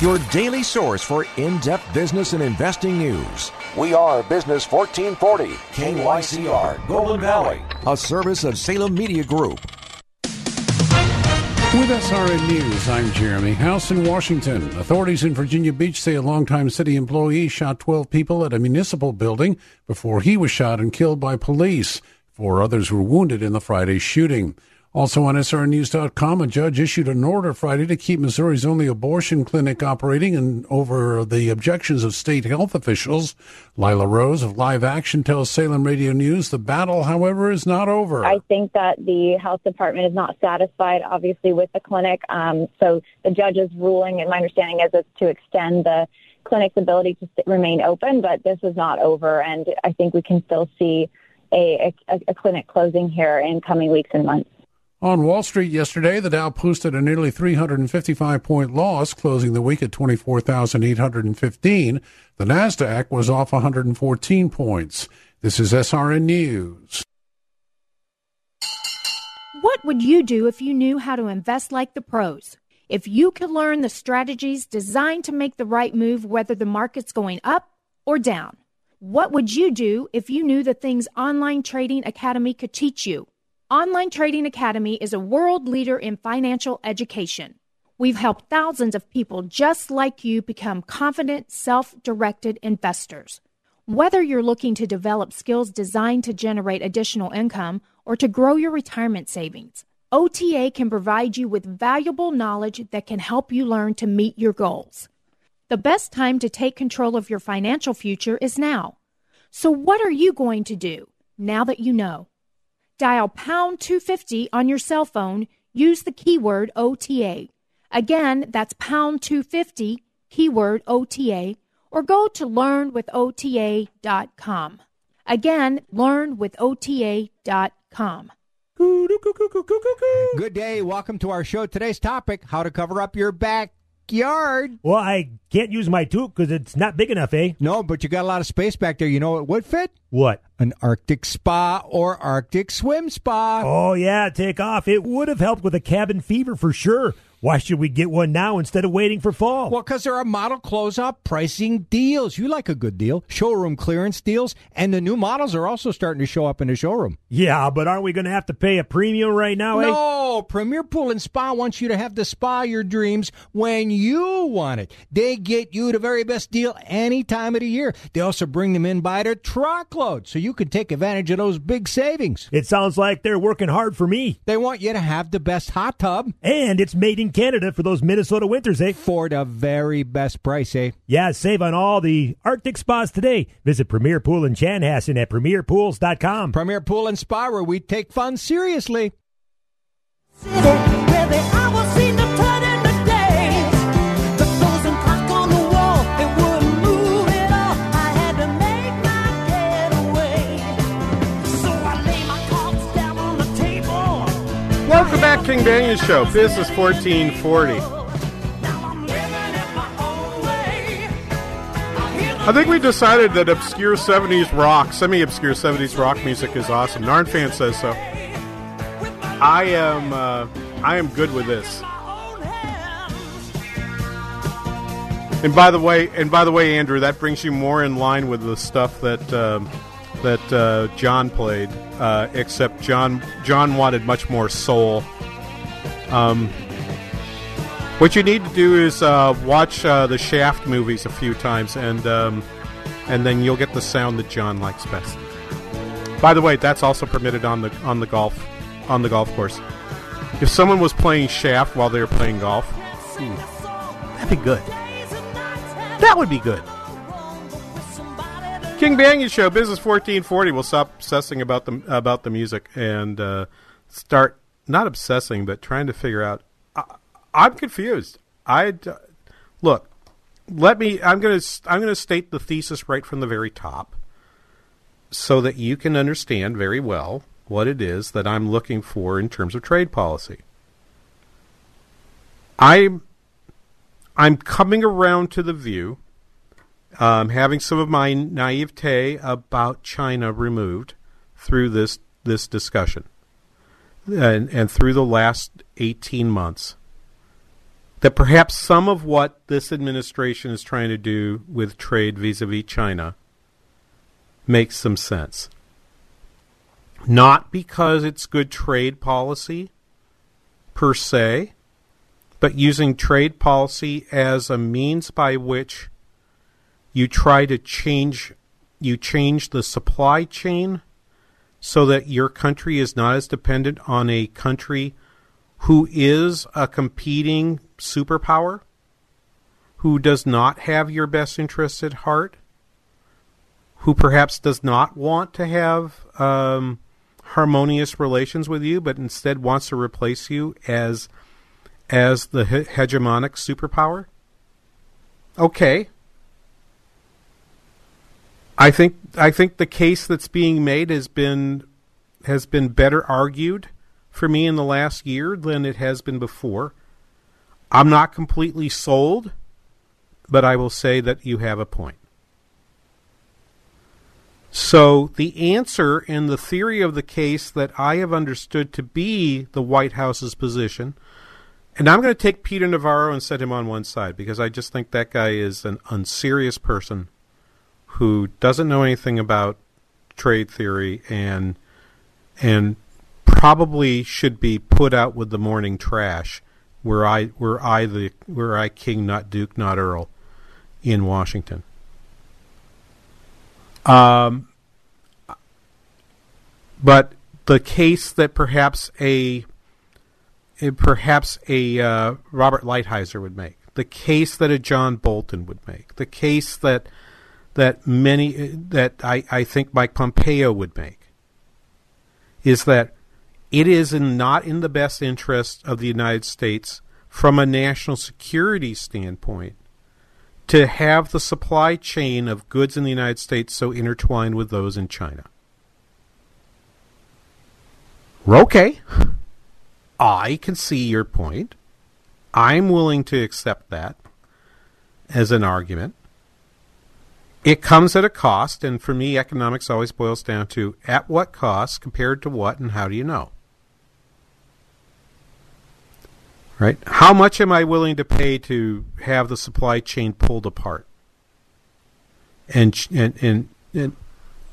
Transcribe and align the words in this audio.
Your 0.00 0.18
daily 0.30 0.62
source 0.62 1.02
for 1.02 1.26
in 1.36 1.58
depth 1.58 1.92
business 1.94 2.32
and 2.32 2.42
investing 2.42 2.98
news. 2.98 3.52
We 3.76 3.94
are 3.94 4.22
Business 4.24 4.70
1440, 4.70 5.54
KYCR, 5.72 6.88
Golden 6.88 7.20
Valley, 7.20 7.62
a 7.86 7.96
service 7.96 8.42
of 8.44 8.58
Salem 8.58 8.94
Media 8.94 9.22
Group. 9.22 9.60
With 11.74 11.88
SRN 11.88 12.48
News, 12.48 12.88
I'm 12.88 13.10
Jeremy 13.12 13.54
House 13.54 13.90
in 13.90 14.04
Washington. 14.04 14.62
Authorities 14.78 15.24
in 15.24 15.32
Virginia 15.34 15.72
Beach 15.72 16.00
say 16.00 16.14
a 16.14 16.20
longtime 16.20 16.68
city 16.68 16.96
employee 16.96 17.48
shot 17.48 17.78
12 17.80 18.10
people 18.10 18.44
at 18.44 18.52
a 18.52 18.58
municipal 18.58 19.12
building 19.12 19.56
before 19.86 20.20
he 20.20 20.36
was 20.36 20.50
shot 20.50 20.80
and 20.80 20.92
killed 20.92 21.20
by 21.20 21.36
police. 21.36 22.02
Four 22.30 22.62
others 22.62 22.90
were 22.90 23.02
wounded 23.02 23.42
in 23.42 23.52
the 23.52 23.60
Friday 23.60 23.98
shooting. 23.98 24.54
Also 24.94 25.24
on 25.24 25.36
SRNews.com, 25.36 26.42
a 26.42 26.46
judge 26.46 26.78
issued 26.78 27.08
an 27.08 27.24
order 27.24 27.54
Friday 27.54 27.86
to 27.86 27.96
keep 27.96 28.20
Missouri's 28.20 28.66
only 28.66 28.86
abortion 28.86 29.42
clinic 29.42 29.82
operating 29.82 30.36
and 30.36 30.66
over 30.68 31.24
the 31.24 31.48
objections 31.48 32.04
of 32.04 32.14
state 32.14 32.44
health 32.44 32.74
officials. 32.74 33.34
Lila 33.78 34.06
Rose 34.06 34.42
of 34.42 34.58
Live 34.58 34.84
Action 34.84 35.24
tells 35.24 35.50
Salem 35.50 35.84
Radio 35.84 36.12
News 36.12 36.50
the 36.50 36.58
battle, 36.58 37.04
however, 37.04 37.50
is 37.50 37.64
not 37.64 37.88
over. 37.88 38.22
I 38.22 38.40
think 38.48 38.74
that 38.74 39.02
the 39.02 39.38
health 39.40 39.64
department 39.64 40.08
is 40.08 40.12
not 40.12 40.36
satisfied, 40.42 41.00
obviously, 41.00 41.54
with 41.54 41.72
the 41.72 41.80
clinic. 41.80 42.20
Um, 42.28 42.68
so 42.78 43.00
the 43.24 43.30
judge's 43.30 43.70
ruling, 43.74 44.20
and 44.20 44.28
my 44.28 44.36
understanding 44.36 44.80
is, 44.80 44.90
it's 44.92 45.08
to 45.20 45.28
extend 45.28 45.86
the 45.86 46.06
clinic's 46.44 46.76
ability 46.76 47.14
to 47.14 47.28
remain 47.46 47.80
open, 47.80 48.20
but 48.20 48.44
this 48.44 48.58
is 48.62 48.76
not 48.76 48.98
over, 48.98 49.40
and 49.40 49.66
I 49.84 49.92
think 49.92 50.12
we 50.12 50.20
can 50.20 50.44
still 50.44 50.68
see 50.78 51.08
a, 51.50 51.94
a, 52.08 52.20
a 52.28 52.34
clinic 52.34 52.66
closing 52.66 53.08
here 53.08 53.38
in 53.38 53.62
coming 53.62 53.90
weeks 53.90 54.10
and 54.12 54.26
months. 54.26 54.50
On 55.02 55.22
Wall 55.24 55.42
Street 55.42 55.70
yesterday, 55.72 56.20
the 56.20 56.30
Dow 56.30 56.50
posted 56.50 56.94
a 56.94 57.02
nearly 57.02 57.32
355 57.32 58.44
point 58.44 58.72
loss, 58.72 59.14
closing 59.14 59.52
the 59.52 59.60
week 59.60 59.82
at 59.82 59.90
24,815. 59.90 62.00
The 62.36 62.44
Nasdaq 62.44 63.10
was 63.10 63.28
off 63.28 63.50
114 63.50 64.48
points. 64.48 65.08
This 65.40 65.58
is 65.58 65.72
SRN 65.72 66.22
News. 66.22 67.02
What 69.60 69.84
would 69.84 70.04
you 70.04 70.22
do 70.22 70.46
if 70.46 70.62
you 70.62 70.72
knew 70.72 70.98
how 70.98 71.16
to 71.16 71.26
invest 71.26 71.72
like 71.72 71.94
the 71.94 72.00
pros? 72.00 72.56
If 72.88 73.08
you 73.08 73.32
could 73.32 73.50
learn 73.50 73.80
the 73.80 73.88
strategies 73.88 74.66
designed 74.66 75.24
to 75.24 75.32
make 75.32 75.56
the 75.56 75.66
right 75.66 75.92
move 75.92 76.24
whether 76.24 76.54
the 76.54 76.64
market's 76.64 77.10
going 77.10 77.40
up 77.42 77.72
or 78.06 78.20
down? 78.20 78.56
What 79.00 79.32
would 79.32 79.52
you 79.52 79.72
do 79.72 80.06
if 80.12 80.30
you 80.30 80.44
knew 80.44 80.62
the 80.62 80.74
things 80.74 81.08
Online 81.16 81.64
Trading 81.64 82.06
Academy 82.06 82.54
could 82.54 82.72
teach 82.72 83.04
you? 83.04 83.26
Online 83.72 84.10
Trading 84.10 84.44
Academy 84.44 84.96
is 84.96 85.14
a 85.14 85.18
world 85.18 85.66
leader 85.66 85.96
in 85.96 86.18
financial 86.18 86.78
education. 86.84 87.54
We've 87.96 88.18
helped 88.18 88.50
thousands 88.50 88.94
of 88.94 89.08
people 89.08 89.40
just 89.40 89.90
like 89.90 90.22
you 90.22 90.42
become 90.42 90.82
confident, 90.82 91.50
self 91.50 91.94
directed 92.02 92.58
investors. 92.62 93.40
Whether 93.86 94.22
you're 94.22 94.42
looking 94.42 94.74
to 94.74 94.86
develop 94.86 95.32
skills 95.32 95.70
designed 95.70 96.22
to 96.24 96.34
generate 96.34 96.82
additional 96.82 97.30
income 97.30 97.80
or 98.04 98.14
to 98.14 98.28
grow 98.28 98.56
your 98.56 98.70
retirement 98.70 99.30
savings, 99.30 99.86
OTA 100.12 100.72
can 100.74 100.90
provide 100.90 101.38
you 101.38 101.48
with 101.48 101.64
valuable 101.64 102.30
knowledge 102.30 102.90
that 102.90 103.06
can 103.06 103.20
help 103.20 103.50
you 103.52 103.64
learn 103.64 103.94
to 103.94 104.06
meet 104.06 104.38
your 104.38 104.52
goals. 104.52 105.08
The 105.70 105.78
best 105.78 106.12
time 106.12 106.38
to 106.40 106.50
take 106.50 106.76
control 106.76 107.16
of 107.16 107.30
your 107.30 107.40
financial 107.40 107.94
future 107.94 108.36
is 108.36 108.58
now. 108.58 108.98
So, 109.50 109.70
what 109.70 110.02
are 110.02 110.10
you 110.10 110.34
going 110.34 110.64
to 110.64 110.76
do 110.76 111.08
now 111.38 111.64
that 111.64 111.80
you 111.80 111.94
know? 111.94 112.28
Dial 112.98 113.28
pound 113.28 113.80
250 113.80 114.48
on 114.52 114.68
your 114.68 114.78
cell 114.78 115.04
phone. 115.04 115.48
Use 115.72 116.02
the 116.02 116.12
keyword 116.12 116.70
OTA. 116.76 117.48
Again, 117.90 118.44
that's 118.48 118.74
pound 118.74 119.22
250, 119.22 120.04
keyword 120.30 120.82
OTA, 120.86 121.56
or 121.90 122.02
go 122.02 122.28
to 122.28 122.46
learnwithota.com. 122.46 124.82
Again, 125.26 125.80
learnwithota.com. 125.94 128.32
Good 130.36 130.54
day. 130.54 130.82
Welcome 130.82 131.18
to 131.20 131.30
our 131.30 131.44
show. 131.44 131.66
Today's 131.66 132.00
topic 132.00 132.42
how 132.46 132.62
to 132.62 132.70
cover 132.70 133.00
up 133.00 133.16
your 133.16 133.32
backyard. 134.12 134.78
Well, 134.82 134.96
I 134.96 135.30
can't 135.50 135.72
use 135.72 135.88
my 135.88 136.04
toque 136.04 136.34
because 136.34 136.52
it's 136.52 136.76
not 136.76 136.96
big 136.96 137.10
enough, 137.10 137.32
eh? 137.34 137.52
No, 137.60 137.82
but 137.82 138.02
you 138.02 138.08
got 138.08 138.22
a 138.22 138.28
lot 138.28 138.40
of 138.40 138.46
space 138.46 138.76
back 138.76 138.98
there. 138.98 139.08
You 139.08 139.20
know 139.20 139.32
what 139.32 139.48
would 139.48 139.66
fit? 139.66 139.90
What? 140.10 140.42
An 140.58 140.72
Arctic 140.82 141.24
spa 141.24 141.82
or 141.88 142.18
Arctic 142.18 142.70
swim 142.70 143.10
spa. 143.10 143.62
Oh, 143.64 143.94
yeah, 143.94 144.28
take 144.28 144.60
off. 144.60 144.86
It 144.86 145.02
would 145.02 145.28
have 145.28 145.40
helped 145.40 145.64
with 145.64 145.74
a 145.74 145.80
cabin 145.80 146.20
fever 146.20 146.56
for 146.56 146.72
sure. 146.72 147.14
Why 147.42 147.58
should 147.58 147.80
we 147.80 147.88
get 147.88 148.08
one 148.08 148.30
now 148.30 148.58
instead 148.58 148.84
of 148.84 148.92
waiting 148.92 149.18
for 149.18 149.32
fall? 149.32 149.68
Well, 149.68 149.82
because 149.82 150.04
there 150.04 150.14
are 150.14 150.24
model 150.24 150.60
close-up 150.60 151.24
pricing 151.24 151.80
deals. 151.90 152.38
You 152.38 152.46
like 152.46 152.68
a 152.68 152.74
good 152.76 152.96
deal. 152.96 153.24
Showroom 153.26 153.74
clearance 153.74 154.20
deals. 154.20 154.54
And 154.70 154.94
the 154.94 155.00
new 155.00 155.16
models 155.16 155.52
are 155.52 155.66
also 155.66 155.90
starting 155.90 156.20
to 156.20 156.26
show 156.26 156.46
up 156.46 156.60
in 156.60 156.68
the 156.68 156.76
showroom. 156.76 157.18
Yeah, 157.28 157.68
but 157.70 157.88
aren't 157.88 158.04
we 158.04 158.12
going 158.12 158.26
to 158.26 158.30
have 158.30 158.46
to 158.46 158.54
pay 158.54 158.78
a 158.78 158.84
premium 158.84 159.30
right 159.30 159.58
now, 159.58 159.80
eh? 159.80 159.86
No, 159.86 160.42
Premier 160.42 160.84
Pool 160.84 161.10
and 161.10 161.20
Spa 161.20 161.52
wants 161.52 161.80
you 161.80 161.88
to 161.88 161.96
have 161.96 162.14
the 162.14 162.24
spa 162.24 162.62
your 162.62 162.84
dreams 162.84 163.32
when 163.50 163.90
you 163.90 164.44
want 164.44 164.80
it. 164.80 164.92
They 165.10 165.34
get 165.34 165.74
you 165.74 165.90
the 165.90 165.98
very 165.98 166.22
best 166.22 166.52
deal 166.52 166.76
any 166.86 167.24
time 167.24 167.56
of 167.56 167.60
the 167.62 167.66
year. 167.66 167.92
They 168.12 168.20
also 168.20 168.46
bring 168.46 168.72
them 168.72 168.86
in 168.86 169.00
by 169.00 169.24
the 169.24 169.34
truckload, 169.34 170.28
so 170.28 170.38
you 170.38 170.54
can 170.54 170.68
take 170.68 170.92
advantage 170.92 171.32
of 171.32 171.38
those 171.38 171.58
big 171.58 171.88
savings. 171.88 172.48
It 172.52 172.68
sounds 172.68 172.96
like 172.96 173.24
they're 173.24 173.36
working 173.36 173.68
hard 173.68 173.96
for 173.96 174.06
me. 174.06 174.38
They 174.44 174.56
want 174.56 174.80
you 174.80 174.92
to 174.92 175.00
have 175.00 175.32
the 175.32 175.40
best 175.40 175.70
hot 175.70 175.98
tub. 175.98 176.32
And 176.40 176.80
it's 176.80 176.94
made 176.94 177.18
in 177.18 177.31
Canada 177.32 177.72
for 177.72 177.82
those 177.82 178.02
Minnesota 178.02 178.46
winters, 178.46 178.80
eh? 178.80 178.92
For 178.92 179.28
the 179.28 179.44
very 179.44 180.02
best 180.02 180.42
price, 180.42 180.74
eh? 180.74 180.92
Yeah, 181.06 181.32
save 181.32 181.62
on 181.62 181.74
all 181.74 182.00
the 182.00 182.36
Arctic 182.44 182.76
spas 182.76 183.10
today. 183.10 183.48
Visit 183.64 183.88
Premier 183.88 184.20
Pool 184.20 184.44
in 184.44 184.54
Chanhassen 184.54 185.20
at 185.20 185.30
premierpools.com. 185.30 186.52
Premier 186.52 186.80
Pool 186.80 187.06
and 187.06 187.18
Spa, 187.18 187.50
where 187.50 187.62
we 187.62 187.80
take 187.80 188.12
fun 188.12 188.36
seriously. 188.36 189.12
Banaian 205.60 206.02
Show, 206.06 206.24
Business 206.32 206.70
1440. 206.76 207.78
I 212.44 212.52
think 212.52 212.68
we 212.68 212.78
decided 212.78 213.34
that 213.34 213.50
obscure 213.50 213.96
70s 213.96 214.50
rock, 214.56 214.92
semi 214.94 215.20
obscure 215.20 215.52
70s 215.52 215.98
rock 215.98 216.24
music 216.24 216.56
is 216.56 216.70
awesome. 216.70 217.02
Narn 217.02 217.28
fan 217.28 217.52
says 217.52 217.78
so. 217.78 217.90
I 219.40 219.64
am, 219.64 220.12
uh, 220.12 220.48
I 220.82 220.96
am 220.96 221.08
good 221.08 221.32
with 221.32 221.46
this. 221.46 221.82
And 225.44 225.54
by 225.54 225.70
the 225.70 225.78
way, 225.78 226.08
and 226.16 226.30
by 226.30 226.44
the 226.44 226.52
way, 226.52 226.78
Andrew, 226.78 227.00
that 227.00 227.18
brings 227.18 227.44
you 227.44 227.52
more 227.52 227.84
in 227.84 227.96
line 227.96 228.28
with 228.28 228.42
the 228.42 228.56
stuff 228.56 229.00
that 229.02 229.32
um, 229.34 229.68
that 230.22 230.52
uh, 230.52 230.88
John 230.96 231.28
played. 231.30 231.68
Uh, 231.98 232.28
except 232.32 232.80
John 232.80 233.22
John 233.44 233.76
wanted 233.76 234.04
much 234.04 234.30
more 234.30 234.48
soul. 234.48 235.04
Um, 236.12 236.48
what 237.98 238.14
you 238.14 238.22
need 238.22 238.44
to 238.44 238.54
do 238.54 238.76
is 238.76 239.02
uh, 239.02 239.34
watch 239.44 239.84
uh, 239.84 240.06
the 240.06 240.18
Shaft 240.18 240.66
movies 240.66 241.06
a 241.06 241.08
few 241.08 241.34
times, 241.34 241.76
and 241.76 242.06
um, 242.06 242.42
and 243.08 243.24
then 243.24 243.42
you'll 243.42 243.56
get 243.56 243.72
the 243.72 243.80
sound 243.80 244.18
that 244.18 244.28
John 244.28 244.60
likes 244.60 244.84
best. 244.86 245.16
By 246.20 246.34
the 246.34 246.42
way, 246.42 246.56
that's 246.56 246.82
also 246.82 247.06
permitted 247.06 247.44
on 247.44 247.62
the 247.62 247.74
on 247.84 248.00
the 248.00 248.06
golf 248.06 248.38
on 248.90 249.02
the 249.02 249.08
golf 249.08 249.32
course. 249.34 249.58
If 250.40 250.48
someone 250.48 250.80
was 250.80 250.92
playing 250.92 251.28
Shaft 251.28 251.76
while 251.76 251.88
they 251.88 252.00
were 252.00 252.06
playing 252.06 252.40
golf, 252.40 252.64
hmm, 253.16 253.34
that'd 254.16 254.30
be 254.30 254.44
good. 254.44 254.62
That 256.00 256.14
would 256.16 256.28
be 256.28 256.38
good. 256.38 256.62
King 258.78 258.96
Banaian 258.96 259.30
Show, 259.30 259.48
Business 259.48 259.78
fourteen 259.78 260.22
forty. 260.24 260.50
We'll 260.50 260.64
stop 260.64 260.92
obsessing 260.96 261.40
about 261.40 261.64
the 261.64 261.82
about 261.86 262.24
the 262.24 262.30
music 262.30 262.68
and 262.74 263.20
uh, 263.20 263.46
start 263.88 264.36
not 264.72 264.88
obsessing, 264.88 265.44
but 265.44 265.62
trying 265.62 265.86
to 265.86 265.92
figure 265.92 266.22
out. 266.22 266.42
Uh, 266.74 266.82
I'm 267.32 267.54
confused. 267.54 268.18
I 268.44 268.74
look. 269.60 269.88
Let 270.50 270.78
me. 270.78 271.00
I'm 271.00 271.20
to. 271.20 271.40
I'm 271.66 271.82
to 271.82 271.94
state 271.94 272.32
the 272.32 272.40
thesis 272.40 272.88
right 272.88 273.06
from 273.06 273.20
the 273.20 273.26
very 273.28 273.50
top, 273.50 273.94
so 275.10 275.40
that 275.40 275.56
you 275.56 275.76
can 275.76 275.96
understand 275.96 276.56
very 276.56 276.80
well 276.80 277.22
what 277.46 277.68
it 277.68 277.80
is 277.80 278.10
that 278.12 278.26
I'm 278.26 278.50
looking 278.50 278.82
for 278.82 279.20
in 279.20 279.28
terms 279.28 279.54
of 279.54 279.62
trade 279.62 279.92
policy. 279.92 280.40
I'm. 282.58 283.02
I'm 284.14 284.36
coming 284.36 284.84
around 284.84 285.30
to 285.32 285.42
the 285.42 285.54
view, 285.54 285.98
um, 286.98 287.30
having 287.30 287.60
some 287.60 287.78
of 287.78 287.88
my 287.88 288.12
naivete 288.12 289.18
about 289.22 289.82
China 289.82 290.32
removed 290.32 290.94
through 291.36 291.70
this 291.70 291.98
this 292.24 292.46
discussion, 292.46 293.04
and 294.06 294.48
and 294.50 294.70
through 294.70 294.92
the 294.92 295.04
last 295.04 295.62
eighteen 295.76 296.28
months 296.28 296.76
that 298.02 298.16
perhaps 298.16 298.56
some 298.56 298.88
of 298.88 299.04
what 299.04 299.40
this 299.46 299.72
administration 299.72 300.50
is 300.50 300.62
trying 300.62 300.88
to 300.88 300.98
do 300.98 301.42
with 301.48 301.78
trade 301.78 302.18
vis-a-vis 302.18 302.64
China 302.64 303.14
makes 304.44 304.76
some 304.76 304.96
sense. 304.96 305.48
Not 307.06 307.52
because 307.52 308.02
it's 308.02 308.26
good 308.26 308.50
trade 308.50 309.00
policy 309.00 309.70
per 310.74 310.94
se, 310.94 311.52
but 312.40 312.56
using 312.56 312.96
trade 312.96 313.38
policy 313.38 314.06
as 314.10 314.50
a 314.50 314.58
means 314.58 315.12
by 315.12 315.36
which 315.36 315.88
you 316.92 317.06
try 317.06 317.46
to 317.46 317.56
change 317.56 318.34
you 318.80 318.96
change 318.96 319.50
the 319.50 319.62
supply 319.62 320.24
chain 320.24 320.82
so 321.64 321.86
that 321.86 322.08
your 322.08 322.28
country 322.28 322.80
is 322.80 322.96
not 322.96 323.14
as 323.14 323.28
dependent 323.28 323.78
on 323.88 324.10
a 324.10 324.26
country 324.26 324.94
who 325.58 325.88
is 325.92 326.44
a 326.56 326.66
competing 326.66 327.60
superpower, 327.78 328.62
who 329.76 330.00
does 330.00 330.26
not 330.26 330.58
have 330.58 330.90
your 330.90 331.06
best 331.06 331.38
interests 331.38 331.84
at 331.84 331.92
heart, 331.92 332.36
who 333.76 333.94
perhaps 333.94 334.40
does 334.40 334.64
not 334.64 334.96
want 334.96 335.32
to 335.32 335.46
have 335.46 336.04
um, 336.18 336.80
harmonious 337.22 338.00
relations 338.00 338.48
with 338.48 338.64
you, 338.64 338.80
but 338.80 338.98
instead 338.98 339.38
wants 339.38 339.68
to 339.68 339.76
replace 339.76 340.30
you 340.30 340.56
as 340.66 341.08
as 341.88 342.26
the 342.26 342.44
he- 342.44 342.64
hegemonic 342.64 343.34
superpower. 343.34 344.06
Okay. 345.38 345.88
I 348.62 348.70
think 348.70 348.94
I 349.16 349.32
think 349.32 349.56
the 349.56 349.66
case 349.66 350.06
that's 350.06 350.28
being 350.28 350.62
made 350.62 350.88
has 350.90 351.08
been 351.08 351.64
has 352.26 352.46
been 352.46 352.68
better 352.68 353.04
argued 353.10 353.70
for 354.08 354.28
me 354.28 354.46
in 354.46 354.54
the 354.54 354.62
last 354.62 355.04
year 355.04 355.36
than 355.36 355.66
it 355.66 355.76
has 355.76 356.00
been 356.00 356.20
before. 356.20 356.72
I'm 357.72 357.90
not 357.90 358.14
completely 358.14 358.68
sold, 358.68 359.32
but 360.28 360.44
I 360.44 360.54
will 360.54 360.70
say 360.70 361.00
that 361.00 361.26
you 361.26 361.38
have 361.38 361.58
a 361.58 361.66
point. 361.66 361.96
So, 364.52 365.10
the 365.16 365.56
answer 365.56 365.98
in 365.98 366.28
the 366.28 366.38
theory 366.38 366.82
of 366.82 366.94
the 366.94 367.02
case 367.02 367.50
that 367.50 367.72
I 367.76 367.96
have 367.96 368.12
understood 368.12 368.72
to 368.74 368.82
be 368.84 369.48
the 369.50 369.62
White 369.62 369.94
House's 369.94 370.36
position, 370.36 370.94
and 371.76 371.88
I'm 371.88 372.00
going 372.00 372.14
to 372.14 372.22
take 372.22 372.44
Peter 372.44 372.68
Navarro 372.68 373.12
and 373.12 373.24
set 373.24 373.42
him 373.42 373.50
on 373.50 373.66
one 373.66 373.82
side 373.82 374.16
because 374.16 374.38
I 374.38 374.48
just 374.48 374.72
think 374.72 374.92
that 374.92 375.10
guy 375.10 375.30
is 375.30 375.64
an 375.64 375.78
unserious 375.90 376.58
person 376.58 377.08
who 377.96 378.28
doesn't 378.40 378.68
know 378.68 378.82
anything 378.82 379.18
about 379.18 379.56
trade 380.16 380.50
theory 380.50 381.02
and 381.08 381.56
and 382.40 382.76
probably 383.24 384.02
should 384.02 384.40
be 384.40 384.58
put 384.58 384.94
out 384.94 385.14
with 385.14 385.30
the 385.30 385.38
morning 385.38 385.76
trash. 385.78 386.42
Were 386.84 387.06
I 387.06 387.30
were 387.38 387.62
I 387.62 387.86
the 387.86 388.12
were 388.26 388.56
I 388.56 388.68
king, 388.68 389.06
not 389.06 389.30
duke, 389.30 389.56
not 389.58 389.78
earl, 389.78 390.08
in 390.82 391.04
Washington. 391.04 391.62
Um, 393.84 394.48
but 396.82 397.12
the 397.46 397.60
case 397.60 398.12
that 398.12 398.34
perhaps 398.34 398.90
a, 399.00 399.44
perhaps 400.76 401.38
a 401.48 401.80
uh, 401.80 402.14
Robert 402.30 402.62
Lighthizer 402.62 403.20
would 403.20 403.36
make, 403.36 403.58
the 403.74 403.84
case 403.84 404.36
that 404.36 404.50
a 404.50 404.58
John 404.58 404.96
Bolton 404.96 405.46
would 405.46 405.66
make, 405.66 405.96
the 405.96 406.06
case 406.06 406.56
that 406.56 406.86
that 407.54 407.86
many 407.86 408.32
that 408.48 408.94
I, 409.02 409.24
I 409.30 409.44
think 409.44 409.74
Mike 409.74 409.94
Pompeo 409.94 410.52
would 410.52 410.76
make, 410.76 411.00
is 412.42 412.64
that 412.64 412.94
it 413.50 413.68
is 413.68 413.92
in, 413.92 414.16
not 414.16 414.44
in 414.44 414.60
the 414.60 414.68
best 414.68 415.02
interest 415.02 415.66
of 415.66 415.78
the 415.78 415.86
United 415.86 416.24
States 416.24 416.80
from 417.08 417.38
a 417.38 417.44
national 417.44 417.96
security 417.96 418.72
standpoint 418.72 419.54
to 420.46 420.66
have 420.66 421.12
the 421.12 421.20
supply 421.20 421.76
chain 421.76 422.28
of 422.28 422.48
goods 422.48 422.76
in 422.76 422.84
the 422.84 422.90
United 422.90 423.18
States 423.18 423.54
so 423.54 423.70
intertwined 423.70 424.34
with 424.34 424.50
those 424.50 424.76
in 424.76 424.88
China. 424.88 425.24
Okay. 428.26 428.80
I 430.00 430.36
can 430.36 430.54
see 430.54 430.88
your 430.88 431.04
point. 431.04 431.54
I'm 432.34 432.68
willing 432.70 433.04
to 433.04 433.22
accept 433.22 433.70
that 433.70 433.96
as 435.10 435.30
an 435.30 435.44
argument. 435.44 435.94
It 437.44 437.60
comes 437.60 437.96
at 437.96 438.04
a 438.04 438.10
cost, 438.10 438.62
and 438.62 438.80
for 438.80 438.94
me, 438.94 439.18
economics 439.18 439.68
always 439.68 439.90
boils 439.90 440.22
down 440.22 440.46
to 440.48 440.76
at 440.86 441.08
what 441.08 441.32
cost 441.32 441.80
compared 441.80 442.22
to 442.22 442.30
what, 442.30 442.60
and 442.60 442.70
how 442.70 442.86
do 442.86 442.94
you 442.94 443.02
know? 443.02 443.30
Right? 446.60 446.78
How 446.86 447.12
much 447.12 447.40
am 447.40 447.50
I 447.50 447.64
willing 447.64 447.96
to 447.96 448.04
pay 448.04 448.38
to 448.38 448.84
have 449.02 449.28
the 449.28 449.36
supply 449.36 449.80
chain 449.80 450.12
pulled 450.12 450.46
apart? 450.46 450.86
And 452.48 452.86
and 452.94 453.20
and, 453.20 453.48
and 453.74 453.96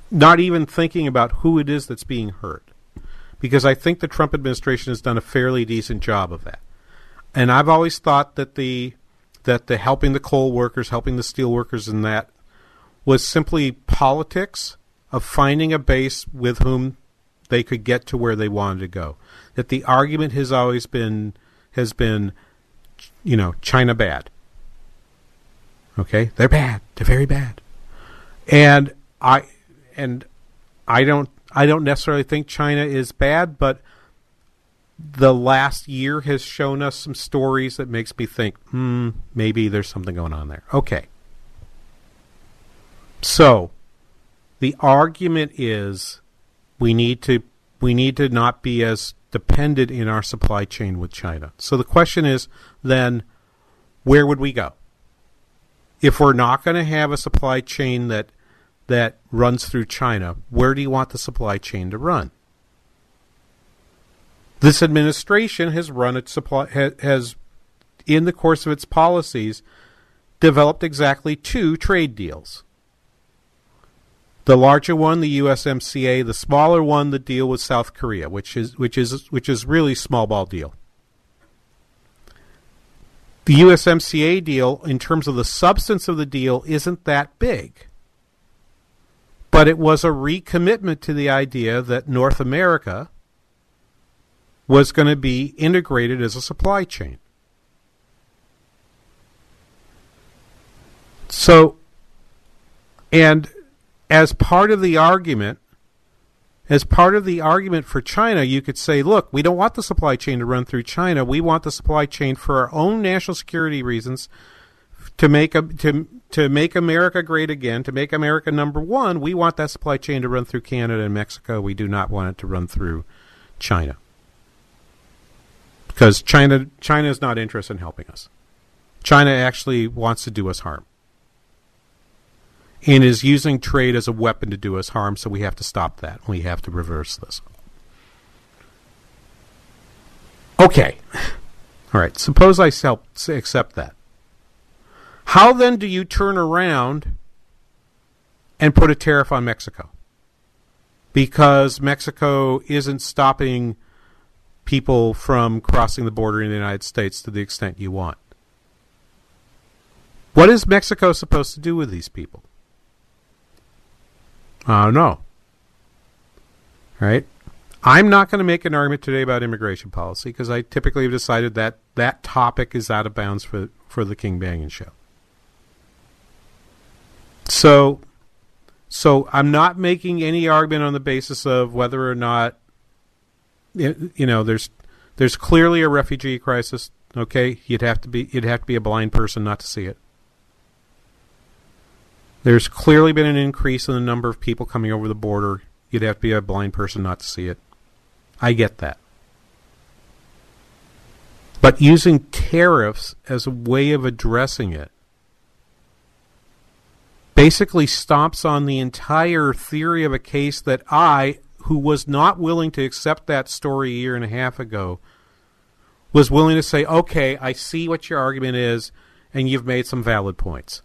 not 0.09 0.39
even 0.39 0.65
thinking 0.65 1.05
about 1.05 1.33
who 1.43 1.59
it 1.59 1.69
is 1.69 1.85
that's 1.85 2.03
being 2.03 2.29
hurt. 2.29 2.63
Because 3.39 3.65
I 3.65 3.75
think 3.75 3.99
the 3.99 4.07
Trump 4.07 4.33
administration 4.33 4.89
has 4.89 5.01
done 5.01 5.17
a 5.17 5.21
fairly 5.21 5.63
decent 5.63 6.01
job 6.01 6.33
of 6.33 6.43
that. 6.45 6.59
And 7.35 7.51
I've 7.51 7.69
always 7.69 7.99
thought 7.99 8.35
that 8.35 8.55
the 8.55 8.95
that 9.43 9.67
the 9.67 9.77
helping 9.77 10.13
the 10.13 10.19
coal 10.19 10.51
workers, 10.51 10.89
helping 10.89 11.15
the 11.15 11.23
steel 11.23 11.51
workers 11.51 11.87
and 11.87 12.03
that 12.03 12.29
was 13.09 13.25
simply 13.25 13.71
politics 13.71 14.77
of 15.11 15.23
finding 15.23 15.73
a 15.73 15.79
base 15.79 16.27
with 16.27 16.59
whom 16.59 16.95
they 17.49 17.63
could 17.63 17.83
get 17.83 18.05
to 18.05 18.15
where 18.15 18.35
they 18.35 18.47
wanted 18.47 18.81
to 18.81 18.87
go. 18.87 19.15
That 19.55 19.69
the 19.69 19.83
argument 19.85 20.33
has 20.33 20.51
always 20.51 20.85
been 20.85 21.33
has 21.71 21.91
been, 21.91 22.33
you 23.23 23.35
know, 23.35 23.55
China 23.63 23.95
bad. 23.95 24.29
Okay, 25.97 26.29
they're 26.35 26.47
bad. 26.47 26.81
They're 26.93 27.07
very 27.07 27.25
bad, 27.25 27.61
and 28.47 28.93
I 29.19 29.45
and 29.97 30.23
I 30.87 31.03
don't 31.03 31.29
I 31.51 31.65
don't 31.65 31.83
necessarily 31.83 32.21
think 32.21 32.45
China 32.45 32.85
is 32.85 33.11
bad, 33.11 33.57
but 33.57 33.81
the 34.99 35.33
last 35.33 35.87
year 35.87 36.21
has 36.21 36.43
shown 36.43 36.83
us 36.83 36.95
some 36.95 37.15
stories 37.15 37.77
that 37.77 37.89
makes 37.89 38.15
me 38.19 38.27
think, 38.27 38.55
hmm, 38.65 39.09
maybe 39.33 39.67
there's 39.67 39.87
something 39.87 40.13
going 40.13 40.33
on 40.33 40.47
there. 40.47 40.61
Okay. 40.75 41.07
So, 43.21 43.71
the 44.59 44.75
argument 44.79 45.53
is 45.55 46.21
we 46.79 46.93
need 46.93 47.21
to 47.23 47.43
we 47.81 47.93
need 47.93 48.17
to 48.17 48.29
not 48.29 48.61
be 48.61 48.83
as 48.83 49.13
dependent 49.31 49.91
in 49.91 50.07
our 50.07 50.23
supply 50.23 50.65
chain 50.65 50.99
with 50.99 51.11
China. 51.11 51.53
So 51.57 51.77
the 51.77 51.83
question 51.83 52.25
is 52.25 52.47
then, 52.83 53.23
where 54.03 54.25
would 54.25 54.39
we 54.39 54.51
go? 54.51 54.73
If 56.01 56.19
we're 56.19 56.33
not 56.33 56.63
going 56.63 56.75
to 56.75 56.83
have 56.83 57.11
a 57.11 57.17
supply 57.17 57.61
chain 57.61 58.07
that 58.07 58.29
that 58.87 59.19
runs 59.31 59.67
through 59.67 59.85
China, 59.85 60.37
where 60.49 60.73
do 60.73 60.81
you 60.81 60.89
want 60.89 61.09
the 61.11 61.17
supply 61.17 61.57
chain 61.57 61.91
to 61.91 61.97
run? 61.97 62.31
This 64.61 64.81
administration 64.81 65.71
has 65.71 65.91
run 65.91 66.17
its 66.17 66.31
supply 66.31 66.67
has, 66.99 67.35
in 68.05 68.25
the 68.25 68.33
course 68.33 68.65
of 68.65 68.71
its 68.71 68.83
policies, 68.83 69.61
developed 70.39 70.83
exactly 70.83 71.35
two 71.35 71.77
trade 71.77 72.15
deals. 72.15 72.63
The 74.49 74.57
larger 74.57 74.95
one, 74.95 75.19
the 75.19 75.37
USMCA. 75.41 76.25
The 76.25 76.33
smaller 76.33 76.81
one, 76.81 77.11
the 77.11 77.19
deal 77.19 77.47
with 77.47 77.61
South 77.61 77.93
Korea, 77.93 78.27
which 78.27 78.57
is 78.57 78.79
which 78.79 78.97
is 78.97 79.31
which 79.31 79.47
is 79.47 79.67
really 79.67 79.93
small 79.93 80.25
ball 80.25 80.47
deal. 80.47 80.73
The 83.45 83.53
USMCA 83.53 84.43
deal, 84.43 84.81
in 84.85 84.97
terms 84.97 85.27
of 85.27 85.35
the 85.35 85.45
substance 85.45 86.07
of 86.07 86.17
the 86.17 86.25
deal, 86.25 86.63
isn't 86.65 87.05
that 87.05 87.37
big. 87.37 87.85
But 89.51 89.67
it 89.67 89.77
was 89.77 90.03
a 90.03 90.07
recommitment 90.07 91.01
to 91.01 91.13
the 91.13 91.29
idea 91.29 91.83
that 91.83 92.09
North 92.09 92.39
America 92.39 93.11
was 94.67 94.91
going 94.91 95.09
to 95.09 95.15
be 95.15 95.53
integrated 95.59 96.23
as 96.23 96.35
a 96.35 96.41
supply 96.41 96.85
chain. 96.85 97.19
So, 101.27 101.77
and 103.11 103.47
as 104.09 104.33
part 104.33 104.71
of 104.71 104.81
the 104.81 104.97
argument, 104.97 105.59
as 106.67 106.83
part 106.83 107.15
of 107.15 107.25
the 107.25 107.41
argument 107.41 107.85
for 107.85 108.01
China, 108.01 108.43
you 108.43 108.61
could 108.61 108.77
say, 108.77 109.03
look, 109.03 109.31
we 109.31 109.41
don't 109.41 109.57
want 109.57 109.75
the 109.75 109.83
supply 109.83 110.15
chain 110.15 110.39
to 110.39 110.45
run 110.45 110.65
through 110.65 110.83
China. 110.83 111.23
We 111.23 111.41
want 111.41 111.63
the 111.63 111.71
supply 111.71 112.05
chain 112.05 112.35
for 112.35 112.59
our 112.59 112.73
own 112.73 113.01
national 113.01 113.35
security 113.35 113.81
reasons 113.83 114.29
to 115.17 115.27
make 115.29 115.55
a, 115.55 115.61
to 115.61 116.07
to 116.31 116.47
make 116.47 116.75
America 116.75 117.23
great 117.23 117.49
again, 117.49 117.83
to 117.83 117.91
make 117.91 118.13
America 118.13 118.51
number 118.51 118.79
one. 118.79 119.19
We 119.19 119.33
want 119.33 119.57
that 119.57 119.71
supply 119.71 119.97
chain 119.97 120.21
to 120.21 120.29
run 120.29 120.45
through 120.45 120.61
Canada 120.61 121.03
and 121.03 121.13
Mexico. 121.13 121.59
We 121.59 121.73
do 121.73 121.87
not 121.87 122.11
want 122.11 122.29
it 122.29 122.37
to 122.39 122.47
run 122.47 122.67
through 122.67 123.03
China 123.57 123.97
because 125.87 126.21
China 126.21 126.67
China 126.79 127.09
is 127.09 127.21
not 127.21 127.37
interested 127.37 127.73
in 127.73 127.79
helping 127.79 128.07
us. 128.07 128.29
China 129.03 129.31
actually 129.31 129.87
wants 129.87 130.23
to 130.25 130.31
do 130.31 130.49
us 130.49 130.59
harm 130.59 130.85
and 132.85 133.03
is 133.03 133.23
using 133.23 133.59
trade 133.59 133.95
as 133.95 134.07
a 134.07 134.11
weapon 134.11 134.49
to 134.49 134.57
do 134.57 134.77
us 134.77 134.89
harm, 134.89 135.17
so 135.17 135.29
we 135.29 135.41
have 135.41 135.55
to 135.55 135.63
stop 135.63 135.99
that. 135.99 136.25
We 136.27 136.41
have 136.41 136.61
to 136.63 136.71
reverse 136.71 137.17
this. 137.17 137.41
Okay. 140.59 140.97
All 141.93 142.01
right. 142.01 142.17
Suppose 142.17 142.59
I 142.59 142.67
accept 142.67 143.75
that. 143.75 143.93
How 145.25 145.53
then 145.53 145.77
do 145.77 145.87
you 145.87 146.05
turn 146.05 146.37
around 146.37 147.15
and 148.59 148.75
put 148.75 148.91
a 148.91 148.95
tariff 148.95 149.31
on 149.31 149.45
Mexico? 149.45 149.89
Because 151.13 151.81
Mexico 151.81 152.61
isn't 152.67 152.99
stopping 152.99 153.75
people 154.65 155.13
from 155.13 155.61
crossing 155.61 156.05
the 156.05 156.11
border 156.11 156.41
in 156.41 156.49
the 156.49 156.55
United 156.55 156.83
States 156.83 157.21
to 157.23 157.31
the 157.31 157.41
extent 157.41 157.79
you 157.79 157.91
want. 157.91 158.17
What 160.33 160.49
is 160.49 160.67
Mexico 160.67 161.11
supposed 161.11 161.53
to 161.55 161.59
do 161.59 161.75
with 161.75 161.89
these 161.89 162.07
people? 162.07 162.43
Uh, 164.65 164.85
Don't 164.85 164.93
know. 164.93 165.19
Right? 166.99 167.25
I'm 167.83 168.09
not 168.09 168.29
going 168.29 168.39
to 168.39 168.45
make 168.45 168.65
an 168.65 168.75
argument 168.75 169.01
today 169.01 169.21
about 169.21 169.41
immigration 169.41 169.89
policy 169.89 170.29
because 170.29 170.49
I 170.49 170.61
typically 170.63 171.03
have 171.03 171.11
decided 171.11 171.55
that 171.55 171.79
that 171.95 172.23
topic 172.23 172.75
is 172.75 172.89
out 172.89 173.05
of 173.05 173.13
bounds 173.13 173.43
for, 173.43 173.69
for 173.87 174.03
the 174.03 174.15
King 174.15 174.39
Banaian 174.39 174.69
show. 174.69 174.91
So, 177.47 178.01
so 178.89 179.29
I'm 179.31 179.49
not 179.49 179.77
making 179.77 180.21
any 180.21 180.47
argument 180.47 180.83
on 180.83 180.93
the 180.93 180.99
basis 180.99 181.45
of 181.45 181.73
whether 181.73 182.09
or 182.09 182.15
not, 182.15 182.57
you 183.73 184.11
know, 184.17 184.43
there's 184.43 184.69
there's 185.15 185.35
clearly 185.35 185.81
a 185.81 185.89
refugee 185.89 186.37
crisis. 186.39 186.91
Okay, 187.15 187.59
you'd 187.65 187.81
have 187.81 188.01
to 188.01 188.09
be 188.09 188.29
you'd 188.31 188.43
have 188.43 188.61
to 188.61 188.65
be 188.65 188.75
a 188.75 188.81
blind 188.81 189.11
person 189.11 189.43
not 189.43 189.59
to 189.59 189.67
see 189.67 189.85
it. 189.85 189.97
There's 192.43 192.67
clearly 192.67 193.11
been 193.11 193.25
an 193.25 193.35
increase 193.35 193.87
in 193.87 193.93
the 193.93 193.99
number 193.99 194.29
of 194.29 194.39
people 194.39 194.65
coming 194.65 194.91
over 194.91 195.07
the 195.07 195.15
border. 195.15 195.61
You'd 195.89 196.03
have 196.03 196.17
to 196.17 196.21
be 196.21 196.31
a 196.31 196.41
blind 196.41 196.73
person 196.73 197.03
not 197.03 197.19
to 197.19 197.27
see 197.27 197.47
it. 197.47 197.57
I 198.41 198.53
get 198.53 198.77
that. 198.77 198.97
But 201.61 201.81
using 201.81 202.19
tariffs 202.31 203.15
as 203.27 203.45
a 203.45 203.51
way 203.51 203.91
of 203.91 204.05
addressing 204.05 204.71
it 204.71 204.91
basically 207.39 207.85
stomps 207.85 208.43
on 208.43 208.65
the 208.65 208.79
entire 208.79 209.53
theory 209.53 210.03
of 210.03 210.11
a 210.11 210.19
case 210.19 210.59
that 210.59 210.81
I, 210.91 211.39
who 211.63 211.77
was 211.77 212.05
not 212.05 212.37
willing 212.37 212.69
to 212.71 212.83
accept 212.83 213.27
that 213.27 213.47
story 213.47 213.91
a 213.91 213.93
year 213.93 214.15
and 214.15 214.25
a 214.25 214.29
half 214.29 214.59
ago, 214.59 214.99
was 216.11 216.29
willing 216.29 216.57
to 216.57 216.63
say, 216.63 216.83
okay, 216.83 217.37
I 217.37 217.53
see 217.53 217.87
what 217.87 218.09
your 218.09 218.19
argument 218.19 218.57
is, 218.57 218.91
and 219.33 219.47
you've 219.47 219.65
made 219.65 219.87
some 219.87 220.03
valid 220.03 220.37
points. 220.37 220.81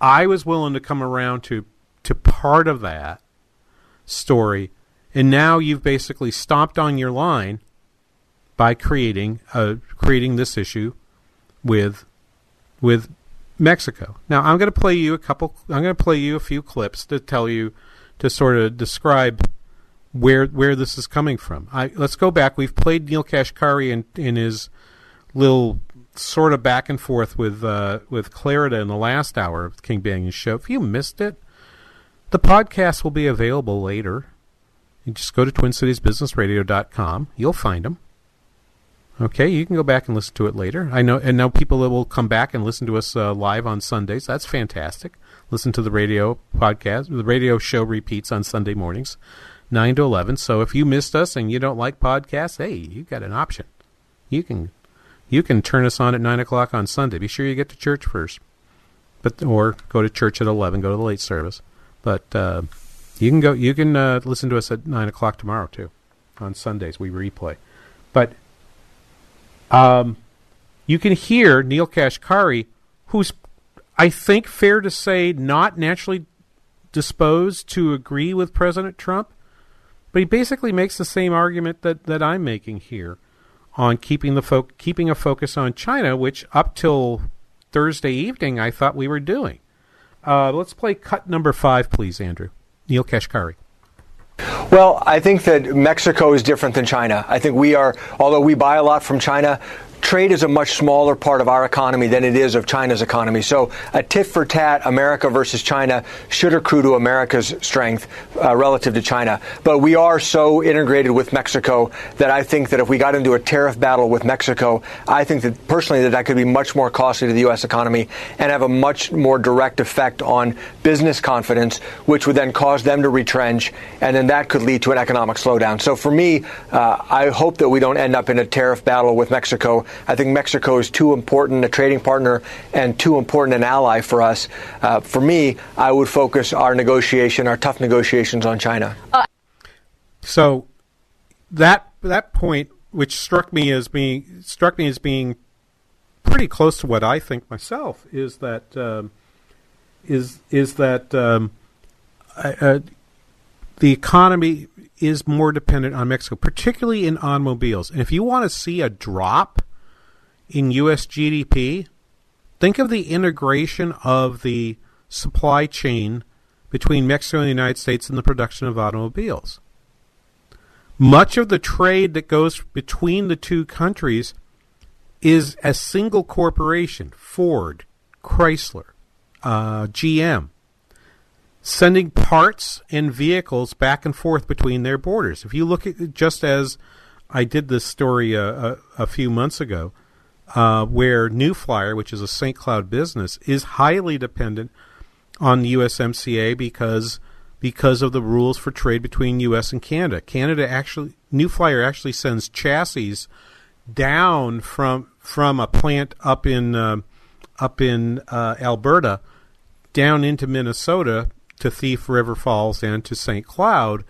I 0.00 0.26
was 0.26 0.46
willing 0.46 0.74
to 0.74 0.80
come 0.80 1.02
around 1.02 1.42
to 1.44 1.64
to 2.04 2.14
part 2.14 2.68
of 2.68 2.80
that 2.80 3.20
story, 4.06 4.70
and 5.14 5.30
now 5.30 5.58
you've 5.58 5.82
basically 5.82 6.30
stomped 6.30 6.78
on 6.78 6.98
your 6.98 7.10
line 7.10 7.60
by 8.56 8.74
creating 8.74 9.40
uh, 9.54 9.76
creating 9.96 10.36
this 10.36 10.56
issue 10.56 10.94
with 11.64 12.04
with 12.80 13.08
Mexico. 13.58 14.16
Now 14.28 14.42
I'm 14.42 14.58
going 14.58 14.72
to 14.72 14.80
play 14.80 14.94
you 14.94 15.14
a 15.14 15.18
couple. 15.18 15.54
I'm 15.68 15.82
going 15.82 15.96
to 15.96 16.04
play 16.04 16.16
you 16.16 16.36
a 16.36 16.40
few 16.40 16.62
clips 16.62 17.04
to 17.06 17.18
tell 17.18 17.48
you 17.48 17.72
to 18.18 18.30
sort 18.30 18.56
of 18.56 18.76
describe 18.76 19.48
where 20.12 20.46
where 20.46 20.76
this 20.76 20.98
is 20.98 21.06
coming 21.06 21.36
from. 21.36 21.68
I, 21.72 21.92
let's 21.94 22.16
go 22.16 22.30
back. 22.30 22.56
We've 22.56 22.74
played 22.74 23.08
Neel 23.08 23.24
Kashkari 23.24 23.90
in 23.90 24.04
in 24.16 24.36
his 24.36 24.70
little 25.34 25.80
sort 26.18 26.52
of 26.52 26.62
back 26.62 26.88
and 26.88 27.00
forth 27.00 27.38
with 27.38 27.64
uh, 27.64 28.00
with 28.10 28.30
Clarida 28.32 28.80
in 28.80 28.88
the 28.88 28.96
last 28.96 29.38
hour 29.38 29.64
of 29.64 29.82
King 29.82 30.02
Banaian 30.02 30.32
show. 30.32 30.54
If 30.54 30.68
you 30.68 30.80
missed 30.80 31.20
it, 31.20 31.36
the 32.30 32.38
podcast 32.38 33.04
will 33.04 33.10
be 33.10 33.26
available 33.26 33.82
later. 33.82 34.26
You 35.04 35.14
just 35.14 35.34
go 35.34 35.44
to 35.44 35.50
TwinCitiesBusinessRadio.com. 35.50 37.28
You'll 37.36 37.52
find 37.54 37.84
them. 37.84 37.98
Okay, 39.20 39.48
you 39.48 39.66
can 39.66 39.74
go 39.74 39.82
back 39.82 40.06
and 40.06 40.14
listen 40.14 40.34
to 40.34 40.46
it 40.46 40.54
later. 40.54 40.90
I 40.92 41.02
know, 41.02 41.18
and 41.18 41.36
now 41.36 41.48
people 41.48 41.78
will 41.78 42.04
come 42.04 42.28
back 42.28 42.54
and 42.54 42.64
listen 42.64 42.86
to 42.86 42.96
us 42.96 43.16
uh, 43.16 43.34
live 43.34 43.66
on 43.66 43.80
Sundays. 43.80 44.26
That's 44.26 44.46
fantastic. 44.46 45.14
Listen 45.50 45.72
to 45.72 45.82
the 45.82 45.90
radio 45.90 46.38
podcast. 46.56 47.08
The 47.08 47.24
radio 47.24 47.58
show 47.58 47.82
repeats 47.82 48.30
on 48.30 48.44
Sunday 48.44 48.74
mornings, 48.74 49.16
nine 49.70 49.96
to 49.96 50.02
eleven. 50.02 50.36
So 50.36 50.60
if 50.60 50.74
you 50.74 50.84
missed 50.84 51.16
us 51.16 51.34
and 51.34 51.50
you 51.50 51.58
don't 51.58 51.78
like 51.78 51.98
podcasts, 51.98 52.58
hey, 52.58 52.74
you 52.74 53.02
got 53.02 53.24
an 53.24 53.32
option. 53.32 53.66
You 54.28 54.44
can 54.44 54.70
you 55.30 55.42
can 55.42 55.62
turn 55.62 55.84
us 55.84 56.00
on 56.00 56.14
at 56.14 56.20
nine 56.20 56.40
o'clock 56.40 56.72
on 56.72 56.86
Sunday. 56.86 57.18
Be 57.18 57.28
sure 57.28 57.46
you 57.46 57.54
get 57.54 57.68
to 57.70 57.76
church 57.76 58.06
first, 58.06 58.40
but 59.22 59.42
or 59.42 59.76
go 59.88 60.02
to 60.02 60.08
church 60.08 60.40
at 60.40 60.46
eleven. 60.46 60.80
Go 60.80 60.90
to 60.90 60.96
the 60.96 61.02
late 61.02 61.20
service, 61.20 61.60
but 62.02 62.24
uh, 62.34 62.62
you 63.18 63.30
can 63.30 63.40
go. 63.40 63.52
You 63.52 63.74
can 63.74 63.96
uh, 63.96 64.20
listen 64.24 64.48
to 64.50 64.56
us 64.56 64.70
at 64.70 64.86
nine 64.86 65.08
o'clock 65.08 65.38
tomorrow 65.38 65.68
too, 65.70 65.90
on 66.38 66.54
Sundays. 66.54 66.98
We 66.98 67.10
replay, 67.10 67.56
but 68.12 68.32
um, 69.70 70.16
you 70.86 70.98
can 70.98 71.12
hear 71.12 71.62
Neel 71.62 71.86
Kashkari, 71.86 72.66
who's 73.06 73.32
I 73.98 74.08
think 74.08 74.46
fair 74.46 74.80
to 74.80 74.90
say 74.90 75.32
not 75.32 75.76
naturally 75.76 76.24
disposed 76.92 77.68
to 77.70 77.92
agree 77.92 78.32
with 78.32 78.54
President 78.54 78.96
Trump, 78.96 79.30
but 80.12 80.20
he 80.20 80.24
basically 80.24 80.72
makes 80.72 80.96
the 80.96 81.04
same 81.04 81.32
argument 81.32 81.82
that 81.82 82.04
that 82.04 82.22
I'm 82.22 82.42
making 82.44 82.80
here 82.80 83.18
on 83.78 83.96
keeping 83.96 84.34
the 84.34 84.42
fo- 84.42 84.68
keeping 84.76 85.08
a 85.08 85.14
focus 85.14 85.56
on 85.56 85.72
China, 85.72 86.16
which 86.16 86.44
up 86.52 86.74
till 86.74 87.22
Thursday 87.72 88.12
evening 88.12 88.58
I 88.58 88.70
thought 88.70 88.96
we 88.96 89.08
were 89.08 89.20
doing. 89.20 89.60
Uh, 90.26 90.52
let's 90.52 90.74
play 90.74 90.94
cut 90.94 91.30
number 91.30 91.52
five, 91.52 91.88
please, 91.88 92.20
Andrew. 92.20 92.50
Neel 92.88 93.04
Kashkari. 93.04 93.54
Well, 94.70 95.02
I 95.06 95.20
think 95.20 95.44
that 95.44 95.74
Mexico 95.74 96.32
is 96.32 96.42
different 96.42 96.74
than 96.74 96.84
China. 96.84 97.24
I 97.28 97.38
think 97.38 97.56
we 97.56 97.74
are, 97.74 97.94
although 98.20 98.40
we 98.40 98.54
buy 98.54 98.76
a 98.76 98.82
lot 98.82 99.02
from 99.02 99.18
China, 99.18 99.60
trade 100.00 100.32
is 100.32 100.42
a 100.42 100.48
much 100.48 100.74
smaller 100.74 101.14
part 101.14 101.40
of 101.40 101.48
our 101.48 101.64
economy 101.64 102.06
than 102.06 102.24
it 102.24 102.36
is 102.36 102.54
of 102.54 102.66
China's 102.66 103.02
economy. 103.02 103.42
So 103.42 103.70
a 103.92 104.02
tit 104.02 104.26
for 104.26 104.44
tat, 104.44 104.82
America 104.84 105.28
versus 105.28 105.62
China, 105.62 106.04
should 106.28 106.54
accrue 106.54 106.82
to 106.82 106.94
America's 106.94 107.54
strength 107.60 108.06
uh, 108.42 108.56
relative 108.56 108.94
to 108.94 109.02
China. 109.02 109.40
But 109.64 109.78
we 109.78 109.94
are 109.94 110.20
so 110.20 110.62
integrated 110.62 111.12
with 111.12 111.32
Mexico 111.32 111.90
that 112.16 112.30
I 112.30 112.42
think 112.42 112.70
that 112.70 112.80
if 112.80 112.88
we 112.88 112.98
got 112.98 113.14
into 113.14 113.34
a 113.34 113.38
tariff 113.38 113.78
battle 113.78 114.08
with 114.08 114.24
Mexico, 114.24 114.82
I 115.06 115.24
think 115.24 115.42
that 115.42 115.68
personally 115.68 116.02
that 116.02 116.10
that 116.10 116.26
could 116.26 116.36
be 116.36 116.44
much 116.44 116.74
more 116.74 116.90
costly 116.90 117.28
to 117.28 117.34
the 117.34 117.40
U.S. 117.40 117.64
economy 117.64 118.08
and 118.38 118.50
have 118.50 118.62
a 118.62 118.68
much 118.68 119.12
more 119.12 119.38
direct 119.38 119.80
effect 119.80 120.22
on 120.22 120.56
business 120.82 121.20
confidence, 121.20 121.78
which 122.06 122.26
would 122.26 122.36
then 122.36 122.52
cause 122.52 122.82
them 122.82 123.02
to 123.02 123.08
retrench, 123.08 123.72
and 124.00 124.14
then 124.14 124.28
that 124.28 124.48
could 124.48 124.62
lead 124.62 124.82
to 124.82 124.92
an 124.92 124.98
economic 124.98 125.36
slowdown. 125.36 125.80
So 125.80 125.96
for 125.96 126.10
me, 126.10 126.44
uh, 126.70 127.04
I 127.10 127.28
hope 127.28 127.58
that 127.58 127.68
we 127.68 127.80
don't 127.80 127.96
end 127.96 128.16
up 128.16 128.30
in 128.30 128.38
a 128.38 128.46
tariff 128.46 128.84
battle 128.84 129.16
with 129.16 129.30
Mexico 129.30 129.84
I 130.06 130.14
think 130.14 130.30
Mexico 130.30 130.78
is 130.78 130.90
too 130.90 131.12
important 131.12 131.64
a 131.64 131.68
trading 131.68 132.00
partner 132.00 132.42
and 132.72 132.98
too 132.98 133.18
important 133.18 133.54
an 133.54 133.64
ally 133.64 134.00
for 134.00 134.22
us. 134.22 134.48
Uh, 134.82 135.00
for 135.00 135.20
me, 135.20 135.56
I 135.76 135.92
would 135.92 136.08
focus 136.08 136.52
our 136.52 136.74
negotiation, 136.74 137.46
our 137.46 137.56
tough 137.56 137.80
negotiations 137.80 138.46
on 138.46 138.58
China. 138.58 138.96
So 140.20 140.66
that 141.50 141.90
that 142.02 142.32
point, 142.32 142.70
which 142.90 143.16
struck 143.16 143.52
me 143.52 143.72
as 143.72 143.88
being 143.88 144.42
struck 144.42 144.78
me 144.78 144.86
as 144.88 144.98
being 144.98 145.36
pretty 146.22 146.48
close 146.48 146.78
to 146.78 146.86
what 146.86 147.02
I 147.02 147.18
think 147.18 147.50
myself, 147.50 148.06
is 148.12 148.38
that 148.38 148.76
um, 148.76 149.10
is 150.04 150.40
is 150.50 150.74
that 150.74 151.14
um, 151.14 151.50
uh, 152.36 152.80
the 153.78 153.92
economy 153.92 154.68
is 154.98 155.26
more 155.26 155.52
dependent 155.52 155.94
on 155.94 156.08
Mexico, 156.08 156.36
particularly 156.36 157.06
in 157.06 157.16
automobiles. 157.18 157.90
And 157.90 158.00
if 158.00 158.10
you 158.10 158.22
want 158.22 158.44
to 158.44 158.50
see 158.50 158.80
a 158.80 158.90
drop 158.90 159.62
in 160.48 160.70
U.S. 160.72 161.06
GDP, 161.06 161.86
think 162.60 162.78
of 162.78 162.90
the 162.90 163.10
integration 163.10 163.92
of 164.04 164.42
the 164.42 164.76
supply 165.08 165.66
chain 165.66 166.24
between 166.70 167.06
Mexico 167.06 167.38
and 167.38 167.46
the 167.46 167.50
United 167.50 167.78
States 167.78 168.10
in 168.10 168.16
the 168.16 168.22
production 168.22 168.66
of 168.66 168.78
automobiles. 168.78 169.60
Much 170.98 171.36
of 171.36 171.48
the 171.48 171.58
trade 171.58 172.14
that 172.14 172.28
goes 172.28 172.62
between 172.72 173.28
the 173.28 173.36
two 173.36 173.64
countries 173.64 174.34
is 175.20 175.56
a 175.62 175.72
single 175.72 176.24
corporation 176.24 177.12
Ford, 177.16 177.84
Chrysler, 178.22 178.90
uh, 179.42 179.86
GM. 179.86 180.50
sending 181.62 182.10
parts 182.10 182.82
and 182.90 183.12
vehicles 183.12 183.74
back 183.74 184.04
and 184.04 184.14
forth 184.14 184.48
between 184.48 184.82
their 184.82 184.98
borders. 184.98 185.44
If 185.44 185.54
you 185.54 185.64
look 185.64 185.86
at 185.86 186.14
just 186.14 186.42
as 186.42 186.78
I 187.30 187.44
did 187.44 187.68
this 187.68 187.84
story 187.84 188.34
a, 188.34 188.72
a, 188.72 188.78
a 188.98 189.06
few 189.06 189.30
months 189.30 189.60
ago, 189.60 189.92
uh, 190.54 190.86
where 190.86 191.28
New 191.28 191.54
Flyer, 191.54 191.94
which 191.94 192.12
is 192.12 192.20
a 192.20 192.28
St. 192.28 192.56
Cloud 192.56 192.90
business, 192.90 193.38
is 193.46 193.62
highly 193.64 194.18
dependent 194.18 194.70
on 195.40 195.62
the 195.62 195.74
USMCA 195.74 196.56
because 196.56 197.20
because 197.60 198.02
of 198.02 198.12
the 198.12 198.22
rules 198.22 198.56
for 198.56 198.70
trade 198.70 199.02
between 199.02 199.40
U.S. 199.40 199.72
and 199.72 199.82
Canada. 199.82 200.20
Canada 200.20 200.68
actually, 200.68 201.14
New 201.32 201.48
Flyer 201.48 201.82
actually 201.82 202.12
sends 202.12 202.48
chassis 202.48 203.26
down 203.92 204.60
from 204.60 205.10
from 205.18 205.58
a 205.58 205.66
plant 205.66 206.14
up 206.20 206.46
in 206.46 206.74
uh, 206.74 206.98
up 207.58 207.80
in 207.80 208.20
uh, 208.28 208.54
Alberta 208.60 209.20
down 209.92 210.22
into 210.24 210.46
Minnesota 210.46 211.28
to 211.58 211.70
Thief 211.70 212.08
River 212.08 212.34
Falls 212.34 212.82
and 212.82 213.04
to 213.04 213.14
St. 213.14 213.44
Cloud 213.44 214.04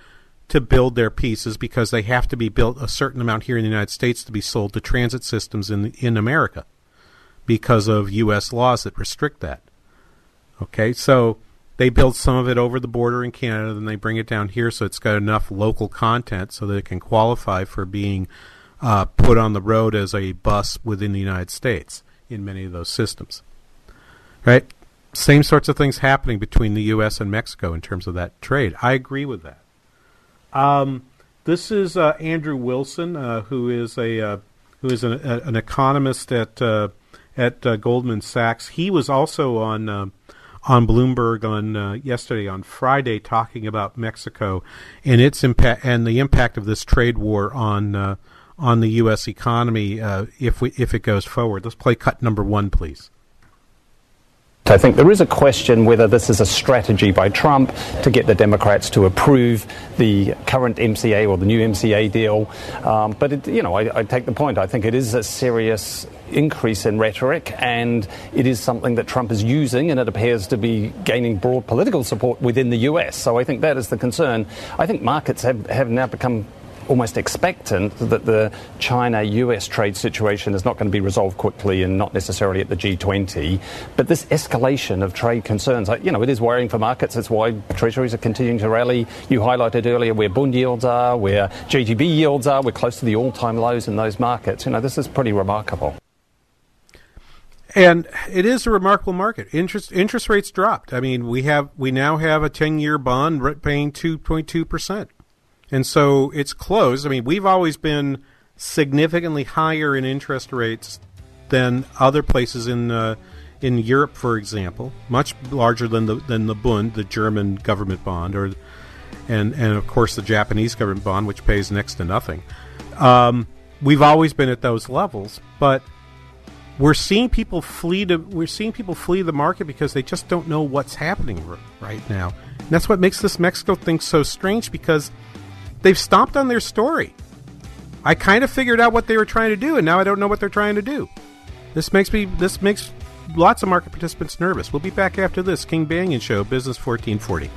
to 0.48 0.60
build 0.60 0.94
their 0.94 1.10
pieces 1.10 1.56
because 1.56 1.90
they 1.90 2.02
have 2.02 2.26
to 2.28 2.36
be 2.36 2.48
built 2.48 2.80
a 2.80 2.88
certain 2.88 3.20
amount 3.20 3.44
here 3.44 3.58
in 3.58 3.64
the 3.64 3.70
United 3.70 3.90
States 3.90 4.24
to 4.24 4.32
be 4.32 4.40
sold 4.40 4.72
to 4.72 4.80
transit 4.80 5.24
systems 5.24 5.70
in 5.70 5.92
in 5.98 6.16
America 6.16 6.64
because 7.46 7.88
of 7.88 8.10
U.S. 8.10 8.52
laws 8.52 8.82
that 8.84 8.98
restrict 8.98 9.40
that. 9.40 9.62
Okay, 10.60 10.92
so 10.92 11.38
they 11.78 11.88
build 11.88 12.16
some 12.16 12.36
of 12.36 12.48
it 12.48 12.58
over 12.58 12.78
the 12.80 12.88
border 12.88 13.24
in 13.24 13.30
Canada, 13.30 13.72
then 13.72 13.84
they 13.84 13.96
bring 13.96 14.16
it 14.16 14.26
down 14.26 14.48
here 14.48 14.70
so 14.70 14.84
it's 14.84 14.98
got 14.98 15.16
enough 15.16 15.50
local 15.50 15.88
content 15.88 16.52
so 16.52 16.66
that 16.66 16.76
it 16.76 16.84
can 16.84 17.00
qualify 17.00 17.64
for 17.64 17.84
being 17.84 18.28
uh, 18.82 19.04
put 19.04 19.38
on 19.38 19.52
the 19.52 19.62
road 19.62 19.94
as 19.94 20.14
a 20.14 20.32
bus 20.32 20.78
within 20.84 21.12
the 21.12 21.20
United 21.20 21.50
States 21.50 22.02
in 22.28 22.44
many 22.44 22.64
of 22.64 22.72
those 22.72 22.88
systems. 22.88 23.42
Right? 24.44 24.66
Same 25.14 25.42
sorts 25.42 25.68
of 25.68 25.76
things 25.76 25.98
happening 25.98 26.38
between 26.38 26.74
the 26.74 26.82
U.S. 26.82 27.20
and 27.20 27.30
Mexico 27.30 27.72
in 27.72 27.80
terms 27.80 28.06
of 28.06 28.14
that 28.14 28.40
trade. 28.42 28.74
I 28.82 28.92
agree 28.92 29.24
with 29.24 29.42
that. 29.42 29.60
Um, 30.52 31.02
this 31.44 31.70
is 31.70 31.96
uh, 31.96 32.10
Andrew 32.20 32.56
Wilson, 32.56 33.16
uh, 33.16 33.42
who 33.42 33.68
is 33.68 33.96
a 33.96 34.20
uh, 34.20 34.36
who 34.80 34.88
is 34.88 35.04
an, 35.04 35.12
a, 35.24 35.38
an 35.40 35.56
economist 35.56 36.30
at 36.32 36.60
uh, 36.60 36.88
at 37.36 37.64
uh, 37.66 37.76
Goldman 37.76 38.20
Sachs. 38.20 38.68
He 38.68 38.90
was 38.90 39.08
also 39.08 39.56
on 39.56 39.88
on 39.88 40.86
Bloomberg 40.86 41.44
on 41.44 42.02
yesterday 42.04 42.48
on 42.48 42.62
Friday 42.62 43.18
talking 43.18 43.66
about 43.66 43.96
Mexico 43.96 44.62
and 45.04 45.20
its 45.20 45.42
impact 45.42 45.84
and 45.84 46.06
the 46.06 46.18
impact 46.18 46.58
of 46.58 46.66
this 46.66 46.84
trade 46.84 47.18
war 47.18 47.52
on 47.54 48.18
on 48.58 48.80
the 48.80 48.90
U.S. 48.90 49.28
economy 49.28 50.00
if 50.38 50.60
we 50.60 50.72
if 50.76 50.92
it 50.92 51.02
goes 51.02 51.24
forward. 51.24 51.64
Let's 51.64 51.74
play 51.74 51.94
cut 51.94 52.20
number 52.20 52.42
one, 52.42 52.70
please. 52.70 53.10
I 54.70 54.76
think 54.76 54.96
there 54.96 55.10
is 55.10 55.22
a 55.22 55.26
question 55.26 55.86
whether 55.86 56.06
this 56.06 56.28
is 56.28 56.42
a 56.42 56.46
strategy 56.46 57.10
by 57.10 57.30
Trump 57.30 57.74
to 58.02 58.10
get 58.10 58.26
the 58.26 58.34
Democrats 58.34 58.90
to 58.90 59.06
approve 59.06 59.66
the 59.96 60.34
current 60.46 60.76
MCA 60.76 61.26
or 61.26 61.38
the 61.38 61.46
new 61.46 61.60
MCA 61.60 62.12
deal. 62.12 62.50
Um, 62.84 63.16
but, 63.18 63.32
it, 63.32 63.48
you 63.48 63.62
know, 63.62 63.72
I, 63.72 64.00
I 64.00 64.02
take 64.02 64.26
the 64.26 64.32
point. 64.32 64.58
I 64.58 64.66
think 64.66 64.84
it 64.84 64.94
is 64.94 65.14
a 65.14 65.22
serious 65.22 66.06
increase 66.30 66.84
in 66.84 66.98
rhetoric, 66.98 67.54
and 67.56 68.06
it 68.34 68.46
is 68.46 68.60
something 68.60 68.96
that 68.96 69.06
Trump 69.06 69.30
is 69.30 69.42
using, 69.42 69.90
and 69.90 69.98
it 69.98 70.06
appears 70.06 70.48
to 70.48 70.58
be 70.58 70.92
gaining 71.02 71.36
broad 71.38 71.66
political 71.66 72.04
support 72.04 72.42
within 72.42 72.68
the 72.68 72.78
US. 72.90 73.16
So 73.16 73.38
I 73.38 73.44
think 73.44 73.62
that 73.62 73.78
is 73.78 73.88
the 73.88 73.96
concern. 73.96 74.44
I 74.78 74.84
think 74.84 75.00
markets 75.00 75.40
have, 75.44 75.66
have 75.70 75.88
now 75.88 76.08
become 76.08 76.44
almost 76.88 77.16
expectant 77.16 77.96
that 77.98 78.24
the 78.24 78.52
China 78.78 79.22
US 79.22 79.66
trade 79.66 79.96
situation 79.96 80.54
is 80.54 80.64
not 80.64 80.78
going 80.78 80.86
to 80.86 80.92
be 80.92 81.00
resolved 81.00 81.36
quickly 81.36 81.82
and 81.82 81.98
not 81.98 82.14
necessarily 82.14 82.60
at 82.60 82.68
the 82.68 82.76
G20. 82.76 83.60
But 83.96 84.08
this 84.08 84.24
escalation 84.26 85.02
of 85.02 85.14
trade 85.14 85.44
concerns, 85.44 85.88
you 86.02 86.10
know, 86.10 86.22
it 86.22 86.28
is 86.28 86.40
worrying 86.40 86.68
for 86.68 86.78
markets. 86.78 87.14
That's 87.14 87.30
why 87.30 87.52
treasuries 87.76 88.14
are 88.14 88.18
continuing 88.18 88.58
to 88.58 88.68
rally. 88.68 89.06
You 89.28 89.40
highlighted 89.40 89.86
earlier 89.86 90.14
where 90.14 90.28
bond 90.28 90.54
yields 90.54 90.84
are, 90.84 91.16
where 91.16 91.48
GGB 91.68 92.00
yields 92.00 92.46
are. 92.46 92.62
We're 92.62 92.72
close 92.72 92.98
to 93.00 93.04
the 93.04 93.16
all 93.16 93.32
time 93.32 93.56
lows 93.56 93.88
in 93.88 93.96
those 93.96 94.18
markets. 94.18 94.66
You 94.66 94.72
know, 94.72 94.80
this 94.80 94.98
is 94.98 95.08
pretty 95.08 95.32
remarkable. 95.32 95.94
And 97.74 98.08
it 98.32 98.46
is 98.46 98.66
a 98.66 98.70
remarkable 98.70 99.12
market. 99.12 99.48
Interest 99.52 99.92
interest 99.92 100.28
rates 100.28 100.50
dropped. 100.50 100.92
I 100.94 101.00
mean, 101.00 101.28
we 101.28 101.42
have 101.42 101.68
we 101.76 101.90
now 101.90 102.16
have 102.16 102.42
a 102.42 102.48
ten 102.48 102.78
year 102.78 102.96
bond 102.96 103.62
paying 103.62 103.92
two 103.92 104.16
point 104.18 104.48
two 104.48 104.64
percent. 104.64 105.10
And 105.70 105.86
so 105.86 106.30
it's 106.30 106.52
closed. 106.52 107.06
I 107.06 107.10
mean, 107.10 107.24
we've 107.24 107.46
always 107.46 107.76
been 107.76 108.22
significantly 108.56 109.44
higher 109.44 109.96
in 109.96 110.04
interest 110.04 110.52
rates 110.52 110.98
than 111.48 111.84
other 111.98 112.22
places 112.22 112.66
in 112.66 112.90
uh, 112.90 113.16
in 113.60 113.78
Europe, 113.78 114.14
for 114.14 114.36
example, 114.36 114.92
much 115.08 115.34
larger 115.50 115.88
than 115.88 116.06
the 116.06 116.16
than 116.16 116.46
the 116.46 116.54
Bund, 116.54 116.94
the 116.94 117.04
German 117.04 117.56
government 117.56 118.04
bond, 118.04 118.34
or 118.34 118.52
and 119.28 119.52
and 119.54 119.74
of 119.74 119.86
course 119.86 120.16
the 120.16 120.22
Japanese 120.22 120.74
government 120.74 121.04
bond, 121.04 121.26
which 121.26 121.44
pays 121.44 121.70
next 121.70 121.94
to 121.94 122.04
nothing. 122.04 122.42
Um, 122.96 123.46
we've 123.82 124.02
always 124.02 124.32
been 124.32 124.48
at 124.48 124.60
those 124.60 124.88
levels, 124.88 125.40
but 125.58 125.82
we're 126.78 126.94
seeing 126.94 127.28
people 127.28 127.60
flee 127.60 128.04
to 128.06 128.16
we're 128.16 128.46
seeing 128.46 128.72
people 128.72 128.94
flee 128.94 129.22
the 129.22 129.32
market 129.32 129.66
because 129.66 129.92
they 129.92 130.02
just 130.02 130.28
don't 130.28 130.48
know 130.48 130.62
what's 130.62 130.94
happening 130.94 131.44
right 131.80 132.08
now. 132.08 132.32
And 132.58 132.68
that's 132.70 132.88
what 132.88 133.00
makes 133.00 133.20
this 133.20 133.38
Mexico 133.38 133.74
thing 133.74 134.00
so 134.00 134.22
strange 134.22 134.70
because 134.70 135.10
they've 135.82 135.98
stomped 135.98 136.36
on 136.36 136.48
their 136.48 136.60
story. 136.60 137.14
I 138.04 138.14
kind 138.14 138.44
of 138.44 138.50
figured 138.50 138.80
out 138.80 138.92
what 138.92 139.06
they 139.06 139.16
were 139.16 139.24
trying 139.24 139.50
to 139.50 139.56
do, 139.56 139.76
and 139.76 139.84
now 139.84 139.98
I 139.98 140.04
don't 140.04 140.18
know 140.18 140.28
what 140.28 140.40
they're 140.40 140.48
trying 140.48 140.76
to 140.76 140.82
do. 140.82 141.08
This 141.74 141.92
makes 141.92 142.12
me 142.12 142.24
this 142.24 142.62
makes 142.62 142.92
lots 143.36 143.62
of 143.62 143.68
market 143.68 143.90
participants 143.90 144.40
nervous. 144.40 144.72
We'll 144.72 144.80
be 144.80 144.90
back 144.90 145.18
after 145.18 145.42
this 145.42 145.64
King 145.64 145.86
Banaian 145.86 146.20
Show, 146.20 146.44
Business 146.44 146.78
1440. 146.84 147.50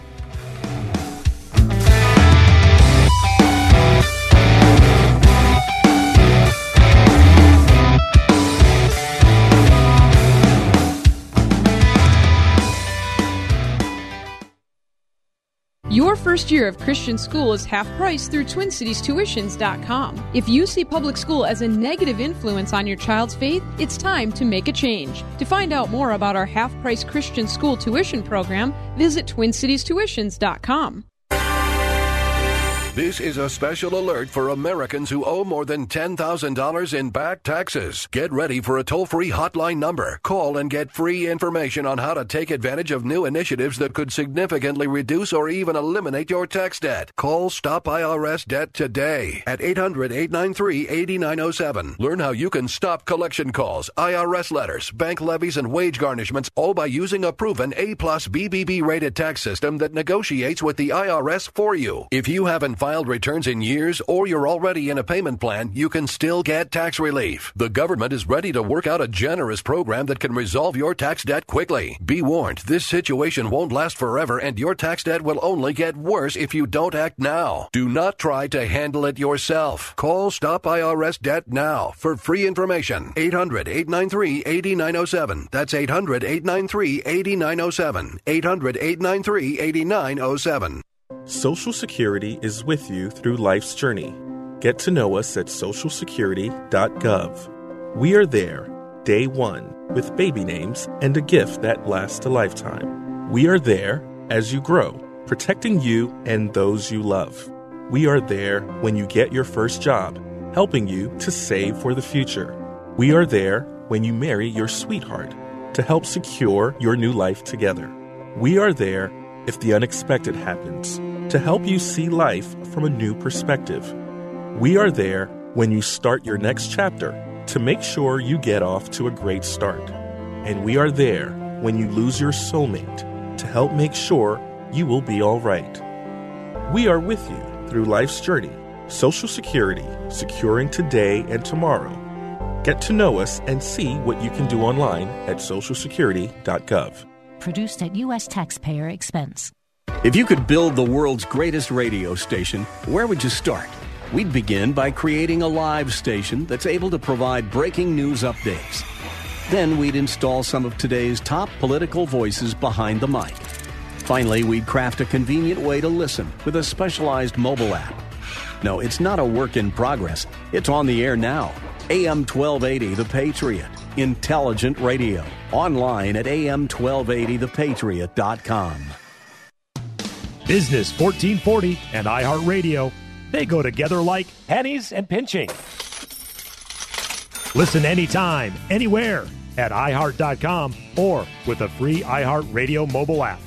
Your 15.91 16.15
first 16.15 16.49
year 16.51 16.69
of 16.69 16.79
Christian 16.79 17.17
school 17.17 17.51
is 17.51 17.65
half 17.65 17.85
price 17.97 18.29
through 18.29 18.45
TwinCitiesTuitions.com. 18.45 20.23
If 20.33 20.47
you 20.47 20.65
see 20.65 20.85
public 20.85 21.17
school 21.17 21.43
as 21.43 21.61
a 21.61 21.67
negative 21.67 22.21
influence 22.21 22.71
on 22.71 22.87
your 22.87 22.95
child's 22.95 23.35
faith, 23.35 23.61
it's 23.77 23.97
time 23.97 24.31
to 24.33 24.45
make 24.45 24.69
a 24.69 24.71
change. 24.71 25.25
To 25.37 25.43
find 25.43 25.73
out 25.73 25.89
more 25.89 26.11
about 26.11 26.37
our 26.37 26.45
half 26.45 26.73
price 26.81 27.03
Christian 27.03 27.45
school 27.45 27.75
tuition 27.75 28.23
program, 28.23 28.73
visit 28.95 29.25
TwinCitiesTuitions.com. 29.25 31.10
This 32.93 33.21
is 33.21 33.37
a 33.37 33.49
special 33.49 33.97
alert 33.97 34.27
for 34.27 34.49
Americans 34.49 35.09
who 35.09 35.23
owe 35.23 35.45
more 35.45 35.63
than 35.63 35.87
$10,000 35.87 36.93
in 36.93 37.09
back 37.09 37.41
taxes. 37.41 38.05
Get 38.11 38.33
ready 38.33 38.59
for 38.59 38.79
a 38.79 38.83
toll 38.83 39.05
free 39.05 39.29
hotline 39.29 39.77
number. 39.77 40.19
Call 40.23 40.57
and 40.57 40.69
get 40.69 40.91
free 40.91 41.31
information 41.31 41.85
on 41.85 41.99
how 41.99 42.13
to 42.15 42.25
take 42.25 42.51
advantage 42.51 42.91
of 42.91 43.05
new 43.05 43.23
initiatives 43.23 43.77
that 43.77 43.93
could 43.93 44.11
significantly 44.11 44.87
reduce 44.87 45.31
or 45.31 45.47
even 45.47 45.77
eliminate 45.77 46.29
your 46.29 46.45
tax 46.45 46.81
debt. 46.81 47.15
Call 47.15 47.49
Stop 47.49 47.85
IRS 47.85 48.45
Debt 48.45 48.73
today 48.73 49.41
at 49.47 49.61
800 49.61 50.11
893 50.11 50.89
8907. 50.89 51.95
Learn 51.97 52.19
how 52.19 52.31
you 52.31 52.49
can 52.49 52.67
stop 52.67 53.05
collection 53.05 53.53
calls, 53.53 53.89
IRS 53.95 54.51
letters, 54.51 54.91
bank 54.91 55.21
levies, 55.21 55.55
and 55.55 55.71
wage 55.71 55.97
garnishments, 55.97 56.49
all 56.55 56.73
by 56.73 56.87
using 56.87 57.23
a 57.23 57.31
proven 57.31 57.73
A 57.77 57.95
plus 57.95 58.27
BBB 58.27 58.83
rated 58.83 59.15
tax 59.15 59.41
system 59.41 59.77
that 59.77 59.93
negotiates 59.93 60.61
with 60.61 60.75
the 60.75 60.89
IRS 60.89 61.49
for 61.55 61.73
you. 61.73 62.07
If 62.11 62.27
you 62.27 62.47
haven't 62.47 62.80
filed 62.81 63.07
returns 63.07 63.45
in 63.45 63.61
years 63.61 64.01
or 64.07 64.25
you're 64.25 64.47
already 64.47 64.89
in 64.89 64.97
a 64.97 65.03
payment 65.03 65.39
plan, 65.39 65.69
you 65.71 65.87
can 65.87 66.07
still 66.07 66.41
get 66.41 66.71
tax 66.71 66.99
relief. 66.99 67.53
The 67.55 67.69
government 67.69 68.11
is 68.11 68.25
ready 68.25 68.51
to 68.53 68.63
work 68.63 68.87
out 68.87 69.01
a 69.01 69.07
generous 69.07 69.61
program 69.61 70.07
that 70.07 70.19
can 70.19 70.33
resolve 70.33 70.75
your 70.75 70.95
tax 70.95 71.23
debt 71.23 71.45
quickly. 71.45 71.99
Be 72.03 72.23
warned, 72.23 72.57
this 72.65 72.83
situation 72.83 73.51
won't 73.51 73.71
last 73.71 73.97
forever 73.97 74.39
and 74.39 74.57
your 74.57 74.73
tax 74.73 75.03
debt 75.03 75.21
will 75.21 75.37
only 75.43 75.73
get 75.73 75.95
worse 75.95 76.35
if 76.35 76.55
you 76.55 76.65
don't 76.65 76.95
act 76.95 77.19
now. 77.19 77.69
Do 77.71 77.87
not 77.87 78.17
try 78.17 78.47
to 78.47 78.65
handle 78.65 79.05
it 79.05 79.19
yourself. 79.19 79.95
Call 79.95 80.31
Stop 80.31 80.63
IRS 80.63 81.21
Debt 81.21 81.43
now 81.53 81.91
for 81.95 82.17
free 82.17 82.47
information. 82.47 83.13
800 83.15 83.67
893 83.67 84.41
8907. 84.43 85.49
That's 85.51 85.75
800 85.75 86.23
893 86.23 87.03
8907. 87.05 88.19
800 88.25 88.77
893 88.77 89.59
8907. 89.59 90.81
Social 91.25 91.71
Security 91.71 92.39
is 92.41 92.63
with 92.63 92.89
you 92.89 93.11
through 93.11 93.37
life's 93.37 93.75
journey. 93.75 94.15
Get 94.59 94.79
to 94.79 94.89
know 94.89 95.17
us 95.17 95.37
at 95.37 95.45
socialsecurity.gov. 95.45 97.95
We 97.95 98.15
are 98.15 98.25
there, 98.25 98.67
day 99.03 99.27
one, 99.27 99.71
with 99.93 100.15
baby 100.15 100.43
names 100.43 100.89
and 101.01 101.15
a 101.15 101.21
gift 101.21 101.61
that 101.61 101.87
lasts 101.87 102.25
a 102.25 102.29
lifetime. 102.29 103.29
We 103.29 103.47
are 103.47 103.59
there 103.59 104.03
as 104.31 104.51
you 104.51 104.61
grow, 104.61 104.93
protecting 105.27 105.79
you 105.79 106.09
and 106.25 106.55
those 106.55 106.91
you 106.91 107.03
love. 107.03 107.47
We 107.91 108.07
are 108.07 108.19
there 108.19 108.61
when 108.81 108.95
you 108.95 109.05
get 109.05 109.31
your 109.31 109.43
first 109.43 109.79
job, 109.79 110.19
helping 110.55 110.87
you 110.87 111.15
to 111.19 111.29
save 111.29 111.77
for 111.77 111.93
the 111.93 112.01
future. 112.01 112.57
We 112.97 113.13
are 113.13 113.27
there 113.27 113.67
when 113.89 114.03
you 114.03 114.13
marry 114.13 114.47
your 114.47 114.67
sweetheart 114.67 115.35
to 115.75 115.83
help 115.83 116.07
secure 116.07 116.75
your 116.79 116.95
new 116.95 117.11
life 117.11 117.43
together. 117.43 117.93
We 118.37 118.57
are 118.57 118.73
there 118.73 119.11
if 119.47 119.59
the 119.59 119.73
unexpected 119.73 120.35
happens, 120.35 120.99
to 121.31 121.39
help 121.39 121.65
you 121.65 121.79
see 121.79 122.09
life 122.09 122.57
from 122.73 122.83
a 122.83 122.89
new 122.89 123.15
perspective. 123.15 123.95
We 124.59 124.75
are 124.75 124.91
there 124.91 125.27
when 125.53 125.71
you 125.71 125.81
start 125.81 126.25
your 126.25 126.37
next 126.37 126.71
chapter 126.71 127.43
to 127.47 127.57
make 127.57 127.81
sure 127.81 128.19
you 128.19 128.37
get 128.37 128.61
off 128.61 128.91
to 128.91 129.07
a 129.07 129.11
great 129.11 129.45
start. 129.45 129.89
And 130.45 130.65
we 130.65 130.75
are 130.75 130.91
there 130.91 131.29
when 131.61 131.77
you 131.77 131.87
lose 131.87 132.19
your 132.19 132.33
soulmate 132.33 133.37
to 133.37 133.47
help 133.47 133.71
make 133.71 133.93
sure 133.93 134.41
you 134.73 134.85
will 134.85 135.01
be 135.01 135.21
all 135.21 135.39
right. 135.39 135.81
We 136.73 136.89
are 136.89 136.99
with 136.99 137.25
you 137.29 137.69
through 137.69 137.85
life's 137.85 138.19
journey, 138.19 138.51
Social 138.89 139.29
Security, 139.29 139.87
securing 140.09 140.69
today 140.69 141.21
and 141.29 141.45
tomorrow. 141.45 141.95
Get 142.65 142.81
to 142.81 142.93
know 142.93 143.19
us 143.19 143.39
and 143.47 143.63
see 143.63 143.95
what 143.99 144.21
you 144.21 144.31
can 144.31 144.47
do 144.47 144.63
online 144.63 145.07
at 145.29 145.37
socialsecurity.gov. 145.37 147.05
Produced 147.39 147.83
at 147.83 147.95
U.S. 147.95 148.27
taxpayer 148.27 148.89
expense. 148.89 149.53
If 150.03 150.15
you 150.15 150.25
could 150.25 150.47
build 150.47 150.75
the 150.75 150.83
world's 150.83 151.25
greatest 151.25 151.69
radio 151.69 152.15
station, 152.15 152.63
where 152.87 153.05
would 153.05 153.23
you 153.23 153.29
start? 153.29 153.69
We'd 154.11 154.33
begin 154.33 154.73
by 154.73 154.89
creating 154.89 155.43
a 155.43 155.47
live 155.47 155.93
station 155.93 156.47
that's 156.47 156.65
able 156.65 156.89
to 156.89 156.97
provide 156.97 157.51
breaking 157.51 157.95
news 157.95 158.23
updates. 158.23 158.83
Then 159.51 159.77
we'd 159.77 159.95
install 159.95 160.41
some 160.41 160.65
of 160.65 160.75
today's 160.77 161.19
top 161.19 161.49
political 161.59 162.07
voices 162.07 162.55
behind 162.55 162.99
the 162.99 163.07
mic. 163.07 163.35
Finally, 163.99 164.43
we'd 164.43 164.65
craft 164.65 165.01
a 165.01 165.05
convenient 165.05 165.61
way 165.61 165.79
to 165.79 165.87
listen 165.87 166.33
with 166.45 166.55
a 166.55 166.63
specialized 166.63 167.37
mobile 167.37 167.75
app. 167.75 167.93
No, 168.63 168.79
it's 168.79 168.99
not 168.99 169.19
a 169.19 169.25
work 169.25 169.55
in 169.55 169.71
progress. 169.71 170.25
It's 170.51 170.69
on 170.69 170.87
the 170.87 171.05
air 171.05 171.15
now. 171.15 171.53
AM 171.91 172.25
1280 172.25 172.95
The 172.95 173.05
Patriot. 173.05 173.69
Intelligent 173.97 174.79
radio. 174.79 175.23
Online 175.51 176.15
at 176.15 176.25
am1280thepatriot.com. 176.25 179.00
Business 180.51 180.91
1440 180.99 181.79
and 181.93 182.07
iHeartRadio. 182.07 182.91
They 183.31 183.45
go 183.45 183.61
together 183.61 184.01
like 184.01 184.27
pennies 184.47 184.91
and 184.91 185.07
pinching. 185.07 185.47
Listen 187.55 187.85
anytime, 187.85 188.51
anywhere 188.69 189.27
at 189.57 189.71
iHeart.com 189.71 190.75
or 190.97 191.25
with 191.47 191.61
a 191.61 191.69
free 191.69 192.01
iHeartRadio 192.01 192.91
mobile 192.91 193.23
app. 193.23 193.39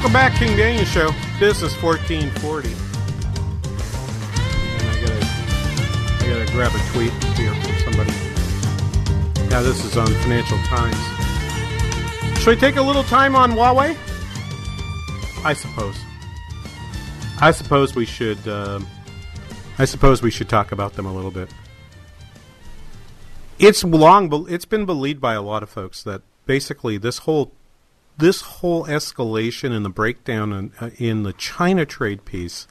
Welcome 0.00 0.14
back, 0.14 0.32
King 0.38 0.56
Daniel 0.56 0.86
Show. 0.86 1.10
Business 1.38 1.74
1440. 1.82 2.70
And 2.70 2.78
I 4.88 4.96
gotta, 4.98 5.26
I 6.16 6.26
gotta 6.26 6.50
grab 6.52 6.72
a 6.74 6.78
tweet 6.90 7.12
here 7.36 7.52
from 7.52 7.76
somebody. 7.84 8.12
Yeah, 9.50 9.60
this 9.60 9.84
is 9.84 9.98
on 9.98 10.06
Financial 10.06 10.56
Times. 10.64 10.96
Should 12.38 12.48
we 12.48 12.56
take 12.56 12.76
a 12.76 12.82
little 12.82 13.02
time 13.02 13.36
on 13.36 13.52
Huawei? 13.52 13.94
I 15.44 15.52
suppose. 15.52 15.98
I 17.38 17.50
suppose 17.50 17.94
we 17.94 18.06
should. 18.06 18.48
Um, 18.48 18.86
I 19.76 19.84
suppose 19.84 20.22
we 20.22 20.30
should 20.30 20.48
talk 20.48 20.72
about 20.72 20.94
them 20.94 21.04
a 21.04 21.12
little 21.12 21.30
bit. 21.30 21.50
It's 23.58 23.84
long. 23.84 24.46
It's 24.48 24.64
been 24.64 24.86
believed 24.86 25.20
by 25.20 25.34
a 25.34 25.42
lot 25.42 25.62
of 25.62 25.68
folks 25.68 26.02
that 26.04 26.22
basically 26.46 26.96
this 26.96 27.18
whole 27.18 27.52
this 28.20 28.42
whole 28.42 28.84
escalation 28.84 29.72
and 29.72 29.84
the 29.84 29.90
breakdown 29.90 30.52
in, 30.52 30.72
uh, 30.80 30.90
in 30.98 31.22
the 31.22 31.32
China 31.32 31.84
trade 31.84 32.24
piece 32.24 32.66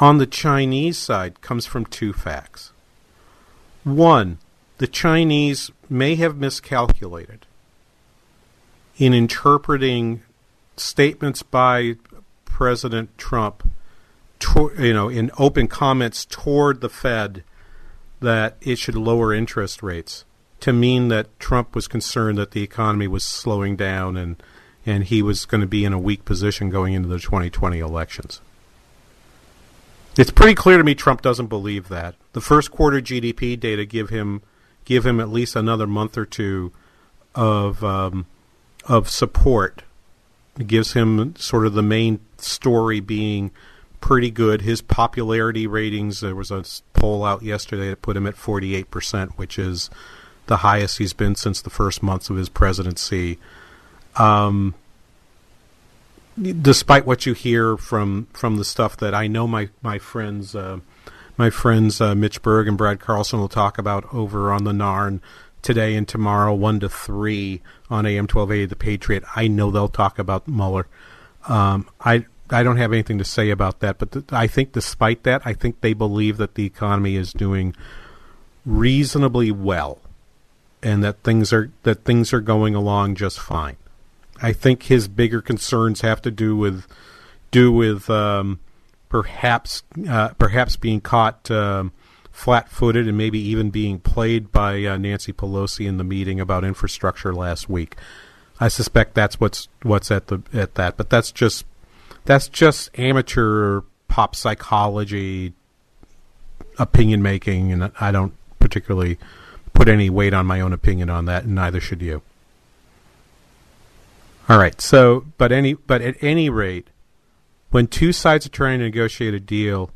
on 0.00 0.18
the 0.18 0.26
Chinese 0.26 0.98
side 0.98 1.40
comes 1.40 1.66
from 1.66 1.84
two 1.84 2.12
facts. 2.12 2.72
One, 3.84 4.38
the 4.78 4.86
Chinese 4.86 5.70
may 5.90 6.14
have 6.14 6.36
miscalculated 6.36 7.46
in 8.96 9.12
interpreting 9.12 10.22
statements 10.76 11.42
by 11.42 11.96
President 12.44 13.16
Trump, 13.18 13.68
to, 14.38 14.72
you 14.78 14.92
know, 14.92 15.08
in 15.08 15.30
open 15.38 15.68
comments 15.68 16.24
toward 16.24 16.80
the 16.80 16.88
Fed 16.88 17.44
that 18.20 18.56
it 18.60 18.78
should 18.78 18.94
lower 18.94 19.32
interest 19.32 19.82
rates 19.82 20.24
to 20.60 20.72
mean 20.72 21.08
that 21.08 21.38
Trump 21.40 21.74
was 21.74 21.88
concerned 21.88 22.38
that 22.38 22.52
the 22.52 22.62
economy 22.62 23.08
was 23.08 23.24
slowing 23.24 23.74
down 23.74 24.16
and 24.16 24.40
and 24.84 25.04
he 25.04 25.22
was 25.22 25.44
going 25.44 25.60
to 25.60 25.66
be 25.66 25.84
in 25.84 25.92
a 25.92 25.98
weak 25.98 26.24
position 26.24 26.70
going 26.70 26.94
into 26.94 27.08
the 27.08 27.18
2020 27.18 27.78
elections. 27.78 28.40
It's 30.18 30.30
pretty 30.30 30.54
clear 30.54 30.76
to 30.76 30.84
me 30.84 30.94
Trump 30.94 31.22
doesn't 31.22 31.46
believe 31.46 31.88
that. 31.88 32.14
The 32.32 32.40
first 32.40 32.70
quarter 32.70 33.00
GDP 33.00 33.58
data 33.58 33.84
give 33.86 34.10
him 34.10 34.42
give 34.84 35.06
him 35.06 35.20
at 35.20 35.28
least 35.28 35.56
another 35.56 35.86
month 35.86 36.18
or 36.18 36.26
two 36.26 36.72
of 37.34 37.82
um, 37.82 38.26
of 38.86 39.08
support. 39.08 39.82
It 40.58 40.66
gives 40.66 40.92
him 40.92 41.34
sort 41.36 41.66
of 41.66 41.72
the 41.72 41.82
main 41.82 42.20
story 42.36 43.00
being 43.00 43.52
pretty 44.02 44.30
good. 44.30 44.62
His 44.62 44.82
popularity 44.82 45.66
ratings. 45.66 46.20
There 46.20 46.34
was 46.34 46.50
a 46.50 46.64
poll 46.92 47.24
out 47.24 47.42
yesterday 47.42 47.88
that 47.88 48.02
put 48.02 48.16
him 48.16 48.26
at 48.26 48.36
48 48.36 48.90
percent, 48.90 49.38
which 49.38 49.58
is 49.58 49.88
the 50.46 50.58
highest 50.58 50.98
he's 50.98 51.14
been 51.14 51.36
since 51.36 51.62
the 51.62 51.70
first 51.70 52.02
months 52.02 52.28
of 52.28 52.36
his 52.36 52.50
presidency. 52.50 53.38
Um, 54.16 54.74
despite 56.40 57.06
what 57.06 57.26
you 57.26 57.34
hear 57.34 57.76
from 57.76 58.26
from 58.32 58.56
the 58.56 58.64
stuff 58.64 58.96
that 58.98 59.14
I 59.14 59.26
know 59.26 59.46
my 59.46 59.68
my 59.82 59.98
friends 59.98 60.54
uh, 60.54 60.80
my 61.36 61.50
friends 61.50 62.00
uh, 62.00 62.14
Mitch 62.14 62.42
Berg 62.42 62.68
and 62.68 62.78
Brad 62.78 63.00
Carlson 63.00 63.38
will 63.38 63.48
talk 63.48 63.78
about 63.78 64.12
over 64.14 64.52
on 64.52 64.64
the 64.64 64.72
Narn 64.72 65.20
today 65.62 65.94
and 65.94 66.06
tomorrow, 66.06 66.52
one 66.52 66.80
to 66.80 66.88
three 66.88 67.62
on 67.88 68.06
AM 68.06 68.26
twelve 68.26 68.50
eighty 68.50 68.66
The 68.66 68.76
Patriot. 68.76 69.24
I 69.34 69.48
know 69.48 69.70
they'll 69.70 69.88
talk 69.88 70.18
about 70.18 70.48
Mueller. 70.48 70.86
Um, 71.48 71.88
I 72.00 72.26
I 72.50 72.62
don't 72.62 72.76
have 72.76 72.92
anything 72.92 73.18
to 73.18 73.24
say 73.24 73.50
about 73.50 73.80
that, 73.80 73.98
but 73.98 74.12
th- 74.12 74.24
I 74.30 74.46
think 74.46 74.72
despite 74.72 75.22
that, 75.22 75.42
I 75.44 75.54
think 75.54 75.80
they 75.80 75.94
believe 75.94 76.36
that 76.36 76.54
the 76.54 76.66
economy 76.66 77.16
is 77.16 77.32
doing 77.32 77.74
reasonably 78.66 79.50
well, 79.50 79.98
and 80.82 81.02
that 81.02 81.22
things 81.22 81.52
are 81.52 81.70
that 81.84 82.04
things 82.04 82.32
are 82.32 82.40
going 82.40 82.74
along 82.74 83.14
just 83.14 83.38
fine. 83.38 83.76
I 84.42 84.52
think 84.52 84.84
his 84.84 85.06
bigger 85.06 85.40
concerns 85.40 86.00
have 86.00 86.20
to 86.22 86.30
do 86.30 86.56
with 86.56 86.86
do 87.52 87.70
with 87.70 88.10
um, 88.10 88.58
perhaps 89.08 89.84
uh, 90.08 90.30
perhaps 90.30 90.76
being 90.76 91.00
caught 91.00 91.50
um, 91.50 91.92
flat-footed 92.32 93.06
and 93.06 93.16
maybe 93.16 93.38
even 93.38 93.70
being 93.70 94.00
played 94.00 94.50
by 94.50 94.84
uh, 94.84 94.96
Nancy 94.96 95.32
Pelosi 95.32 95.86
in 95.86 95.98
the 95.98 96.04
meeting 96.04 96.40
about 96.40 96.64
infrastructure 96.64 97.32
last 97.32 97.68
week. 97.68 97.94
I 98.58 98.68
suspect 98.68 99.14
that's 99.14 99.38
what's 99.38 99.68
what's 99.82 100.10
at 100.10 100.26
the 100.26 100.42
at 100.52 100.74
that, 100.74 100.96
but 100.96 101.08
that's 101.08 101.30
just 101.30 101.64
that's 102.24 102.48
just 102.48 102.90
amateur 102.98 103.82
pop 104.08 104.34
psychology 104.34 105.52
opinion 106.78 107.22
making, 107.22 107.72
and 107.72 107.92
I 108.00 108.10
don't 108.10 108.34
particularly 108.58 109.18
put 109.72 109.88
any 109.88 110.10
weight 110.10 110.34
on 110.34 110.46
my 110.46 110.60
own 110.60 110.72
opinion 110.72 111.10
on 111.10 111.26
that, 111.26 111.44
and 111.44 111.54
neither 111.54 111.80
should 111.80 112.02
you. 112.02 112.22
All 114.48 114.58
right. 114.58 114.80
So, 114.80 115.26
but 115.38 115.52
any 115.52 115.74
but 115.74 116.02
at 116.02 116.16
any 116.22 116.50
rate, 116.50 116.88
when 117.70 117.86
two 117.86 118.12
sides 118.12 118.46
are 118.46 118.50
trying 118.50 118.80
to 118.80 118.84
negotiate 118.84 119.34
a 119.34 119.40
deal, 119.40 119.90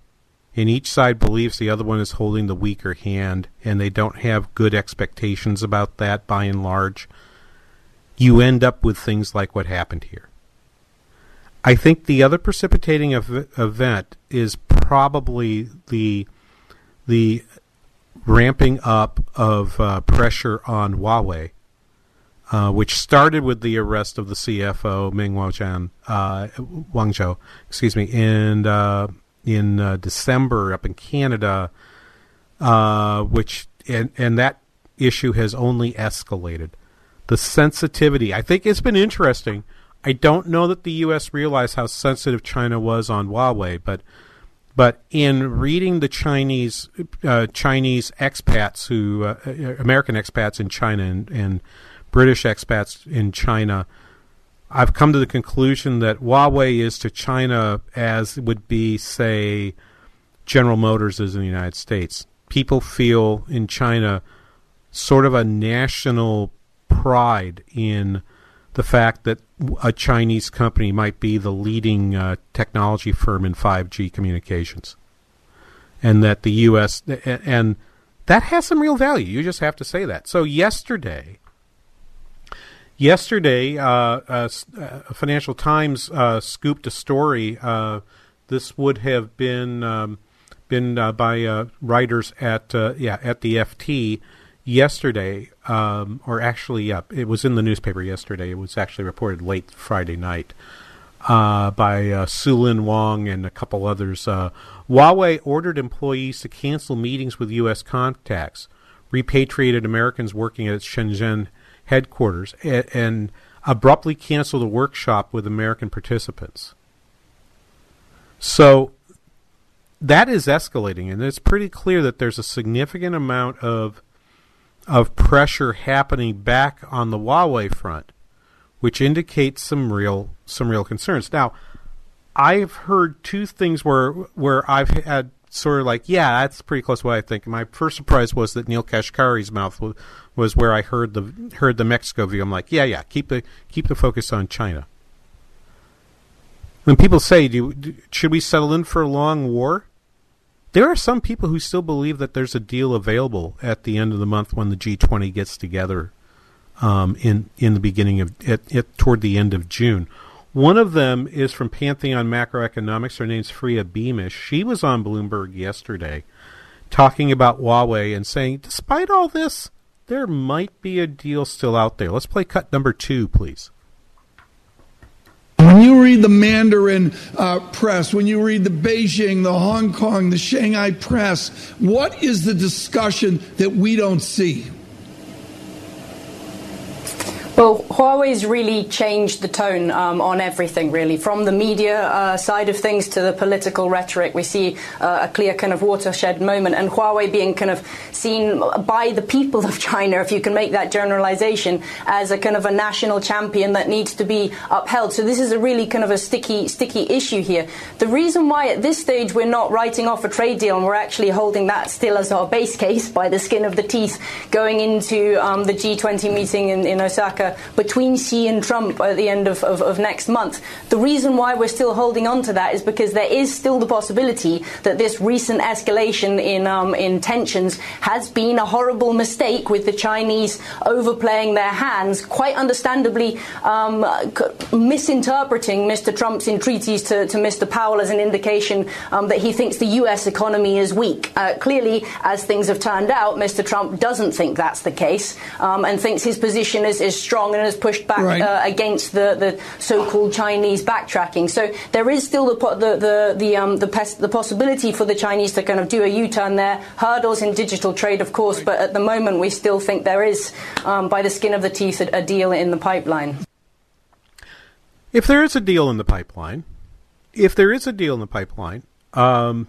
and 0.55 0.69
each 0.69 0.91
side 0.91 1.19
believes 1.19 1.59
the 1.59 1.71
other 1.71 1.85
one 1.85 2.01
is 2.01 2.13
holding 2.13 2.47
the 2.47 2.55
weaker 2.55 2.95
hand, 2.95 3.49
and 3.65 3.81
they 3.81 3.91
don't 3.91 4.19
have 4.19 4.55
good 4.55 4.75
expectations 4.75 5.63
about 5.63 5.99
that 5.99 6.27
by 6.27 6.45
and 6.45 6.63
large, 6.63 7.09
you 8.17 8.41
end 8.41 8.65
up 8.65 8.85
with 8.85 8.97
things 8.97 9.35
like 9.35 9.55
what 9.55 9.67
happened 9.67 10.05
here. 10.05 10.29
I 11.65 11.75
think 11.75 12.07
the 12.07 12.23
other 12.23 12.39
precipitating 12.39 13.13
ev- 13.13 13.49
event 13.59 14.17
is 14.31 14.55
probably 14.55 15.69
the 15.89 16.29
the 17.07 17.45
ramping 18.25 18.79
up 18.83 19.21
of 19.35 19.79
uh, 19.81 20.01
pressure 20.01 20.61
on 20.67 20.95
Huawei 20.95 21.51
uh, 22.53 22.71
which 22.71 22.95
started 22.95 23.43
with 23.43 23.61
the 23.61 23.77
arrest 23.77 24.19
of 24.19 24.29
the 24.29 24.35
CFO 24.35 25.13
Meng 25.13 25.35
Wanzhou, 25.35 25.91
uh, 26.07 26.49
Wangzhou, 26.95 27.37
excuse 27.69 27.97
me, 27.97 28.05
in 28.05 28.67
uh, 28.67 29.09
in 29.45 29.81
uh, 29.81 29.97
December 29.97 30.73
up 30.73 30.87
in 30.87 30.95
Canada, 30.95 31.71
uh, 32.61 33.23
which 33.25 33.67
and 33.89 34.11
and 34.17 34.39
that 34.39 34.61
issue 34.97 35.33
has 35.33 35.55
only 35.55 35.93
escalated. 35.95 36.71
The 37.27 37.37
sensitivity, 37.37 38.33
I 38.33 38.43
think, 38.43 38.65
it's 38.65 38.81
been 38.81 38.97
interesting. 38.97 39.65
I 40.05 40.13
don't 40.13 40.47
know 40.47 40.69
that 40.69 40.85
the 40.85 40.93
U.S. 40.93 41.35
realized 41.35 41.75
how 41.75 41.87
sensitive 41.87 42.45
China 42.45 42.79
was 42.79 43.11
on 43.11 43.27
Huawei, 43.27 43.81
but 43.83 44.03
but 44.77 45.03
in 45.11 45.59
reading 45.59 45.99
the 45.99 46.09
Chinese 46.09 46.89
uh, 47.25 47.49
Chinese 47.49 48.13
expats 48.21 48.87
who 48.87 49.25
American 49.81 50.15
expats 50.15 50.61
in 50.61 50.69
China 50.69 51.03
and, 51.03 51.29
and 51.31 51.61
British 52.11 52.45
expats 52.45 53.07
in 53.07 53.33
China. 53.33 53.87
I've 54.71 54.95
come 54.95 55.13
to 55.13 55.19
the 55.19 55.27
conclusion 55.27 56.01
that 56.01 56.19
Huawei 56.19 56.79
is 56.81 56.99
to 57.01 57.11
China 57.11 57.81
as 57.95 58.37
would 58.37 58.67
be, 58.69 58.99
say, 58.99 59.75
General 60.45 60.77
Motors 60.77 61.21
is 61.21 61.35
in 61.35 61.41
the 61.41 61.47
United 61.47 61.75
States. 61.75 62.27
People 62.49 62.81
feel 62.81 63.45
in 63.49 63.67
China 63.67 64.23
sort 64.91 65.27
of 65.27 65.35
a 65.35 65.45
national 65.45 66.53
pride 66.89 67.63
in 67.75 68.23
the 68.75 68.83
fact 68.83 69.25
that 69.25 69.41
a 69.83 69.93
Chinese 69.93 70.51
company 70.51 70.93
might 70.93 71.19
be 71.19 71.39
the 71.39 71.53
leading 71.53 72.15
uh, 72.15 72.37
technology 72.53 73.13
firm 73.13 73.45
in 73.45 73.55
5G 73.55 74.13
communications, 74.13 74.97
and 76.03 76.23
that 76.23 76.43
the 76.43 76.53
U.S. 76.53 77.03
and 77.07 77.77
that 78.27 78.45
has 78.45 78.67
some 78.67 78.81
real 78.81 78.97
value. 78.97 79.27
You 79.27 79.43
just 79.43 79.61
have 79.61 79.77
to 79.77 79.85
say 79.85 80.05
that. 80.05 80.29
So 80.29 80.43
yesterday, 80.43 81.39
yesterday, 82.97 83.79
uh, 83.79 83.87
uh, 83.89 84.49
uh 84.79 85.01
Financial 85.13 85.55
Times 85.55 86.11
uh, 86.11 86.41
scooped 86.41 86.87
a 86.87 86.91
story. 86.91 87.59
This 88.49 88.79
would 88.79 88.99
have 88.99 89.37
been 89.37 89.83
um, 89.83 90.19
been 90.69 90.95
by 90.95 91.67
writers 91.81 92.33
at 92.41 92.73
yeah 92.75 93.19
at 93.23 93.41
the 93.41 93.57
FT 93.57 94.21
yesterday, 94.67 95.49
um, 95.69 96.21
or 96.27 96.41
actually, 96.41 96.85
yeah, 96.85 97.03
it 97.11 97.29
was 97.29 97.45
in 97.45 97.55
the 97.55 97.63
newspaper 97.63 98.03
yesterday. 98.03 98.51
It 98.51 98.59
was 98.59 98.77
actually 98.77 99.05
reported 99.05 99.41
late 99.41 99.71
Friday 99.71 100.17
night 100.17 100.53
uh, 101.29 101.71
by 101.71 102.11
uh, 102.11 102.27
Su-Lin 102.27 102.85
Wang 102.85 103.29
and 103.29 103.47
a 103.47 103.51
couple 103.51 103.87
others. 103.87 104.29
Uh, 104.29 104.51
Huawei 104.91 105.41
ordered 105.45 105.79
employees 105.79 106.41
to 106.41 106.49
cancel 106.49 106.97
meetings 106.97 107.39
with 107.39 107.51
U.S. 107.51 107.83
contacts, 107.83 108.69
repatriated 109.11 109.85
Americans 109.85 110.35
working 110.35 110.69
at 110.69 110.75
its 110.75 110.87
Shenzhen 110.87 111.47
headquarters, 111.87 112.55
and, 112.63 112.85
and 112.95 113.33
abruptly 113.67 114.15
canceled 114.15 114.63
a 114.63 114.67
workshop 114.67 115.33
with 115.33 115.47
American 115.47 115.91
participants. 115.91 116.75
So 118.39 118.93
that 120.01 120.29
is 120.29 120.47
escalating, 120.47 121.11
and 121.11 121.23
it's 121.23 121.39
pretty 121.39 121.69
clear 121.69 122.03
that 122.03 122.19
there's 122.19 122.39
a 122.39 122.43
significant 122.43 123.15
amount 123.15 123.59
of 123.59 124.03
of 124.87 125.17
pressure 125.17 125.73
happening 125.73 126.37
back 126.37 126.79
on 126.93 127.11
the 127.11 127.19
Huawei 127.19 127.75
front, 127.75 128.13
which 128.79 129.01
indicates 129.01 129.63
some 129.63 129.93
real 129.93 130.31
some 130.45 130.69
real 130.69 130.85
concerns. 130.85 131.33
Now, 131.33 131.53
I've 132.37 132.73
heard 132.73 133.23
two 133.25 133.47
things 133.47 133.85
where 133.85 134.13
where 134.13 134.71
I've 134.71 134.91
had 134.91 135.31
sort 135.49 135.81
of 135.81 135.87
like, 135.87 136.09
yeah, 136.09 136.43
that's 136.43 136.61
pretty 136.63 136.83
close 136.83 137.01
to 137.01 137.07
what 137.07 137.17
I 137.17 137.21
think. 137.23 137.47
My 137.47 137.65
first 137.65 137.97
surprise 137.97 138.35
was 138.35 138.53
that 138.53 138.69
Neel 138.69 138.83
Kashkari's 138.83 139.51
mouth 139.51 139.81
was, 139.81 139.95
was 140.37 140.55
where 140.55 140.73
I 140.73 140.83
heard 140.83 141.15
the 141.15 141.57
heard 141.57 141.79
the 141.79 141.85
Mexico 141.85 142.27
view. 142.27 142.43
I'm 142.43 142.51
like, 142.51 142.71
yeah, 142.71 142.85
yeah, 142.85 143.03
keep 143.03 143.29
the 143.29 143.43
keep 143.69 143.89
the 143.89 143.95
focus 143.95 144.33
on 144.33 144.49
China. 144.49 144.87
When 146.85 146.97
people 146.97 147.19
say, 147.19 147.49
do, 147.49 147.73
do 147.73 147.95
should 148.13 148.31
we 148.31 148.39
settle 148.39 148.73
in 148.73 148.85
for 148.85 149.03
a 149.03 149.09
long 149.09 149.49
war? 149.49 149.87
There 150.73 150.87
are 150.87 150.95
some 150.95 151.21
people 151.21 151.49
who 151.49 151.59
still 151.59 151.83
believe 151.83 152.19
that 152.19 152.35
there's 152.35 152.55
a 152.55 152.61
deal 152.61 152.95
available 152.95 153.57
at 153.63 153.85
the 153.85 153.97
end 153.97 154.13
of 154.13 154.19
the 154.19 154.27
month 154.27 154.53
when 154.53 154.69
the 154.69 154.77
G20 154.77 155.33
gets 155.33 155.57
together 155.57 156.13
um, 156.83 157.17
in 157.21 157.49
in 157.57 157.75
the 157.75 157.81
beginning 157.81 158.21
of 158.21 158.33
it, 158.41 158.97
toward 158.99 159.23
the 159.23 159.39
end 159.39 159.55
of 159.55 159.69
June. 159.69 160.07
One 160.53 160.79
of 160.79 160.93
them 160.93 161.27
is 161.29 161.53
from 161.53 161.69
Pantheon 161.69 162.29
Macroeconomics. 162.29 163.19
Her 163.19 163.27
name's 163.27 163.51
Freya 163.51 163.85
Beamish. 163.85 164.35
She 164.35 164.65
was 164.65 164.85
on 164.85 165.05
Bloomberg 165.05 165.55
yesterday 165.55 166.25
talking 166.91 167.33
about 167.33 167.61
Huawei 167.61 168.17
and 168.17 168.27
saying, 168.27 168.59
despite 168.59 169.11
all 169.11 169.29
this, 169.29 169.71
there 170.07 170.27
might 170.27 170.81
be 170.81 171.01
a 171.01 171.07
deal 171.07 171.45
still 171.45 171.77
out 171.77 171.99
there. 171.99 172.11
Let's 172.11 172.27
play 172.27 172.45
cut 172.45 172.73
number 172.73 172.93
two, 172.93 173.29
please. 173.29 173.71
When 175.57 175.81
you 175.81 176.03
read 176.03 176.23
the 176.23 176.29
Mandarin 176.29 177.13
uh, 177.37 177.61
press, 177.71 178.15
when 178.15 178.27
you 178.27 178.43
read 178.43 178.65
the 178.65 178.71
Beijing, 178.71 179.43
the 179.43 179.59
Hong 179.59 179.93
Kong, 179.93 180.31
the 180.31 180.39
Shanghai 180.39 180.93
press, 180.93 181.49
what 181.79 182.23
is 182.23 182.45
the 182.45 182.55
discussion 182.55 183.43
that 183.57 183.73
we 183.73 183.97
don't 183.97 184.21
see? 184.21 184.67
Well, 187.57 187.79
Huawei's 187.85 188.45
really 188.45 188.85
changed 188.85 189.41
the 189.41 189.49
tone 189.49 189.91
um, 189.91 190.21
on 190.21 190.43
everything, 190.43 190.91
really, 190.91 191.17
from 191.17 191.47
the 191.47 191.53
media 191.53 192.03
uh, 192.03 192.37
side 192.37 192.69
of 192.69 192.77
things 192.77 193.09
to 193.09 193.23
the 193.23 193.33
political 193.33 193.89
rhetoric. 193.89 194.35
We 194.35 194.43
see 194.43 194.77
uh, 195.01 195.21
a 195.23 195.29
clear 195.29 195.55
kind 195.55 195.73
of 195.73 195.81
watershed 195.81 196.43
moment, 196.43 196.75
and 196.75 196.91
Huawei 196.91 197.33
being 197.33 197.55
kind 197.55 197.71
of 197.71 197.83
seen 198.13 198.63
by 198.85 199.13
the 199.13 199.23
people 199.23 199.65
of 199.65 199.79
China, 199.79 200.21
if 200.21 200.33
you 200.33 200.43
can 200.43 200.53
make 200.53 200.73
that 200.73 200.93
generalization, 200.93 201.83
as 202.05 202.31
a 202.31 202.37
kind 202.37 202.57
of 202.57 202.67
a 202.67 202.71
national 202.71 203.23
champion 203.23 203.73
that 203.73 203.89
needs 203.89 204.13
to 204.17 204.25
be 204.25 204.53
upheld. 204.71 205.15
So 205.15 205.25
this 205.25 205.41
is 205.41 205.51
a 205.51 205.59
really 205.59 205.87
kind 205.87 206.05
of 206.05 206.11
a 206.11 206.19
sticky, 206.19 206.69
sticky 206.69 207.09
issue 207.09 207.41
here. 207.41 207.67
The 208.01 208.07
reason 208.07 208.51
why 208.51 208.69
at 208.69 208.83
this 208.83 209.01
stage 209.01 209.33
we're 209.33 209.47
not 209.47 209.71
writing 209.71 210.09
off 210.09 210.27
a 210.27 210.29
trade 210.29 210.59
deal 210.59 210.77
and 210.77 210.85
we're 210.85 210.95
actually 210.95 211.31
holding 211.31 211.69
that 211.69 211.89
still 211.89 212.19
as 212.19 212.31
our 212.33 212.47
base 212.47 212.77
case 212.77 213.09
by 213.09 213.31
the 213.31 213.39
skin 213.39 213.65
of 213.65 213.77
the 213.77 213.83
teeth 213.83 214.21
going 214.51 214.81
into 214.81 215.43
um, 215.43 215.65
the 215.65 215.73
G20 215.73 216.35
meeting 216.35 216.69
in, 216.69 216.87
in 216.87 217.01
Osaka 217.01 217.46
between 217.77 218.17
Xi 218.17 218.49
and 218.49 218.63
Trump 218.63 219.01
at 219.01 219.17
the 219.17 219.29
end 219.29 219.47
of, 219.49 219.63
of, 219.63 219.83
of 219.83 219.99
next 219.99 220.29
month. 220.29 220.63
The 220.89 220.97
reason 220.97 221.37
why 221.37 221.55
we're 221.55 221.69
still 221.69 221.95
holding 221.95 222.27
on 222.27 222.43
to 222.45 222.53
that 222.55 222.75
is 222.75 222.83
because 222.83 223.13
there 223.13 223.31
is 223.31 223.55
still 223.55 223.79
the 223.79 223.87
possibility 223.87 224.65
that 224.83 224.99
this 224.99 225.21
recent 225.21 225.61
escalation 225.61 226.41
in, 226.43 226.67
um, 226.67 226.95
in 226.95 227.21
tensions 227.21 227.79
has 228.01 228.29
been 228.31 228.59
a 228.59 228.65
horrible 228.65 229.13
mistake 229.13 229.71
with 229.71 229.85
the 229.87 229.93
Chinese 229.93 230.61
overplaying 230.85 231.55
their 231.55 231.71
hands, 231.71 232.25
quite 232.25 232.57
understandably 232.57 233.39
um, 233.63 234.01
misinterpreting 234.73 235.89
Mr. 235.89 236.17
Trump's 236.17 236.49
entreaties 236.49 237.03
to, 237.05 237.27
to 237.27 237.37
Mr. 237.37 237.69
Powell 237.69 238.01
as 238.01 238.11
an 238.11 238.21
indication 238.21 238.89
um, 239.13 239.29
that 239.29 239.39
he 239.39 239.53
thinks 239.53 239.77
the 239.77 239.97
U.S. 240.01 240.27
economy 240.27 240.79
is 240.79 240.93
weak. 240.95 241.33
Uh, 241.37 241.55
clearly, 241.59 242.05
as 242.23 242.45
things 242.45 242.69
have 242.69 242.81
turned 242.81 243.11
out, 243.11 243.37
Mr. 243.37 243.65
Trump 243.65 244.01
doesn't 244.01 244.33
think 244.33 244.57
that's 244.57 244.83
the 244.83 244.93
case 244.93 245.37
um, 245.61 245.85
and 245.85 246.01
thinks 246.01 246.23
his 246.23 246.39
position 246.39 246.85
is, 246.85 247.01
is 247.01 247.21
strong 247.21 247.36
strong 247.37 247.55
and 247.55 247.63
has 247.63 247.77
pushed 247.77 248.07
back 248.07 248.21
right. 248.21 248.41
uh, 248.41 248.63
against 248.65 249.13
the, 249.13 249.37
the 249.39 249.61
so-called 249.79 250.33
Chinese 250.33 250.83
backtracking. 250.83 251.51
So 251.51 251.71
there 251.93 252.09
is 252.09 252.27
still 252.27 252.47
the 252.47 252.77
the 252.77 252.97
the 252.97 253.35
the, 253.37 253.57
um, 253.59 253.77
the, 253.77 253.89
pes- 253.89 254.15
the, 254.15 254.29
possibility 254.29 254.91
for 254.91 255.05
the 255.05 255.15
Chinese 255.15 255.53
to 255.53 255.63
kind 255.63 255.79
of 255.79 255.89
do 255.89 256.03
a 256.03 256.07
U-turn 256.07 256.57
there. 256.57 256.77
Hurdles 256.97 257.43
in 257.43 257.53
digital 257.53 257.93
trade, 257.93 258.23
of 258.23 258.33
course, 258.33 258.57
right. 258.59 258.67
but 258.67 258.81
at 258.81 258.95
the 258.95 259.01
moment 259.01 259.39
we 259.39 259.51
still 259.51 259.81
think 259.81 260.05
there 260.05 260.25
is, 260.25 260.51
um, 260.87 261.11
by 261.11 261.21
the 261.21 261.29
skin 261.29 261.53
of 261.53 261.61
the 261.61 261.69
teeth, 261.69 262.01
a, 262.01 262.09
a 262.17 262.23
deal 262.23 262.53
in 262.53 262.71
the 262.71 262.79
pipeline. 262.79 263.37
If 265.13 265.27
there 265.27 265.45
is 265.45 265.55
a 265.55 265.61
deal 265.61 265.91
in 265.91 265.99
the 265.99 266.05
pipeline, 266.05 266.65
if 267.35 267.55
there 267.55 267.71
is 267.71 267.87
a 267.87 267.93
deal 267.93 268.15
in 268.15 268.21
the 268.21 268.27
pipeline, 268.27 268.83
um, 269.13 269.69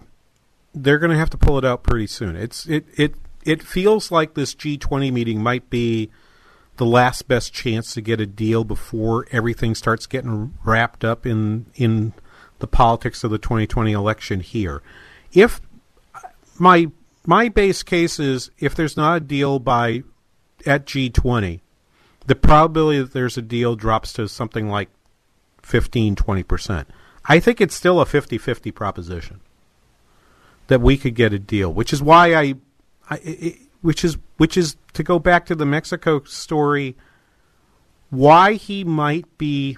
they're 0.74 0.98
going 0.98 1.12
to 1.12 1.18
have 1.18 1.30
to 1.30 1.38
pull 1.38 1.58
it 1.58 1.66
out 1.66 1.82
pretty 1.82 2.06
soon. 2.06 2.34
It's 2.34 2.64
it 2.64 2.86
it 2.96 3.14
it 3.44 3.62
feels 3.62 4.10
like 4.10 4.32
this 4.32 4.54
G20 4.54 5.12
meeting 5.12 5.42
might 5.42 5.68
be 5.68 6.08
the 6.78 6.86
last 6.86 7.28
best 7.28 7.52
chance 7.52 7.92
to 7.94 8.00
get 8.00 8.20
a 8.20 8.26
deal 8.26 8.64
before 8.64 9.26
everything 9.30 9.74
starts 9.74 10.06
getting 10.06 10.54
wrapped 10.64 11.04
up 11.04 11.26
in 11.26 11.66
in 11.74 12.14
the 12.60 12.66
politics 12.66 13.22
of 13.22 13.30
the 13.30 13.38
2020 13.38 13.92
election 13.92 14.40
here. 14.40 14.82
If 15.32 15.60
my 16.58 16.90
my 17.26 17.48
base 17.48 17.82
case 17.82 18.18
is 18.18 18.50
if 18.58 18.74
there's 18.74 18.96
not 18.96 19.16
a 19.16 19.20
deal 19.20 19.58
by 19.58 20.02
at 20.66 20.86
G20, 20.86 21.60
the 22.26 22.34
probability 22.34 23.00
that 23.00 23.12
there's 23.12 23.36
a 23.36 23.42
deal 23.42 23.76
drops 23.76 24.12
to 24.14 24.28
something 24.28 24.68
like 24.68 24.88
15 25.62 26.16
20%. 26.16 26.86
I 27.26 27.40
think 27.40 27.60
it's 27.60 27.74
still 27.74 28.00
a 28.00 28.06
50-50 28.06 28.74
proposition 28.74 29.40
that 30.68 30.80
we 30.80 30.96
could 30.96 31.14
get 31.14 31.32
a 31.32 31.38
deal, 31.38 31.72
which 31.72 31.92
is 31.92 32.02
why 32.02 32.34
I, 32.34 32.54
I 33.10 33.16
it, 33.22 33.58
which 33.82 34.04
is 34.04 34.18
which 34.36 34.56
is 34.56 34.76
to 34.94 35.02
go 35.02 35.18
back 35.18 35.46
to 35.46 35.54
the 35.54 35.66
Mexico 35.66 36.22
story, 36.24 36.96
why 38.10 38.54
he 38.54 38.84
might 38.84 39.26
be 39.38 39.76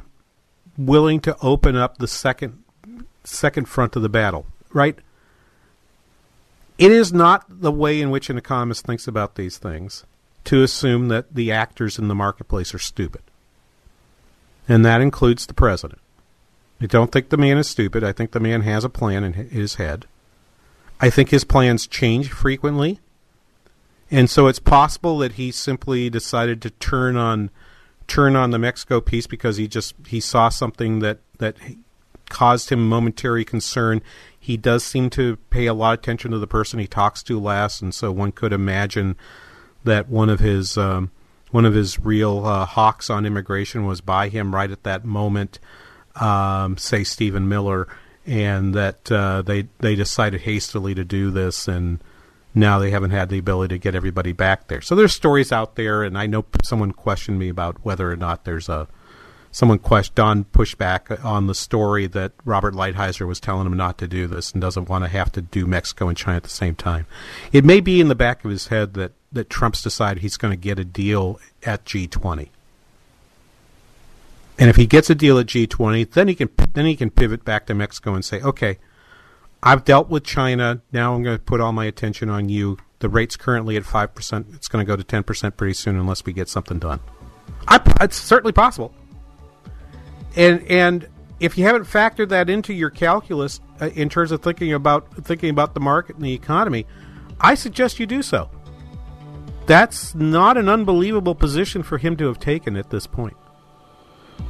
willing 0.76 1.20
to 1.20 1.36
open 1.42 1.76
up 1.76 1.98
the 1.98 2.08
second 2.08 2.62
second 3.24 3.68
front 3.68 3.96
of 3.96 4.02
the 4.02 4.08
battle, 4.08 4.46
right? 4.72 4.98
It 6.78 6.90
is 6.90 7.12
not 7.12 7.44
the 7.48 7.72
way 7.72 8.00
in 8.00 8.10
which 8.10 8.30
an 8.30 8.38
economist 8.38 8.86
thinks 8.86 9.06
about 9.06 9.34
these 9.34 9.58
things 9.58 10.04
to 10.44 10.62
assume 10.62 11.08
that 11.08 11.34
the 11.34 11.52
actors 11.52 11.98
in 11.98 12.08
the 12.08 12.14
marketplace 12.14 12.72
are 12.72 12.78
stupid. 12.78 13.20
And 14.66 14.84
that 14.84 15.02
includes 15.02 15.46
the 15.46 15.54
president. 15.54 16.00
I 16.80 16.86
don't 16.86 17.12
think 17.12 17.28
the 17.28 17.36
man 17.36 17.58
is 17.58 17.68
stupid. 17.68 18.02
I 18.02 18.12
think 18.12 18.30
the 18.30 18.40
man 18.40 18.62
has 18.62 18.84
a 18.84 18.88
plan 18.88 19.24
in 19.24 19.34
his 19.34 19.74
head. 19.74 20.06
I 21.00 21.10
think 21.10 21.28
his 21.28 21.44
plans 21.44 21.86
change 21.86 22.30
frequently. 22.30 23.00
And 24.10 24.28
so 24.28 24.48
it's 24.48 24.58
possible 24.58 25.18
that 25.18 25.32
he 25.32 25.52
simply 25.52 26.10
decided 26.10 26.60
to 26.62 26.70
turn 26.70 27.16
on 27.16 27.50
turn 28.06 28.34
on 28.34 28.50
the 28.50 28.58
Mexico 28.58 29.00
piece 29.00 29.28
because 29.28 29.56
he 29.56 29.68
just 29.68 29.94
he 30.06 30.20
saw 30.20 30.48
something 30.48 30.98
that 30.98 31.20
that 31.38 31.56
caused 32.28 32.70
him 32.70 32.88
momentary 32.88 33.44
concern. 33.44 34.02
He 34.38 34.56
does 34.56 34.82
seem 34.82 35.10
to 35.10 35.36
pay 35.50 35.66
a 35.66 35.74
lot 35.74 35.92
of 35.92 36.00
attention 36.00 36.30
to 36.32 36.38
the 36.38 36.46
person 36.46 36.80
he 36.80 36.86
talks 36.86 37.22
to 37.24 37.38
last, 37.38 37.82
and 37.82 37.94
so 37.94 38.10
one 38.10 38.32
could 38.32 38.52
imagine 38.52 39.16
that 39.84 40.08
one 40.08 40.28
of 40.28 40.40
his 40.40 40.76
um, 40.76 41.10
one 41.50 41.64
of 41.64 41.74
his 41.74 42.00
real 42.00 42.44
uh, 42.44 42.64
hawks 42.64 43.10
on 43.10 43.26
immigration 43.26 43.86
was 43.86 44.00
by 44.00 44.28
him 44.28 44.54
right 44.54 44.70
at 44.70 44.82
that 44.82 45.04
moment, 45.04 45.58
um, 46.16 46.76
say 46.78 47.04
Stephen 47.04 47.48
Miller, 47.48 47.86
and 48.26 48.74
that 48.74 49.10
uh, 49.12 49.42
they 49.42 49.68
they 49.78 49.94
decided 49.94 50.40
hastily 50.42 50.94
to 50.94 51.04
do 51.04 51.30
this, 51.30 51.68
and 51.68 52.02
now 52.54 52.78
they 52.78 52.90
haven't 52.90 53.10
had 53.10 53.28
the 53.28 53.38
ability 53.38 53.74
to 53.74 53.78
get 53.78 53.94
everybody 53.94 54.32
back 54.32 54.68
there. 54.68 54.80
So 54.80 54.94
there's 54.94 55.12
stories 55.12 55.52
out 55.52 55.76
there, 55.76 56.02
and 56.02 56.18
I 56.18 56.26
know 56.26 56.44
someone 56.64 56.92
questioned 56.92 57.38
me 57.38 57.48
about 57.48 57.84
whether 57.84 58.10
or 58.10 58.16
not 58.16 58.44
there's 58.44 58.68
a 58.68 58.88
someone 59.52 59.78
questioned 59.78 60.14
Don 60.14 60.44
pushed 60.44 60.78
back 60.78 61.24
on 61.24 61.46
the 61.46 61.54
story 61.54 62.06
that 62.06 62.32
Robert 62.44 62.74
Lighthizer 62.74 63.26
was 63.26 63.40
telling 63.40 63.66
him 63.66 63.76
not 63.76 63.98
to 63.98 64.06
do 64.06 64.26
this 64.26 64.52
and 64.52 64.60
doesn't 64.60 64.88
want 64.88 65.04
to 65.04 65.08
have 65.08 65.32
to 65.32 65.42
do 65.42 65.66
Mexico 65.66 66.08
and 66.08 66.16
China 66.16 66.36
at 66.36 66.44
the 66.44 66.48
same 66.48 66.74
time. 66.74 67.06
It 67.52 67.64
may 67.64 67.80
be 67.80 68.00
in 68.00 68.08
the 68.08 68.14
back 68.14 68.44
of 68.44 68.50
his 68.50 68.68
head 68.68 68.94
that 68.94 69.12
that 69.32 69.48
Trump's 69.48 69.82
decided 69.82 70.22
he's 70.22 70.36
going 70.36 70.52
to 70.52 70.56
get 70.56 70.78
a 70.78 70.84
deal 70.84 71.38
at 71.64 71.84
G20. 71.84 72.48
And 74.58 74.68
if 74.68 74.76
he 74.76 74.86
gets 74.86 75.08
a 75.08 75.14
deal 75.14 75.38
at 75.38 75.46
G20, 75.46 76.10
then 76.10 76.28
he 76.28 76.34
can 76.34 76.50
then 76.74 76.86
he 76.86 76.96
can 76.96 77.10
pivot 77.10 77.44
back 77.44 77.66
to 77.66 77.74
Mexico 77.74 78.14
and 78.14 78.24
say, 78.24 78.40
"Okay, 78.40 78.78
I've 79.62 79.84
dealt 79.84 80.08
with 80.08 80.24
China. 80.24 80.80
Now 80.92 81.14
I'm 81.14 81.22
going 81.22 81.36
to 81.36 81.42
put 81.42 81.60
all 81.60 81.72
my 81.72 81.84
attention 81.84 82.28
on 82.28 82.48
you. 82.48 82.78
The 83.00 83.08
rate's 83.08 83.36
currently 83.36 83.76
at 83.76 83.84
five 83.84 84.14
percent. 84.14 84.46
It's 84.52 84.68
going 84.68 84.84
to 84.84 84.90
go 84.90 84.96
to 84.96 85.04
ten 85.04 85.22
percent 85.22 85.56
pretty 85.56 85.74
soon 85.74 85.96
unless 85.96 86.24
we 86.24 86.32
get 86.32 86.48
something 86.48 86.78
done." 86.78 87.00
I, 87.68 87.80
it's 88.00 88.16
certainly 88.16 88.52
possible. 88.52 88.94
And 90.36 90.66
and 90.68 91.08
if 91.40 91.56
you 91.56 91.64
haven't 91.64 91.84
factored 91.84 92.28
that 92.28 92.50
into 92.50 92.72
your 92.72 92.90
calculus 92.90 93.60
uh, 93.80 93.86
in 93.88 94.08
terms 94.08 94.30
of 94.30 94.42
thinking 94.42 94.72
about 94.72 95.12
thinking 95.24 95.50
about 95.50 95.74
the 95.74 95.80
market 95.80 96.16
and 96.16 96.24
the 96.24 96.34
economy, 96.34 96.86
I 97.40 97.54
suggest 97.54 97.98
you 97.98 98.06
do 98.06 98.22
so. 98.22 98.50
That's 99.66 100.14
not 100.14 100.56
an 100.56 100.68
unbelievable 100.68 101.34
position 101.34 101.82
for 101.82 101.98
him 101.98 102.16
to 102.16 102.26
have 102.26 102.38
taken 102.38 102.76
at 102.76 102.90
this 102.90 103.06
point. 103.06 103.36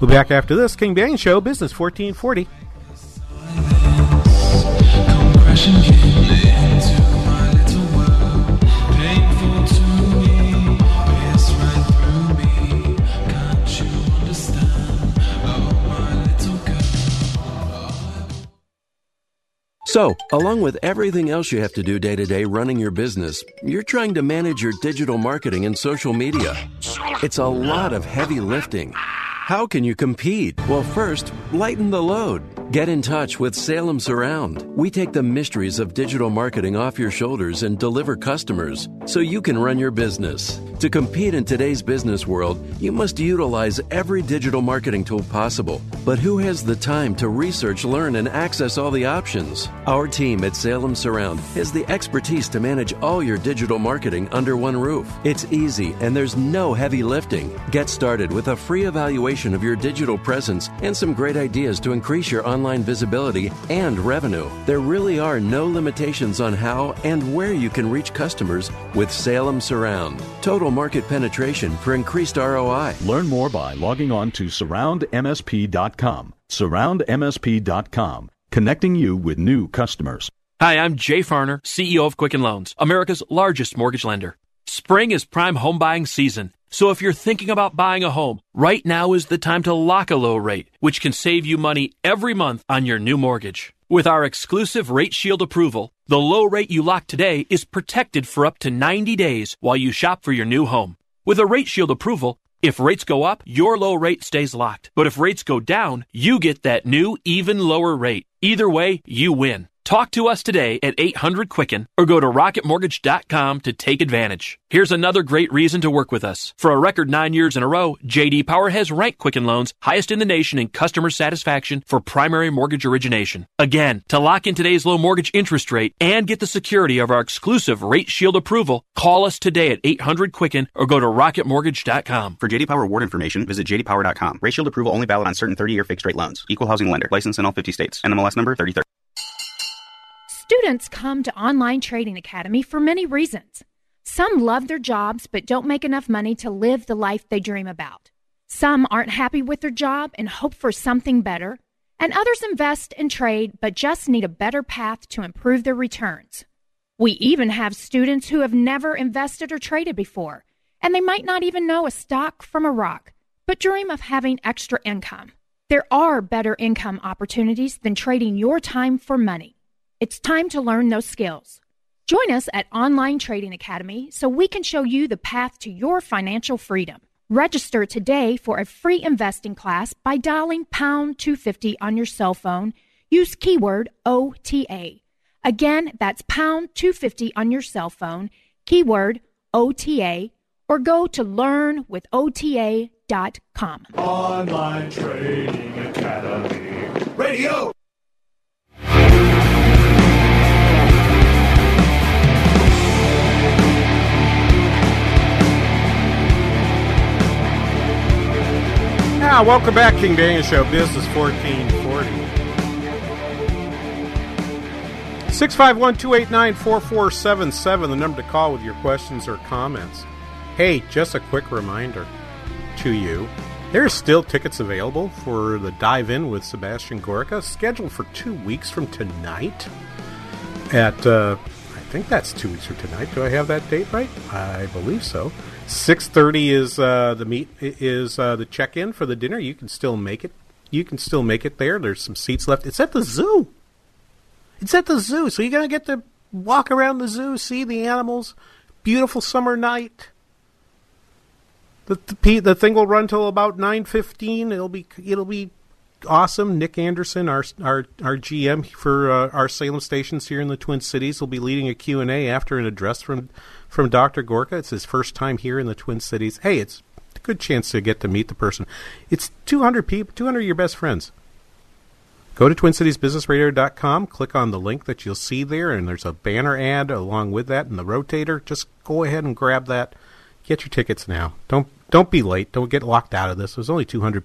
We'll 0.01 0.09
be 0.09 0.15
back 0.15 0.31
after 0.31 0.55
this. 0.55 0.77
King 0.77 0.95
Banaian 0.95 1.19
Show, 1.19 1.41
Business 1.41 1.79
1440. 1.79 2.49
So, 19.87 20.17
along 20.33 20.63
with 20.63 20.79
everything 20.83 21.29
else 21.29 21.53
you 21.53 21.61
have 21.61 21.73
to 21.73 21.83
do 21.83 21.99
day 21.99 22.17
to 22.17 22.25
day 22.25 22.45
running 22.45 22.79
your 22.79 22.93
business, 22.93 23.45
you're 23.63 23.83
trying 23.83 24.15
to 24.15 24.23
manage 24.23 24.63
your 24.63 24.73
digital 24.81 25.19
marketing 25.19 25.67
and 25.67 25.77
social 25.77 26.15
media. 26.15 26.57
It's 27.23 27.39
a 27.39 27.45
lot 27.45 27.93
of 27.93 28.05
heavy 28.05 28.41
lifting. 28.41 28.95
How 29.51 29.67
can 29.67 29.83
you 29.83 29.97
compete? 29.97 30.57
Well, 30.69 30.85
first, 30.85 31.33
lighten 31.51 31.91
the 31.91 32.01
load. 32.01 32.71
Get 32.71 32.89
in 32.89 33.03
touch 33.03 33.41
with 33.41 33.57
Salem 33.57 33.99
Surround. 33.99 34.63
We 34.77 34.93
take 34.93 35.13
the 35.13 35.25
mysteries 35.25 35.81
of 35.81 35.93
digital 35.93 36.31
marketing 36.31 36.77
off 36.77 37.01
your 37.01 37.11
shoulders 37.11 37.65
and 37.65 37.77
deliver 37.77 38.15
customers 38.15 38.89
so 39.07 39.19
you 39.19 39.43
can 39.43 39.59
run 39.59 39.77
your 39.77 39.91
business. 39.91 40.61
To 40.79 40.89
compete 40.89 41.35
in 41.35 41.45
today's 41.45 41.83
business 41.83 42.29
world, 42.29 42.65
you 42.81 42.93
must 42.93 43.19
utilize 43.19 43.81
every 43.91 44.23
digital 44.23 44.63
marketing 44.63 45.05
tool 45.05 45.25
possible. 45.25 45.83
But 46.07 46.21
who 46.21 46.39
has 46.39 46.65
the 46.65 46.77
time 46.77 47.17
to 47.17 47.29
research, 47.29 47.85
learn, 47.85 48.17
and 48.17 48.29
access 48.29 48.79
all 48.79 48.93
the 48.93 49.05
options? 49.05 49.69
Our 49.87 50.07
team 50.07 50.45
at 50.45 50.55
Salem 50.55 50.95
Surround 50.95 51.41
has 51.55 51.73
the 51.73 51.85
expertise 51.91 52.49
to 52.51 52.61
manage 52.61 52.95
all 53.03 53.21
your 53.21 53.37
digital 53.37 53.81
marketing 53.81 54.29
under 54.31 54.57
one 54.57 54.79
roof. 54.79 55.13
It's 55.25 55.45
easy 55.53 55.93
and 56.01 56.17
there's 56.17 56.37
no 56.37 56.73
heavy 56.73 57.03
lifting. 57.03 57.53
Get 57.73 57.89
started 57.91 58.33
with 58.33 58.49
a 58.49 58.57
free 58.57 58.85
evaluation 58.85 59.40
of 59.47 59.63
your 59.63 59.77
digital 59.77 60.19
presence 60.19 60.69
and 60.83 60.97
some 60.97 61.15
great 61.15 61.37
ideas 61.37 61.81
to 61.81 61.93
increase 61.93 62.31
your 62.31 62.47
online 62.47 62.83
visibility 62.83 63.51
and 63.71 63.99
revenue. 63.99 64.51
There 64.67 64.81
really 64.81 65.19
are 65.19 65.41
no 65.41 65.67
limitations 65.67 66.41
on 66.41 66.53
how 66.53 66.93
and 67.05 67.35
where 67.35 67.53
you 67.53 67.71
can 67.71 67.91
reach 67.91 68.13
customers 68.13 68.71
with 68.95 69.11
Salem 69.11 69.61
Surround. 69.61 70.23
Total 70.43 70.71
market 70.71 71.09
penetration 71.09 71.77
for 71.79 71.95
increased 71.95 72.37
ROI. 72.37 72.95
Learn 73.05 73.27
more 73.27 73.49
by 73.49 73.75
logging 73.75 74.13
on 74.13 74.31
to 74.33 74.45
surroundmsp.com. 74.45 76.35
Surroundmsp.com, 76.51 78.31
connecting 78.51 78.95
you 78.95 79.17
with 79.17 79.39
new 79.39 79.69
customers. 79.69 80.31
Hi, 80.61 80.77
I'm 80.79 80.97
Jay 80.97 81.21
Farner, 81.21 81.63
CEO 81.63 82.07
of 82.07 82.19
Quicken 82.19 82.43
Loans, 82.43 82.75
America's 82.77 83.23
largest 83.31 83.79
mortgage 83.79 84.05
lender. 84.05 84.37
Spring 84.67 85.11
is 85.11 85.25
prime 85.25 85.57
home 85.57 85.79
buying 85.79 86.05
season. 86.05 86.53
So 86.73 86.91
if 86.91 87.03
you're 87.03 87.13
thinking 87.13 87.51
about 87.51 87.75
buying 87.75 88.05
a 88.05 88.13
home, 88.13 88.41
right 88.55 88.87
now 88.87 89.13
is 89.13 89.27
the 89.27 89.39
time 89.39 89.65
to 89.65 89.75
lock 89.75 90.13
a 90.13 90.17
low 90.17 90.37
rate, 90.37 90.69
which 90.79 91.01
can 91.01 91.13
save 91.13 91.45
you 91.45 91.59
money 91.59 91.93
every 92.05 92.33
month 92.33 92.65
on 92.69 92.87
your 92.87 93.01
new 93.01 93.19
mortgage. 93.19 93.75
With 93.89 94.07
our 94.07 94.25
exclusive 94.25 94.89
Rate 94.89 95.13
Shield 95.13 95.43
approval, 95.43 95.93
the 96.07 96.21
low 96.21 96.45
rate 96.45 96.71
you 96.71 96.81
lock 96.83 97.09
today 97.09 97.45
is 97.51 97.65
protected 97.65 98.29
for 98.29 98.47
up 98.47 98.61
to 98.61 98.71
90 98.71 99.17
days 99.17 99.57
while 99.59 99.77
you 99.77 99.91
shop 99.91 100.23
for 100.23 100.31
your 100.31 100.47
new 100.47 100.65
home. 100.65 100.97
With 101.25 101.41
a 101.41 101.47
Rate 101.47 101.67
Shield 101.67 101.91
approval, 101.91 102.39
if 102.63 102.79
rates 102.79 103.03
go 103.03 103.25
up, 103.25 103.43
your 103.45 103.77
low 103.77 103.95
rate 103.95 104.23
stays 104.23 104.55
locked. 104.55 104.93
But 104.95 105.09
if 105.09 105.19
rates 105.19 105.43
go 105.43 105.59
down, 105.59 106.05
you 106.13 106.39
get 106.39 106.63
that 106.63 106.87
new, 106.87 107.17
even 107.25 107.59
lower 107.59 107.97
rate. 107.97 108.27
Either 108.43 108.71
way, 108.71 109.03
you 109.05 109.33
win. 109.33 109.67
Talk 109.91 110.13
to 110.13 110.29
us 110.29 110.45
today 110.45 110.79
at 110.85 110.95
800 110.99 111.49
Quicken 111.49 111.89
or 111.99 112.07
go 112.07 112.21
to 112.21 112.27
rocketmortgage.com 112.29 113.61
to 113.63 113.73
take 113.73 114.01
advantage. 114.01 114.61
Here's 114.71 114.93
another 114.93 115.25
great 115.25 115.53
reason 115.53 115.81
to 115.81 115.91
work 115.91 116.13
with 116.13 116.23
us. 116.23 116.55
For 116.57 116.71
a 116.71 116.79
record 116.79 117.11
nine 117.11 117.35
years 117.35 117.57
in 117.57 117.65
a 117.65 117.67
row, 117.67 117.97
JD 118.07 118.47
Power 118.47 118.69
has 118.71 118.93
ranked 118.93 119.19
Quicken 119.19 119.47
Loans 119.47 119.75
highest 119.83 120.13
in 120.13 120.21
the 120.21 120.25
nation 120.25 120.61
in 120.61 120.69
customer 120.69 121.11
satisfaction 121.11 121.83
for 121.89 121.99
primary 121.99 122.51
mortgage 122.51 122.87
origination. 122.87 123.49
Again, 123.59 124.05
to 124.07 124.21
lock 124.21 124.47
in 124.47 124.55
today's 124.55 124.87
low 124.87 124.97
mortgage 124.97 125.33
interest 125.35 125.73
rate 125.73 125.93
and 126.01 126.25
get 126.25 126.39
the 126.39 126.47
security 126.47 127.01
of 127.01 127.11
our 127.11 127.19
exclusive 127.19 127.83
Rate 127.83 128.11
Shield 128.11 128.37
approval, 128.37 128.85
call 128.95 129.25
us 129.25 129.41
today 129.41 129.73
at 129.73 129.81
800 129.83 130.31
Quicken 130.31 130.69
or 130.73 130.87
go 130.87 131.01
to 131.01 131.07
rocketmortgage.com. 131.07 132.37
For 132.37 132.49
JD 132.49 132.69
Power 132.69 132.85
award 132.85 133.03
information, 133.03 133.45
visit 133.45 133.67
jdpower.com. 133.67 134.39
Rate 134.41 134.55
Shield 134.55 134.69
approval 134.69 134.93
only 134.93 135.07
valid 135.07 135.27
on 135.27 135.35
certain 135.35 135.57
30-year 135.57 135.83
fixed 135.83 136.07
rate 136.07 136.15
loans. 136.15 136.47
Equal 136.49 136.69
housing 136.69 136.89
lender. 136.93 137.09
License 137.11 137.41
in 137.41 137.45
all 137.45 137.51
50 137.51 137.73
states. 137.73 138.01
NMLS 138.03 138.37
number 138.37 138.55
3030. 138.55 138.85
Students 140.51 140.89
come 140.89 141.23
to 141.23 141.41
Online 141.41 141.81
Trading 141.81 142.17
Academy 142.17 142.61
for 142.61 142.81
many 142.81 143.07
reasons. 143.07 143.63
Some 144.03 144.41
love 144.41 144.67
their 144.67 144.81
jobs 144.81 145.29
but 145.29 145.47
don't 145.47 145.65
make 145.65 145.85
enough 145.85 146.09
money 146.09 146.35
to 146.35 146.51
live 146.51 146.87
the 146.87 146.97
life 146.97 147.29
they 147.29 147.39
dream 147.39 147.69
about. 147.69 148.11
Some 148.49 148.85
aren't 148.91 149.11
happy 149.11 149.43
with 149.43 149.61
their 149.61 149.71
job 149.71 150.11
and 150.17 150.29
hope 150.29 150.53
for 150.53 150.73
something 150.73 151.23
better. 151.23 151.61
And 152.01 152.13
others 152.13 152.43
invest 152.43 152.93
and 152.99 153.09
trade 153.09 153.61
but 153.61 153.77
just 153.77 154.09
need 154.09 154.25
a 154.25 154.29
better 154.29 154.65
path 154.65 155.09
to 155.11 155.23
improve 155.23 155.63
their 155.63 155.77
returns. 155.77 156.45
We 156.99 157.13
even 157.13 157.51
have 157.51 157.77
students 157.77 158.31
who 158.31 158.41
have 158.41 158.53
never 158.53 158.97
invested 158.97 159.53
or 159.53 159.61
traded 159.61 159.95
before, 159.95 160.45
and 160.83 160.93
they 160.93 161.01
might 161.01 161.25
not 161.25 161.45
even 161.45 161.65
know 161.65 161.87
a 161.87 161.93
stock 161.93 162.43
from 162.43 162.67
a 162.67 162.73
rock, 162.73 163.13
but 163.47 163.61
dream 163.61 163.89
of 163.89 164.01
having 164.01 164.41
extra 164.43 164.81
income. 164.85 165.31
There 165.69 165.87
are 165.93 166.21
better 166.21 166.57
income 166.59 166.99
opportunities 167.05 167.79
than 167.79 167.95
trading 167.95 168.35
your 168.35 168.59
time 168.59 168.99
for 168.99 169.17
money. 169.17 169.60
It's 170.01 170.19
time 170.19 170.49
to 170.49 170.61
learn 170.63 170.89
those 170.89 171.05
skills. 171.05 171.61
Join 172.07 172.31
us 172.31 172.49
at 172.55 172.65
Online 172.73 173.19
Trading 173.19 173.53
Academy 173.53 174.11
so 174.11 174.31
we 174.31 174.49
can 174.49 174.63
show 174.63 174.83
you 174.83 175.07
the 175.07 175.19
path 175.19 175.59
to 175.59 175.71
your 175.71 176.01
financial 176.01 176.57
freedom. 176.57 177.03
Register 177.29 177.85
today 177.85 178.39
for 178.39 178.57
a 178.57 178.65
free 178.65 179.03
investing 179.03 179.55
class 179.55 179.93
by 179.93 180.17
dialing 180.17 180.65
pound 180.65 181.19
250 181.19 181.79
on 181.83 181.99
your 181.99 182.07
cell 182.07 182.33
phone. 182.33 182.73
Use 183.11 183.35
keyword 183.35 183.91
OTA. 184.07 185.01
Again, 185.45 185.93
that's 186.01 186.23
pound 186.23 186.71
250 186.75 187.37
on 187.37 187.51
your 187.51 187.61
cell 187.61 187.91
phone, 187.91 188.31
keyword 188.65 189.21
OTA, 189.53 190.31
or 190.67 190.79
go 190.79 191.07
to 191.09 191.23
learnwithota.com. 191.23 193.87
Online 193.99 194.91
Trading 194.91 195.79
Academy. 195.79 197.05
Radio! 197.17 197.75
Yeah, 209.31 209.43
welcome 209.43 209.77
back, 209.77 209.95
King 209.95 210.17
Banaian 210.17 210.43
Show, 210.43 210.65
Business 210.73 211.07
1440. 211.15 212.11
651 215.33 215.97
289 215.97 216.55
4477, 216.55 217.91
the 217.91 217.97
number 217.97 218.21
to 218.21 218.29
call 218.29 218.53
with 218.53 218.63
your 218.63 218.75
questions 218.83 219.29
or 219.29 219.37
comments. 219.47 220.05
Hey, 220.57 220.83
just 220.91 221.15
a 221.15 221.21
quick 221.21 221.53
reminder 221.53 222.09
to 222.79 222.91
you 222.91 223.29
there 223.71 223.85
are 223.85 223.89
still 223.89 224.25
tickets 224.25 224.59
available 224.59 225.11
for 225.11 225.59
the 225.59 225.71
Dive 225.71 226.11
In 226.11 226.29
with 226.29 226.43
Sebastian 226.43 226.99
Gorka, 226.99 227.41
scheduled 227.41 227.93
for 227.93 228.03
two 228.13 228.35
weeks 228.35 228.69
from 228.69 228.89
tonight 228.89 229.69
at, 230.73 231.07
uh, 231.07 231.37
think 231.91 232.09
that's 232.09 232.33
two 232.33 232.49
weeks 232.51 232.67
from 232.67 232.77
tonight. 232.77 233.09
Do 233.15 233.25
I 233.25 233.29
have 233.31 233.49
that 233.49 233.69
date 233.69 233.93
right? 233.93 234.09
I 234.33 234.67
believe 234.67 235.03
so. 235.03 235.33
Six 235.67 236.07
thirty 236.07 236.51
is 236.51 236.79
uh, 236.79 237.15
the 237.15 237.25
meet 237.25 237.49
is 237.61 238.19
uh, 238.19 238.37
the 238.37 238.47
check 238.47 238.77
in 238.77 238.93
for 238.93 239.07
the 239.07 239.17
dinner. 239.17 239.39
You 239.39 239.55
can 239.55 239.69
still 239.69 239.97
make 239.97 240.25
it. 240.25 240.33
You 240.71 240.85
can 240.85 240.99
still 240.99 241.25
make 241.25 241.45
it 241.45 241.59
there. 241.59 241.79
There's 241.79 242.01
some 242.01 242.15
seats 242.15 242.47
left. 242.47 242.65
It's 242.65 242.79
at 242.79 242.93
the 242.93 243.03
zoo. 243.03 243.49
It's 244.61 244.73
at 244.73 244.87
the 244.87 245.01
zoo, 245.01 245.31
so 245.31 245.43
you're 245.43 245.51
gonna 245.51 245.69
get 245.69 245.87
to 245.87 246.03
walk 246.33 246.71
around 246.71 246.99
the 246.99 247.09
zoo, 247.09 247.37
see 247.37 247.65
the 247.65 247.87
animals. 247.87 248.35
Beautiful 248.85 249.21
summer 249.21 249.57
night. 249.57 250.11
The 251.87 251.99
the, 252.23 252.39
the 252.39 252.55
thing 252.55 252.75
will 252.75 252.87
run 252.87 253.09
till 253.09 253.27
about 253.27 253.59
nine 253.59 253.85
fifteen. 253.85 254.53
It'll 254.53 254.69
be 254.69 254.87
it'll 255.05 255.25
be 255.25 255.51
awesome. 256.07 256.59
Nick 256.59 256.79
Anderson, 256.79 257.29
our 257.29 257.45
our 257.63 257.87
our 258.03 258.17
GM 258.17 258.67
for 258.67 259.11
uh, 259.11 259.29
our 259.31 259.49
Salem 259.49 259.81
stations 259.81 260.29
here 260.29 260.41
in 260.41 260.49
the 260.49 260.57
Twin 260.57 260.81
Cities, 260.81 261.21
will 261.21 261.29
be 261.29 261.39
leading 261.39 261.69
a 261.69 261.75
Q 261.75 262.01
and 262.01 262.11
A 262.11 262.29
after 262.29 262.59
an 262.59 262.67
address 262.67 263.03
from 263.03 263.29
from 263.69 263.89
Dr. 263.89 264.23
Gorka. 264.23 264.57
It's 264.57 264.71
his 264.71 264.85
first 264.85 265.15
time 265.15 265.39
here 265.39 265.59
in 265.59 265.67
the 265.67 265.75
Twin 265.75 266.01
Cities. 266.01 266.39
Hey, 266.43 266.59
it's 266.59 266.83
a 267.15 267.19
good 267.21 267.41
chance 267.41 267.71
to 267.71 267.81
get 267.81 268.01
to 268.01 268.09
meet 268.09 268.29
the 268.29 268.35
person. 268.35 268.67
It's 269.11 269.31
200 269.47 269.87
people, 269.87 270.13
200 270.15 270.41
of 270.41 270.47
your 270.47 270.55
best 270.55 270.77
friends. 270.77 271.13
Go 272.35 272.49
to 272.49 272.55
TwinCitiesBusinessRadio.com, 272.55 274.07
click 274.07 274.35
on 274.35 274.51
the 274.51 274.61
link 274.61 274.87
that 274.87 275.05
you'll 275.05 275.15
see 275.15 275.45
there, 275.45 275.73
and 275.73 275.87
there's 275.87 276.07
a 276.07 276.15
banner 276.15 276.59
ad 276.59 276.91
along 276.91 277.33
with 277.33 277.49
that 277.49 277.67
and 277.67 277.79
the 277.79 277.85
rotator. 277.85 278.43
Just 278.45 278.67
go 278.85 279.05
ahead 279.05 279.25
and 279.25 279.37
grab 279.37 279.67
that. 279.67 279.95
Get 280.45 280.63
your 280.63 280.71
tickets 280.71 281.07
now. 281.07 281.35
Don't 281.49 281.69
don't 281.91 282.11
be 282.11 282.23
late. 282.23 282.53
Don't 282.53 282.71
get 282.71 282.83
locked 282.83 283.15
out 283.15 283.31
of 283.31 283.37
this. 283.37 283.57
There's 283.57 283.69
only 283.69 283.85
200 283.85 284.25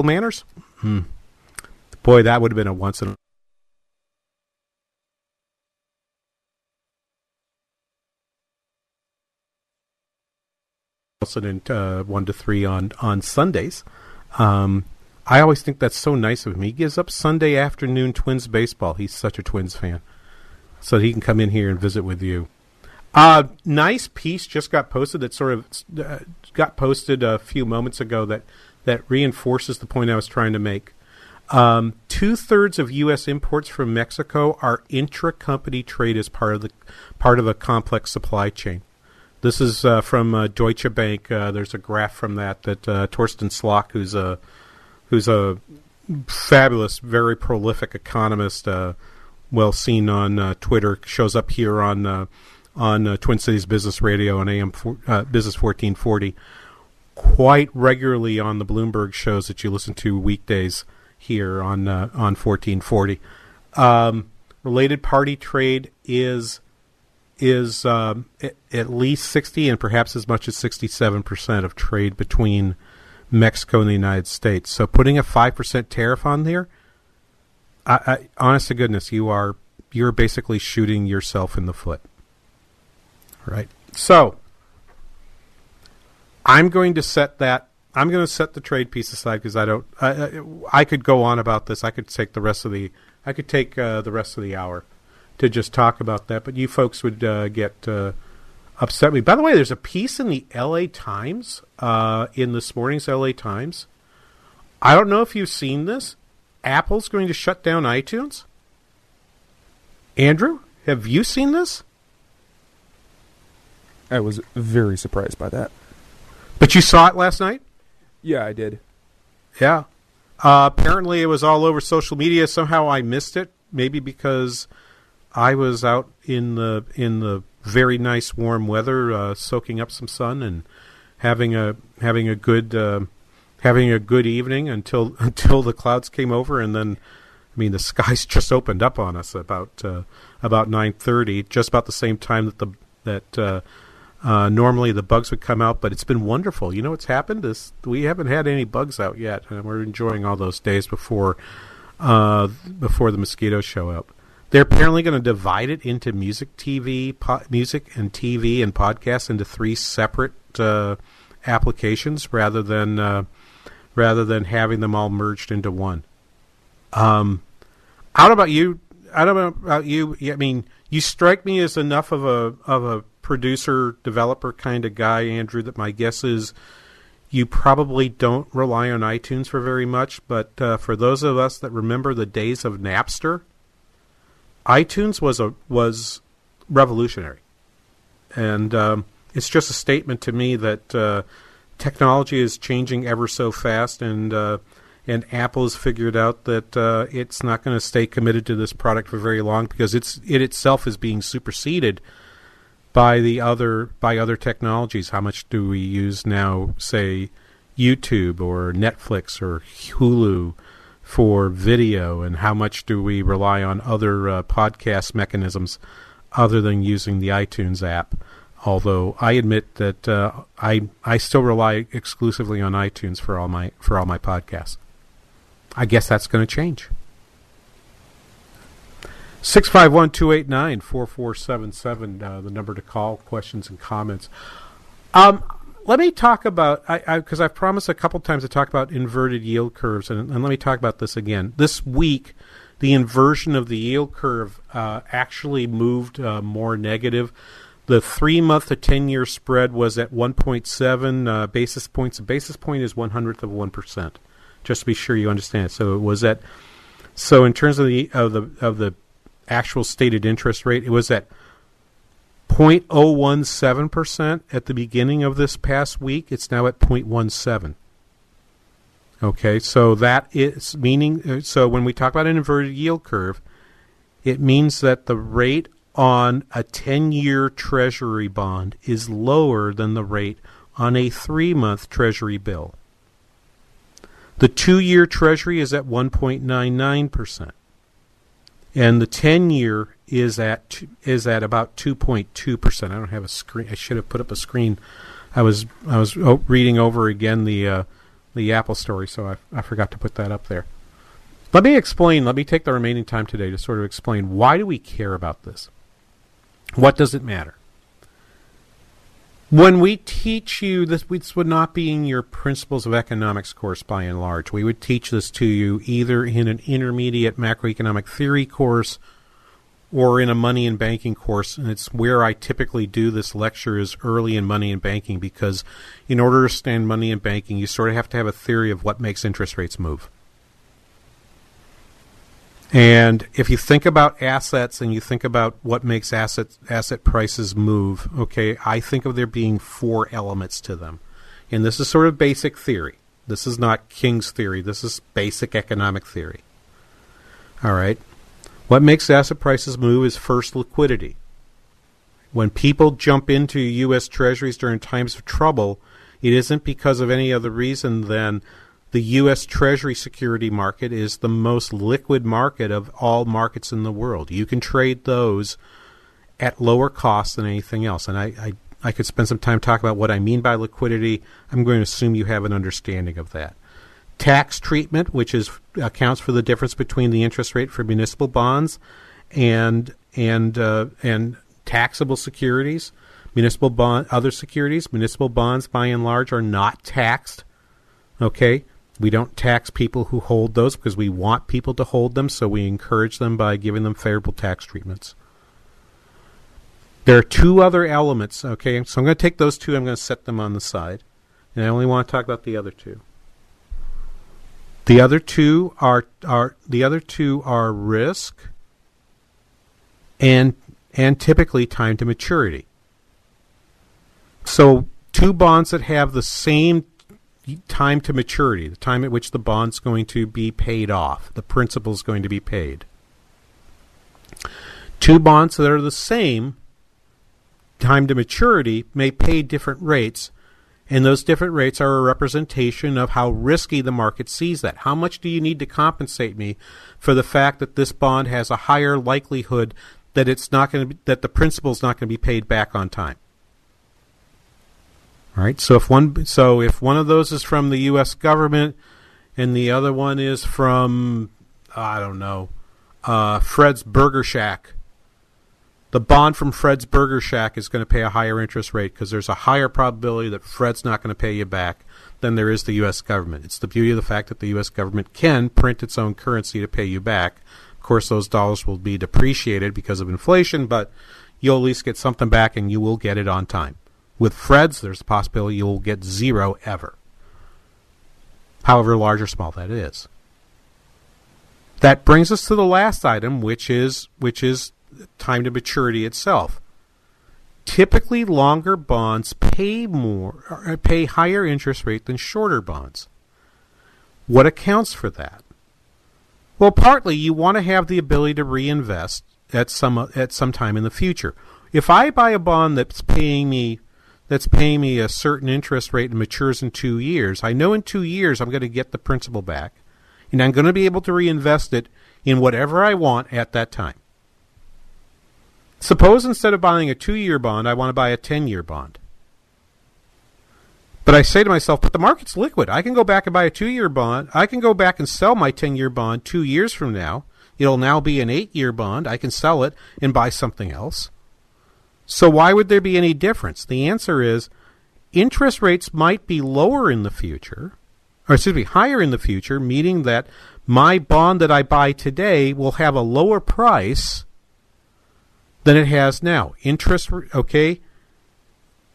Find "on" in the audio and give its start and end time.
12.64-12.92, 13.00-13.22, 50.08-50.38, 51.82-52.28, 52.76-53.16, 58.40-58.58, 61.62-61.86, 62.14-62.34, 76.24-76.44, 91.22-91.38, 139.00-139.16, 178.90-179.00, 213.62-213.80, 222.60-222.72, 275.94-276.44, 280.76-280.96, 400.38-400.52, 442.74-442.88, 473.28-473.44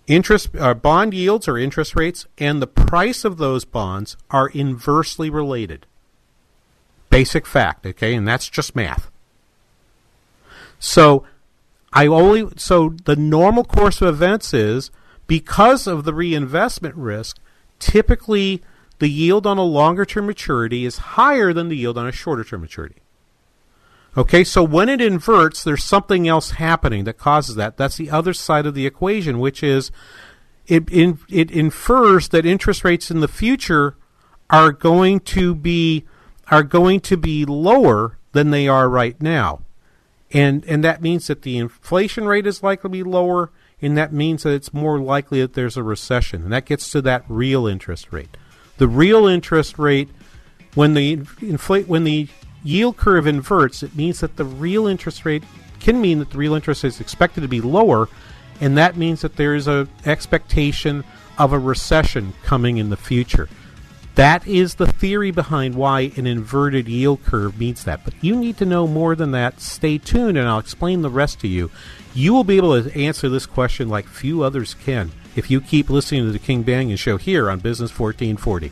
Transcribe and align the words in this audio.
interest 0.05 0.55
uh, 0.57 0.73
bond 0.73 1.13
yields 1.13 1.47
or 1.47 1.57
interest 1.57 1.95
rates 1.95 2.25
and 2.37 2.61
the 2.61 2.67
price 2.67 3.25
of 3.25 3.37
those 3.37 3.65
bonds 3.65 4.17
are 4.31 4.49
inversely 4.49 5.29
related. 5.29 5.85
Basic 7.09 7.45
fact, 7.45 7.85
okay, 7.85 8.13
and 8.13 8.27
that's 8.27 8.49
just 8.49 8.75
math. 8.75 9.09
So 10.79 11.25
I 11.93 12.07
only 12.07 12.49
so 12.57 12.95
the 13.05 13.15
normal 13.15 13.63
course 13.63 14.01
of 14.01 14.07
events 14.07 14.53
is 14.53 14.91
because 15.25 15.88
of 15.88 16.03
the 16.03 16.13
reinvestment 16.13 16.95
risk, 16.95 17.39
typically 17.79 18.61
the 18.99 19.09
yield 19.09 19.45
on 19.45 19.57
a 19.57 19.63
longer 19.63 20.05
term 20.05 20.27
maturity 20.27 20.85
is 20.85 20.97
higher 20.97 21.53
than 21.53 21.69
the 21.69 21.77
yield 21.77 21.97
on 21.97 22.07
a 22.07 22.11
shorter 22.11 22.43
term 22.43 22.61
maturity. 22.61 23.01
Okay, 24.17 24.43
so 24.43 24.63
when 24.63 24.89
it 24.89 24.99
inverts, 24.99 25.63
there's 25.63 25.83
something 25.83 26.27
else 26.27 26.51
happening 26.51 27.03
that 27.03 27.19
causes 27.19 27.55
that. 27.55 27.77
That's 27.77 27.97
the 27.97 28.09
other 28.09 28.33
side 28.33 28.65
of 28.65 28.73
the 28.73 28.88
equation, 28.88 29.38
which 29.38 29.61
is 29.61 29.91
it 30.65 30.89
in, 30.89 31.19
it 31.29 31.51
infers 31.51 32.29
that 32.29 32.45
interest 32.45 32.83
rates 32.83 33.11
in 33.11 33.19
the 33.19 33.27
future 33.27 33.95
are 34.49 34.71
going 34.71 35.19
to 35.19 35.53
be 35.53 36.05
are 36.49 36.63
going 36.63 36.99
to 37.01 37.17
be 37.17 37.45
lower 37.45 38.17
than 38.31 38.49
they 38.49 38.67
are 38.67 38.89
right 38.89 39.21
now. 39.21 39.61
And 40.34 40.65
and 40.65 40.84
that 40.84 41.01
means 41.01 41.28
that 41.28 41.43
the 41.43 41.57
inflation 41.57 42.25
rate 42.25 42.45
is 42.45 42.61
likely 42.61 42.89
to 42.89 42.89
be 42.89 43.03
lower 43.03 43.51
and 43.82 43.97
that 43.97 44.11
means 44.11 44.43
that 44.43 44.53
it's 44.53 44.73
more 44.73 44.99
likely 44.99 45.41
that 45.41 45.53
there's 45.53 45.78
a 45.78 45.84
recession. 45.84 46.43
And 46.43 46.51
that 46.51 46.65
gets 46.65 46.89
to 46.91 47.01
that 47.03 47.23
real 47.28 47.67
interest 47.67 48.11
rate. 48.11 48.36
The 48.78 48.88
real 48.88 49.28
interest 49.28 49.78
rate 49.78 50.09
when 50.73 50.93
the 50.93 51.13
inflate 51.41 51.88
when 51.88 52.03
the 52.03 52.28
yield 52.63 52.97
curve 52.97 53.25
inverts, 53.25 53.82
it 53.82 53.95
means 53.95 54.19
that 54.19 54.36
the 54.36 54.45
real 54.45 54.86
interest 54.86 55.25
rate 55.25 55.43
can 55.80 55.99
mean 55.99 56.19
that 56.19 56.32
the 56.32 56.38
real 56.38 56.53
interest 56.53 56.84
is 56.84 56.99
expected 56.99 57.41
to 57.41 57.47
be 57.47 57.61
lower, 57.61 58.09
and 58.61 58.78
that 58.78 58.95
means 58.95 59.21
that 59.21 59.38
there 59.38 59.55
is 59.55 59.67
an 59.67 59.89
expectation 60.05 61.03
of 61.38 61.53
a 61.53 61.59
recession 61.59 62.34
coming 62.43 62.78
in 62.78 62.89
the 62.89 62.97
future. 62.97 63.49
That 64.18 64.47
is 64.47 64.74
the 64.74 64.88
theory 64.88 65.30
behind 65.30 65.76
why 65.76 66.11
an 66.15 66.26
inverted 66.26 66.88
yield 66.88 67.24
curve 67.24 67.59
means 67.59 67.84
that. 67.84 68.03
But 68.03 68.15
you 68.20 68.36
need 68.36 68.57
to 68.57 68.65
know 68.65 68.88
more 68.88 69.15
than 69.15 69.30
that. 69.34 69.61
Stay 69.61 69.99
tuned, 69.99 70.39
and 70.39 70.47
I'll 70.47 70.57
explain 70.57 71.03
the 71.03 71.09
rest 71.11 71.39
to 71.41 71.47
you. 71.47 71.70
You 72.15 72.34
will 72.34 72.43
be 72.43 72.57
able 72.57 72.82
to 72.82 72.99
answer 72.99 73.30
this 73.30 73.45
question 73.45 73.89
like 73.89 74.07
few 74.07 74.41
others 74.41 74.74
can 74.74 75.11
if 75.36 75.51
you 75.51 75.61
keep 75.61 75.91
listening 75.91 76.26
to 76.26 76.32
the 76.32 76.39
King 76.39 76.63
Banaian 76.63 76.97
Show 76.97 77.18
here 77.18 77.47
on 77.47 77.59
Business 77.59 77.91
1440. 77.91 78.72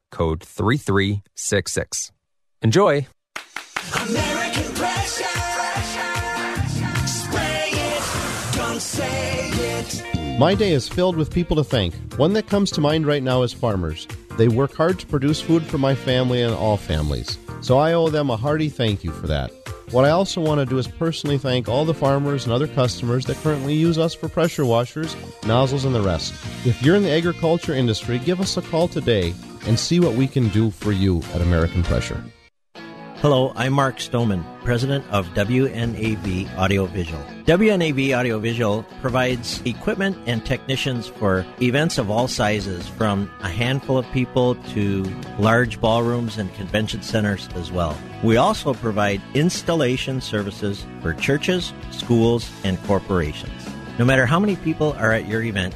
code 0.11 0.43
3366. 0.43 2.11
Enjoy. 2.61 3.07
American 3.95 4.73
pressure. 4.75 5.23
Spray 7.07 7.69
it, 7.71 8.55
don't 8.55 8.79
say 8.79 9.49
it. 9.49 10.39
My 10.39 10.53
day 10.55 10.71
is 10.73 10.87
filled 10.87 11.15
with 11.15 11.33
people 11.33 11.55
to 11.57 11.63
thank. 11.63 11.93
One 12.17 12.33
that 12.33 12.47
comes 12.47 12.71
to 12.71 12.81
mind 12.81 13.05
right 13.07 13.23
now 13.23 13.41
is 13.43 13.53
farmers. 13.53 14.07
They 14.37 14.47
work 14.47 14.73
hard 14.75 14.99
to 14.99 15.05
produce 15.07 15.41
food 15.41 15.63
for 15.63 15.77
my 15.77 15.95
family 15.95 16.41
and 16.41 16.53
all 16.53 16.77
families. 16.77 17.37
So 17.61 17.77
I 17.77 17.93
owe 17.93 18.09
them 18.09 18.29
a 18.29 18.37
hearty 18.37 18.69
thank 18.69 19.03
you 19.03 19.11
for 19.11 19.27
that. 19.27 19.51
What 19.91 20.05
I 20.05 20.11
also 20.11 20.39
want 20.39 20.59
to 20.59 20.65
do 20.65 20.77
is 20.77 20.87
personally 20.87 21.37
thank 21.37 21.67
all 21.67 21.83
the 21.83 21.93
farmers 21.93 22.45
and 22.45 22.53
other 22.53 22.67
customers 22.67 23.25
that 23.25 23.35
currently 23.37 23.73
use 23.73 23.97
us 23.97 24.13
for 24.13 24.29
pressure 24.29 24.65
washers, 24.65 25.17
nozzles, 25.45 25.83
and 25.83 25.93
the 25.93 26.01
rest. 26.01 26.33
If 26.65 26.81
you're 26.81 26.95
in 26.95 27.03
the 27.03 27.11
agriculture 27.11 27.73
industry, 27.73 28.17
give 28.19 28.39
us 28.39 28.55
a 28.55 28.61
call 28.61 28.87
today 28.87 29.33
and 29.67 29.77
see 29.77 29.99
what 29.99 30.15
we 30.15 30.27
can 30.27 30.47
do 30.49 30.71
for 30.71 30.93
you 30.93 31.21
at 31.33 31.41
American 31.41 31.83
Pressure. 31.83 32.23
Hello, 33.21 33.53
I'm 33.55 33.73
Mark 33.73 33.99
Stoneman, 33.99 34.43
president 34.63 35.05
of 35.11 35.27
WNAV 35.35 36.57
Audiovisual. 36.57 37.21
WNAV 37.45 38.17
Audiovisual 38.17 38.81
provides 38.99 39.61
equipment 39.61 40.17
and 40.25 40.43
technicians 40.43 41.05
for 41.05 41.45
events 41.61 41.99
of 41.99 42.09
all 42.09 42.27
sizes, 42.27 42.87
from 42.87 43.31
a 43.41 43.47
handful 43.47 43.99
of 43.99 44.11
people 44.11 44.55
to 44.73 45.03
large 45.37 45.79
ballrooms 45.79 46.39
and 46.39 46.51
convention 46.55 47.03
centers 47.03 47.47
as 47.53 47.71
well. 47.71 47.95
We 48.23 48.37
also 48.37 48.73
provide 48.73 49.21
installation 49.35 50.19
services 50.19 50.83
for 51.03 51.13
churches, 51.13 51.73
schools, 51.91 52.49
and 52.63 52.83
corporations. 52.85 53.69
No 53.99 54.05
matter 54.05 54.25
how 54.25 54.39
many 54.39 54.55
people 54.55 54.93
are 54.93 55.11
at 55.11 55.27
your 55.27 55.43
event, 55.43 55.75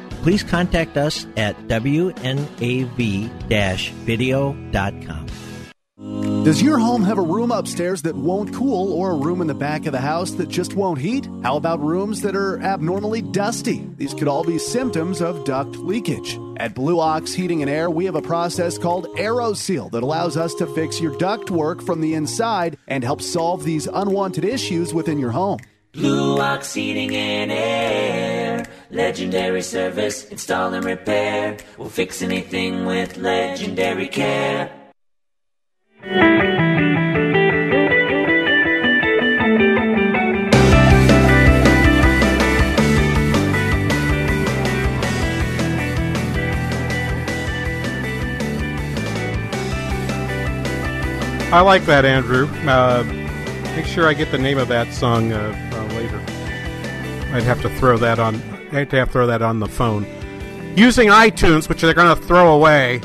Please 0.21 0.43
contact 0.43 0.97
us 0.97 1.25
at 1.35 1.57
wnav-video.com. 1.67 2.47
Does 6.43 6.61
your 6.63 6.79
home 6.79 7.03
have 7.03 7.19
a 7.19 7.21
room 7.21 7.51
upstairs 7.51 8.01
that 8.01 8.15
won't 8.15 8.53
cool 8.55 8.93
or 8.93 9.11
a 9.11 9.15
room 9.15 9.41
in 9.41 9.47
the 9.47 9.53
back 9.53 9.85
of 9.85 9.91
the 9.91 10.01
house 10.01 10.31
that 10.31 10.49
just 10.49 10.73
won't 10.73 10.97
heat? 10.97 11.29
How 11.43 11.55
about 11.55 11.79
rooms 11.79 12.21
that 12.21 12.35
are 12.35 12.59
abnormally 12.61 13.21
dusty? 13.21 13.87
These 13.97 14.15
could 14.15 14.27
all 14.27 14.43
be 14.43 14.57
symptoms 14.57 15.21
of 15.21 15.43
duct 15.45 15.75
leakage. 15.75 16.39
At 16.57 16.73
Blue 16.73 16.99
Ox 16.99 17.33
Heating 17.33 17.61
and 17.61 17.69
Air, 17.69 17.91
we 17.91 18.05
have 18.05 18.15
a 18.15 18.21
process 18.21 18.79
called 18.79 19.05
AeroSeal 19.17 19.91
that 19.91 20.01
allows 20.01 20.35
us 20.37 20.55
to 20.55 20.65
fix 20.65 20.99
your 20.99 21.15
duct 21.17 21.51
work 21.51 21.83
from 21.83 22.01
the 22.01 22.15
inside 22.15 22.77
and 22.87 23.03
help 23.03 23.21
solve 23.21 23.63
these 23.63 23.85
unwanted 23.85 24.43
issues 24.43 24.95
within 24.95 25.19
your 25.19 25.31
home. 25.31 25.59
Blue 25.91 26.39
Ox 26.39 26.73
Heating 26.73 27.15
and 27.15 27.51
Air. 27.51 28.40
Legendary 28.91 29.61
service, 29.61 30.25
install 30.25 30.73
and 30.73 30.83
repair. 30.83 31.55
We'll 31.77 31.87
fix 31.87 32.21
anything 32.21 32.85
with 32.85 33.15
legendary 33.15 34.07
care. 34.07 34.69
I 51.53 51.61
like 51.61 51.85
that, 51.85 52.03
Andrew. 52.03 52.47
Uh, 52.67 53.03
make 53.75 53.85
sure 53.85 54.07
I 54.07 54.13
get 54.13 54.31
the 54.31 54.37
name 54.37 54.57
of 54.57 54.67
that 54.67 54.93
song 54.93 55.31
uh, 55.31 55.69
uh, 55.73 55.83
later. 55.95 56.17
I'd 57.33 57.43
have 57.43 57.61
to 57.61 57.69
throw 57.77 57.97
that 57.97 58.19
on. 58.19 58.50
I'd 58.71 58.91
have 58.91 59.07
to 59.07 59.11
throw 59.11 59.27
that 59.27 59.41
on 59.41 59.59
the 59.59 59.67
phone 59.67 60.05
using 60.75 61.09
iTunes, 61.09 61.67
which 61.67 61.81
they're 61.81 61.93
going 61.93 62.15
to 62.15 62.21
throw 62.23 62.53
away. 62.53 63.01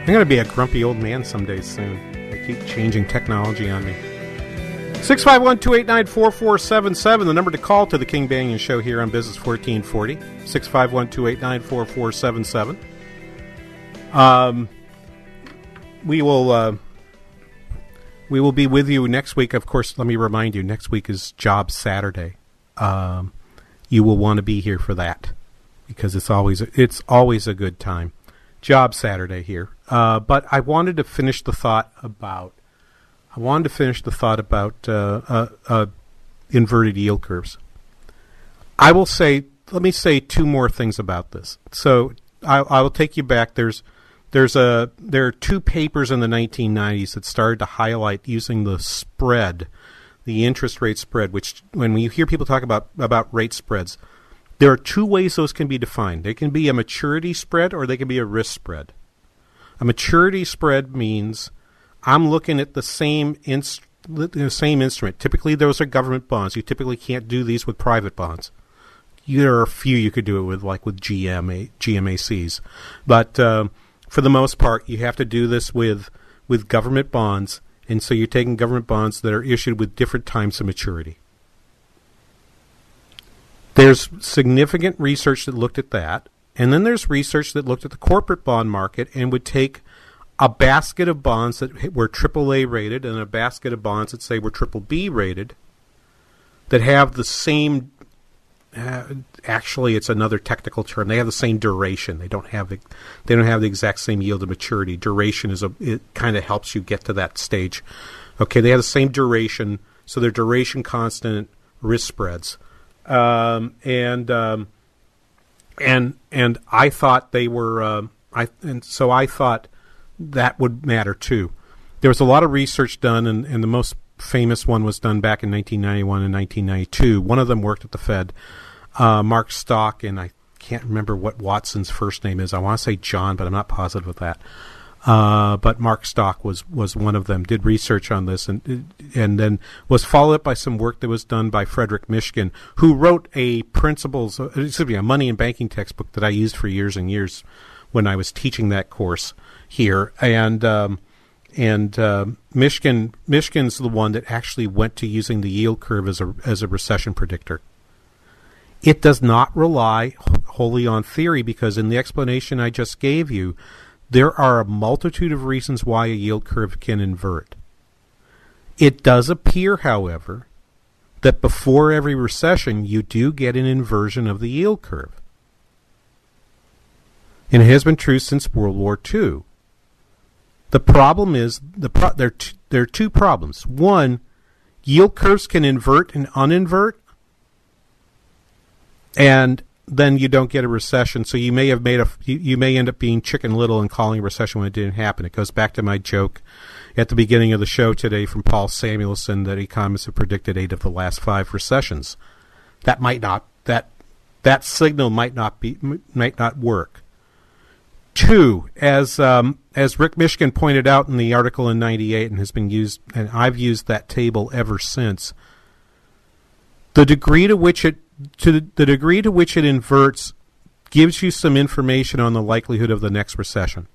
I'm 0.00 0.06
going 0.06 0.18
to 0.20 0.26
be 0.26 0.38
a 0.38 0.44
grumpy 0.44 0.84
old 0.84 0.98
man 0.98 1.24
someday 1.24 1.60
soon. 1.60 2.12
They 2.30 2.44
keep 2.46 2.66
changing 2.66 3.08
technology 3.08 3.70
on 3.70 3.84
me. 3.84 3.94
651 5.02 5.58
289 5.60 6.06
4477, 6.06 7.26
the 7.26 7.32
number 7.32 7.50
to 7.50 7.58
call 7.58 7.86
to 7.86 7.96
the 7.96 8.04
King 8.04 8.28
Banaian 8.28 8.58
Show 8.58 8.80
here 8.80 9.00
on 9.00 9.10
Business 9.10 9.36
1440. 9.36 10.14
651 10.46 11.10
289 11.10 11.60
4477. 11.60 12.78
Um, 14.12 14.68
we 16.04 16.20
will. 16.22 16.50
Uh, 16.50 16.76
we 18.30 18.40
will 18.40 18.52
be 18.52 18.66
with 18.66 18.88
you 18.88 19.08
next 19.08 19.36
week. 19.36 19.54
Of 19.54 19.64
course, 19.64 19.96
let 19.96 20.06
me 20.06 20.16
remind 20.16 20.54
you, 20.54 20.62
next 20.62 20.90
week 20.90 21.08
is 21.08 21.32
Job 21.32 21.70
Saturday. 21.70 22.36
Um, 22.76 23.32
you 23.88 24.04
will 24.04 24.16
want 24.16 24.38
to 24.38 24.42
be 24.42 24.60
here 24.60 24.78
for 24.78 24.94
that 24.94 25.32
because 25.86 26.14
it's 26.14 26.30
always 26.30 26.60
it's 26.60 27.02
always 27.08 27.46
a 27.46 27.54
good 27.54 27.78
time. 27.78 28.12
Job 28.60 28.92
Saturday 28.92 29.42
here, 29.42 29.70
uh, 29.88 30.18
but 30.18 30.44
I 30.50 30.60
wanted 30.60 30.96
to 30.96 31.04
finish 31.04 31.42
the 31.42 31.52
thought 31.52 31.92
about 32.02 32.52
I 33.38 33.40
wanted 33.40 33.64
to 33.64 33.70
finish 33.70 34.02
the 34.02 34.10
thought 34.10 34.40
about 34.40 34.74
uh, 34.88 35.20
uh, 35.28 35.48
uh, 35.68 35.86
inverted 36.50 36.96
yield 36.96 37.22
curves. 37.22 37.56
I 38.78 38.90
will 38.90 39.06
say, 39.06 39.44
let 39.70 39.80
me 39.80 39.92
say 39.92 40.18
two 40.18 40.44
more 40.44 40.68
things 40.68 40.98
about 40.98 41.30
this. 41.30 41.56
So 41.70 42.14
I, 42.42 42.58
I 42.58 42.80
will 42.80 42.90
take 42.90 43.16
you 43.16 43.22
back. 43.22 43.54
There's 43.54 43.84
there's 44.32 44.56
a 44.56 44.90
there 44.98 45.26
are 45.26 45.32
two 45.32 45.60
papers 45.60 46.10
in 46.10 46.18
the 46.18 46.26
1990s 46.26 47.14
that 47.14 47.24
started 47.24 47.60
to 47.60 47.64
highlight 47.64 48.26
using 48.26 48.64
the 48.64 48.78
spread, 48.78 49.68
the 50.28 50.44
interest 50.44 50.82
rate 50.82 50.98
spread. 50.98 51.32
Which 51.32 51.62
when 51.72 51.96
you 51.96 52.10
hear 52.10 52.26
people 52.26 52.44
talk 52.44 52.62
about 52.62 52.90
about 52.98 53.32
rate 53.32 53.54
spreads, 53.54 53.96
there 54.58 54.70
are 54.70 54.76
two 54.76 55.06
ways 55.06 55.36
those 55.36 55.54
can 55.54 55.66
be 55.66 55.78
defined. 55.78 56.22
They 56.22 56.34
can 56.34 56.50
be 56.50 56.68
a 56.68 56.74
maturity 56.74 57.32
spread 57.32 57.72
or 57.72 57.86
they 57.86 57.96
can 57.96 58.06
be 58.06 58.18
a 58.18 58.26
risk 58.26 58.52
spread. 58.52 58.92
A 59.80 59.86
maturity 59.86 60.44
spread 60.44 60.94
means 60.94 61.50
I'm 62.02 62.28
looking 62.28 62.60
at 62.60 62.74
the 62.74 62.82
same 62.82 63.36
inst- 63.44 63.82
the 64.06 64.50
same 64.50 64.82
instrument. 64.82 65.18
Typically, 65.18 65.54
those 65.54 65.80
are 65.80 65.86
government 65.86 66.28
bonds. 66.28 66.56
You 66.56 66.62
typically 66.62 66.96
can't 66.96 67.26
do 67.26 67.42
these 67.42 67.66
with 67.66 67.78
private 67.78 68.14
bonds. 68.14 68.50
There 69.26 69.54
are 69.56 69.62
a 69.62 69.66
few 69.66 69.96
you 69.96 70.10
could 70.10 70.24
do 70.24 70.38
it 70.38 70.44
with, 70.44 70.62
like 70.62 70.86
with 70.86 71.00
GMA, 71.00 71.70
GMACs, 71.80 72.60
but 73.06 73.38
uh, 73.38 73.68
for 74.08 74.22
the 74.22 74.30
most 74.30 74.56
part, 74.56 74.88
you 74.88 74.98
have 74.98 75.16
to 75.16 75.24
do 75.24 75.46
this 75.46 75.74
with 75.74 76.10
with 76.46 76.68
government 76.68 77.10
bonds, 77.10 77.60
and 77.88 78.02
so 78.02 78.14
you're 78.14 78.26
taking 78.26 78.56
government 78.56 78.86
bonds 78.86 79.20
that 79.20 79.32
are 79.32 79.42
issued 79.42 79.80
with 79.80 79.96
different 79.96 80.26
times 80.26 80.60
of 80.60 80.66
maturity. 80.66 81.18
There's 83.74 84.08
significant 84.20 84.96
research 84.98 85.46
that 85.46 85.54
looked 85.54 85.78
at 85.78 85.90
that, 85.92 86.28
and 86.56 86.72
then 86.72 86.84
there's 86.84 87.08
research 87.08 87.52
that 87.52 87.64
looked 87.64 87.84
at 87.84 87.92
the 87.92 87.96
corporate 87.96 88.44
bond 88.44 88.70
market 88.70 89.08
and 89.14 89.32
would 89.32 89.44
take 89.44 89.82
a 90.38 90.48
basket 90.48 91.08
of 91.08 91.22
bonds 91.22 91.60
that 91.60 91.94
were 91.94 92.08
AAA 92.08 92.68
rated 92.68 93.04
and 93.04 93.18
a 93.18 93.26
basket 93.26 93.72
of 93.72 93.82
bonds 93.82 94.12
that 94.12 94.22
say 94.22 94.38
were 94.38 94.50
triple 94.50 94.80
B 94.80 95.08
rated 95.08 95.54
that 96.68 96.80
have 96.80 97.14
the 97.14 97.24
same 97.24 97.90
uh, 98.76 99.04
actually 99.44 99.96
it's 99.96 100.08
another 100.08 100.38
technical 100.38 100.84
term. 100.84 101.08
They 101.08 101.16
have 101.16 101.26
the 101.26 101.32
same 101.32 101.58
duration. 101.58 102.18
They 102.18 102.28
don't 102.28 102.48
have 102.48 102.68
the, 102.68 102.78
they 103.26 103.34
don't 103.34 103.46
have 103.46 103.60
the 103.60 103.66
exact 103.66 104.00
same 104.00 104.20
yield 104.20 104.40
to 104.40 104.46
maturity. 104.46 104.96
Duration 104.96 105.50
is 105.50 105.62
a 105.62 105.72
it 105.80 106.02
kind 106.14 106.36
of 106.36 106.44
helps 106.44 106.74
you 106.74 106.80
get 106.80 107.04
to 107.04 107.12
that 107.14 107.38
stage. 107.38 107.82
Okay 108.40 108.60
they 108.60 108.70
have 108.70 108.78
the 108.78 108.84
same 108.84 109.08
duration 109.08 109.78
so 110.06 110.20
they're 110.20 110.30
duration 110.30 110.82
constant 110.82 111.50
risk 111.82 112.08
spreads. 112.08 112.58
Um, 113.06 113.74
and 113.84 114.30
um, 114.30 114.68
and 115.80 116.18
and 116.30 116.58
I 116.70 116.90
thought 116.90 117.32
they 117.32 117.48
were 117.48 117.82
uh, 117.82 118.02
I 118.32 118.48
and 118.62 118.84
so 118.84 119.10
I 119.10 119.26
thought 119.26 119.68
that 120.18 120.58
would 120.58 120.84
matter 120.84 121.14
too. 121.14 121.52
There 122.00 122.08
was 122.08 122.20
a 122.20 122.24
lot 122.24 122.44
of 122.44 122.52
research 122.52 123.00
done, 123.00 123.26
and, 123.26 123.44
and 123.44 123.62
the 123.62 123.68
most 123.68 123.96
famous 124.18 124.66
one 124.66 124.84
was 124.84 124.98
done 124.98 125.20
back 125.20 125.42
in 125.42 125.50
1991 125.50 126.22
and 126.22 126.34
1992. 126.34 127.20
One 127.20 127.38
of 127.38 127.48
them 127.48 127.62
worked 127.62 127.84
at 127.84 127.92
the 127.92 127.98
Fed, 127.98 128.32
uh, 128.98 129.22
Mark 129.22 129.52
Stock, 129.52 130.02
and 130.02 130.18
I 130.18 130.30
can't 130.58 130.84
remember 130.84 131.16
what 131.16 131.38
Watson's 131.40 131.90
first 131.90 132.24
name 132.24 132.40
is. 132.40 132.52
I 132.52 132.58
want 132.58 132.78
to 132.78 132.82
say 132.82 132.96
John, 132.96 133.36
but 133.36 133.46
I'm 133.46 133.52
not 133.52 133.68
positive 133.68 134.08
of 134.08 134.16
that. 134.16 134.40
Uh, 135.06 135.56
but 135.56 135.78
Mark 135.78 136.04
Stock 136.04 136.44
was, 136.44 136.68
was 136.68 136.96
one 136.96 137.14
of 137.14 137.26
them. 137.26 137.44
Did 137.44 137.64
research 137.64 138.10
on 138.10 138.26
this, 138.26 138.48
and 138.48 138.92
and 139.14 139.38
then 139.38 139.60
was 139.88 140.04
followed 140.04 140.34
up 140.34 140.44
by 140.44 140.54
some 140.54 140.76
work 140.76 141.00
that 141.00 141.08
was 141.08 141.24
done 141.24 141.50
by 141.50 141.64
Frederic 141.64 142.08
Mishkin, 142.08 142.50
who 142.76 142.94
wrote 142.94 143.28
a 143.34 143.62
principles, 143.62 144.40
excuse 144.40 144.80
me, 144.80 144.94
a 144.96 145.02
money 145.02 145.28
and 145.28 145.38
banking 145.38 145.68
textbook 145.68 146.12
that 146.12 146.24
I 146.24 146.30
used 146.30 146.56
for 146.56 146.66
years 146.66 146.96
and 146.96 147.10
years 147.10 147.44
when 147.92 148.06
I 148.06 148.16
was 148.16 148.32
teaching 148.32 148.70
that 148.70 148.90
course 148.90 149.34
here, 149.68 150.12
and 150.20 150.64
um, 150.64 150.98
and 151.56 151.98
uh, 151.98 152.26
Mishkin 152.54 153.12
Mishkin's 153.28 153.78
the 153.78 153.88
one 153.88 154.12
that 154.12 154.30
actually 154.30 154.66
went 154.66 154.96
to 154.96 155.06
using 155.06 155.40
the 155.40 155.50
yield 155.50 155.80
curve 155.80 156.08
as 156.08 156.20
a 156.20 156.34
as 156.44 156.62
a 156.62 156.68
recession 156.68 157.14
predictor. 157.14 157.60
It 158.82 159.02
does 159.02 159.20
not 159.20 159.56
rely 159.56 160.14
wholly 160.46 160.86
on 160.86 161.02
theory 161.02 161.42
because 161.42 161.76
in 161.76 161.88
the 161.88 161.98
explanation 161.98 162.60
I 162.60 162.70
just 162.70 163.00
gave 163.00 163.30
you, 163.30 163.56
there 164.08 164.32
are 164.40 164.60
a 164.60 164.64
multitude 164.64 165.32
of 165.32 165.44
reasons 165.44 165.84
why 165.84 166.06
a 166.06 166.10
yield 166.10 166.44
curve 166.44 166.78
can 166.78 167.00
invert. 167.00 167.54
It 168.78 169.02
does 169.02 169.28
appear, 169.28 169.78
however, 169.78 170.46
that 171.22 171.40
before 171.40 171.90
every 171.90 172.14
recession 172.14 172.84
you 172.84 173.02
do 173.02 173.32
get 173.32 173.56
an 173.56 173.66
inversion 173.66 174.28
of 174.28 174.38
the 174.38 174.48
yield 174.48 174.82
curve. 174.82 175.20
And 177.50 177.62
it 177.62 177.66
has 177.66 177.82
been 177.82 177.96
true 177.96 178.20
since 178.20 178.54
World 178.54 178.76
War 178.76 178.98
II. 179.12 179.42
The 180.70 180.80
problem 180.80 181.34
is 181.34 181.60
the 181.76 181.88
pro- 181.88 182.12
there 182.12 182.30
t- 182.30 182.56
there 182.68 182.82
are 182.82 182.86
two 182.86 183.08
problems. 183.08 183.66
One, 183.66 184.20
yield 184.84 185.14
curves 185.14 185.46
can 185.46 185.64
invert 185.64 186.14
and 186.14 186.28
uninvert, 186.28 186.92
and 189.16 189.62
then 189.86 190.18
you 190.18 190.28
don't 190.28 190.50
get 190.50 190.64
a 190.64 190.68
recession. 190.68 191.24
So 191.24 191.38
you 191.38 191.52
may 191.52 191.68
have 191.68 191.82
made 191.82 192.00
a 192.00 192.08
you, 192.24 192.36
you 192.36 192.56
may 192.56 192.76
end 192.76 192.88
up 192.88 192.98
being 192.98 193.22
chicken 193.22 193.54
little 193.54 193.80
and 193.80 193.88
calling 193.88 194.20
a 194.20 194.22
recession 194.22 194.60
when 194.60 194.68
it 194.68 194.74
didn't 194.74 194.92
happen. 194.92 195.24
It 195.24 195.32
goes 195.32 195.50
back 195.50 195.72
to 195.74 195.82
my 195.82 195.96
joke 195.96 196.42
at 196.96 197.08
the 197.08 197.14
beginning 197.14 197.52
of 197.52 197.60
the 197.60 197.66
show 197.66 197.94
today 197.94 198.26
from 198.26 198.42
Paul 198.42 198.68
Samuelson 198.68 199.44
that 199.44 199.58
economists 199.58 200.06
have 200.06 200.14
predicted 200.14 200.58
eight 200.58 200.72
of 200.72 200.80
the 200.80 200.90
last 200.90 201.20
five 201.20 201.54
recessions. 201.54 202.16
That 202.84 203.00
might 203.00 203.22
not 203.22 203.46
that 203.64 203.88
that 204.42 204.64
signal 204.64 205.08
might 205.08 205.34
not 205.34 205.60
be 205.60 205.78
might 206.14 206.38
not 206.38 206.58
work. 206.58 207.02
Two, 208.18 208.68
as 208.74 209.20
um, 209.20 209.60
as 209.76 210.00
Rick 210.00 210.16
Mishkin 210.16 210.52
pointed 210.52 210.88
out 210.88 211.06
in 211.06 211.18
the 211.18 211.32
article 211.32 211.68
in 211.68 211.78
'98, 211.78 212.32
and 212.32 212.40
has 212.40 212.50
been 212.50 212.68
used, 212.68 213.00
and 213.14 213.28
I've 213.28 213.56
used 213.56 213.86
that 213.86 214.08
table 214.08 214.50
ever 214.52 214.76
since. 214.76 215.32
The 216.94 217.06
degree 217.06 217.46
to 217.46 217.56
which 217.56 217.84
it 217.84 217.94
to 218.38 218.50
the, 218.50 218.86
degree 218.86 219.22
to 219.22 219.30
which 219.30 219.56
it 219.56 219.64
inverts 219.64 220.32
gives 220.90 221.22
you 221.22 221.30
some 221.30 221.56
information 221.56 222.18
on 222.18 222.32
the 222.32 222.42
likelihood 222.42 222.90
of 222.90 223.00
the 223.00 223.08
next 223.08 223.38
recession. 223.38 223.86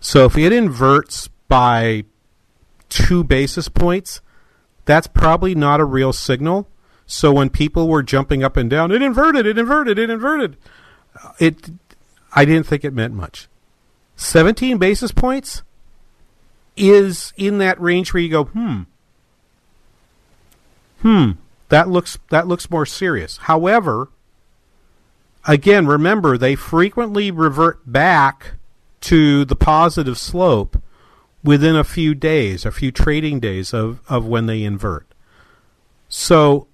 So 0.00 0.24
if 0.24 0.38
it 0.38 0.50
inverts 0.50 1.28
by 1.46 2.04
two 2.88 3.22
basis 3.22 3.68
points, 3.68 4.22
that's 4.86 5.08
probably 5.08 5.54
not 5.54 5.78
a 5.78 5.84
real 5.84 6.14
signal. 6.14 6.70
So 7.04 7.32
when 7.32 7.50
people 7.50 7.86
were 7.86 8.02
jumping 8.02 8.42
up 8.42 8.56
and 8.56 8.70
down, 8.70 8.90
it 8.92 9.02
inverted, 9.02 9.44
it 9.44 9.58
inverted, 9.58 9.98
it 9.98 10.08
inverted. 10.08 10.56
It 11.38 11.70
I 12.34 12.44
didn't 12.44 12.66
think 12.66 12.84
it 12.84 12.92
meant 12.92 13.14
much. 13.14 13.48
17 14.16 14.78
basis 14.78 15.12
points 15.12 15.62
is 16.76 17.32
in 17.36 17.58
that 17.58 17.80
range 17.80 18.12
where 18.12 18.22
you 18.22 18.28
go, 18.28 18.44
hmm, 18.44 18.82
hmm, 21.00 21.30
that 21.68 21.88
looks 21.88 22.18
that 22.30 22.46
looks 22.46 22.70
more 22.70 22.86
serious. 22.86 23.38
However, 23.38 24.08
again, 25.46 25.86
remember 25.86 26.36
they 26.36 26.54
frequently 26.54 27.30
revert 27.30 27.80
back 27.90 28.52
to 29.02 29.44
the 29.44 29.56
positive 29.56 30.18
slope 30.18 30.80
within 31.42 31.76
a 31.76 31.84
few 31.84 32.14
days, 32.14 32.64
a 32.64 32.72
few 32.72 32.90
trading 32.90 33.38
days 33.38 33.74
of, 33.74 34.00
of 34.08 34.26
when 34.26 34.46
they 34.46 34.62
invert. 34.62 35.06
So 36.08 36.66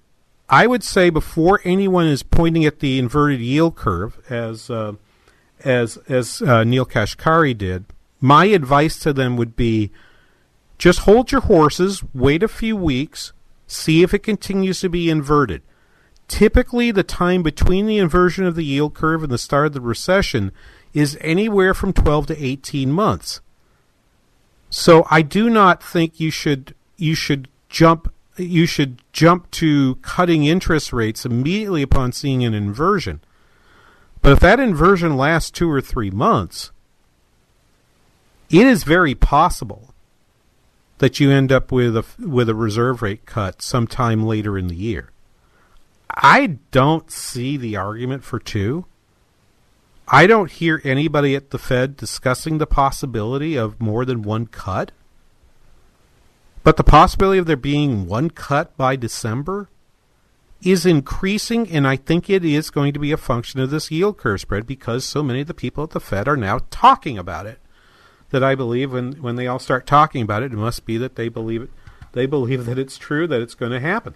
I 0.49 0.65
would 0.65 0.83
say 0.83 1.09
before 1.09 1.59
anyone 1.65 2.07
is 2.07 2.23
pointing 2.23 2.65
at 2.65 2.79
the 2.79 2.97
inverted 2.97 3.41
yield 3.41 3.75
curve, 3.75 4.17
as 4.29 4.69
uh, 4.69 4.93
as 5.63 5.97
as 6.07 6.41
uh, 6.41 6.63
Neel 6.63 6.85
Kashkari 6.85 7.57
did, 7.57 7.85
my 8.19 8.45
advice 8.45 8.99
to 8.99 9.13
them 9.13 9.37
would 9.37 9.55
be 9.55 9.91
just 10.77 10.99
hold 10.99 11.31
your 11.31 11.41
horses, 11.41 12.03
wait 12.13 12.41
a 12.41 12.47
few 12.47 12.75
weeks, 12.75 13.33
see 13.67 14.01
if 14.01 14.13
it 14.13 14.23
continues 14.23 14.79
to 14.79 14.89
be 14.89 15.09
inverted. 15.09 15.61
Typically, 16.27 16.91
the 16.91 17.03
time 17.03 17.43
between 17.43 17.85
the 17.85 17.97
inversion 17.97 18.45
of 18.45 18.55
the 18.55 18.63
yield 18.63 18.93
curve 18.93 19.21
and 19.21 19.31
the 19.31 19.37
start 19.37 19.67
of 19.67 19.73
the 19.73 19.81
recession 19.81 20.51
is 20.93 21.17
anywhere 21.21 21.73
from 21.73 21.93
12 21.93 22.27
to 22.27 22.43
18 22.43 22.91
months. 22.91 23.41
So 24.69 25.05
I 25.11 25.21
do 25.21 25.49
not 25.49 25.83
think 25.83 26.19
you 26.19 26.31
should 26.31 26.73
you 26.97 27.13
should 27.13 27.49
jump 27.67 28.13
you 28.37 28.65
should 28.65 29.01
jump 29.11 29.51
to 29.51 29.95
cutting 29.95 30.45
interest 30.45 30.93
rates 30.93 31.25
immediately 31.25 31.81
upon 31.81 32.13
seeing 32.13 32.43
an 32.43 32.53
inversion. 32.53 33.21
But 34.21 34.33
if 34.33 34.39
that 34.41 34.59
inversion 34.59 35.17
lasts 35.17 35.49
two 35.49 35.69
or 35.69 35.81
three 35.81 36.11
months, 36.11 36.71
it 38.49 38.67
is 38.67 38.83
very 38.83 39.15
possible 39.15 39.93
that 40.99 41.19
you 41.19 41.31
end 41.31 41.51
up 41.51 41.71
with 41.71 41.97
a 41.97 42.05
with 42.19 42.47
a 42.47 42.55
reserve 42.55 43.01
rate 43.01 43.25
cut 43.25 43.61
sometime 43.61 44.23
later 44.23 44.57
in 44.57 44.67
the 44.67 44.75
year. 44.75 45.09
I 46.15 46.59
don't 46.71 47.09
see 47.09 47.57
the 47.57 47.75
argument 47.75 48.23
for 48.23 48.37
two. 48.37 48.85
I 50.07 50.27
don't 50.27 50.51
hear 50.51 50.81
anybody 50.83 51.35
at 51.35 51.51
the 51.51 51.57
Fed 51.57 51.95
discussing 51.95 52.57
the 52.57 52.67
possibility 52.67 53.55
of 53.55 53.79
more 53.79 54.03
than 54.03 54.21
one 54.21 54.45
cut. 54.45 54.91
But 56.63 56.77
the 56.77 56.83
possibility 56.83 57.39
of 57.39 57.45
there 57.47 57.55
being 57.55 58.05
one 58.05 58.29
cut 58.29 58.75
by 58.77 58.95
December 58.95 59.69
is 60.61 60.85
increasing, 60.85 61.69
and 61.69 61.87
I 61.87 61.95
think 61.95 62.29
it 62.29 62.45
is 62.45 62.69
going 62.69 62.93
to 62.93 62.99
be 62.99 63.11
a 63.11 63.17
function 63.17 63.59
of 63.59 63.69
this 63.69 63.91
yield 63.91 64.17
curve 64.17 64.41
spread 64.41 64.67
because 64.67 65.05
so 65.05 65.23
many 65.23 65.41
of 65.41 65.47
the 65.47 65.53
people 65.53 65.83
at 65.83 65.91
the 65.91 65.99
Fed 65.99 66.27
are 66.27 66.37
now 66.37 66.59
talking 66.69 67.17
about 67.17 67.45
it. 67.45 67.59
That 68.29 68.43
I 68.43 68.55
believe 68.55 68.93
when, 68.93 69.13
when 69.13 69.35
they 69.35 69.47
all 69.47 69.59
start 69.59 69.85
talking 69.85 70.21
about 70.21 70.41
it, 70.41 70.53
it 70.53 70.57
must 70.57 70.85
be 70.85 70.97
that 70.97 71.15
they 71.15 71.27
believe 71.27 71.63
it. 71.63 71.69
They 72.13 72.25
believe 72.25 72.65
that 72.65 72.79
it's 72.79 72.97
true, 72.97 73.27
that 73.27 73.41
it's 73.41 73.55
going 73.55 73.73
to 73.73 73.79
happen. 73.79 74.15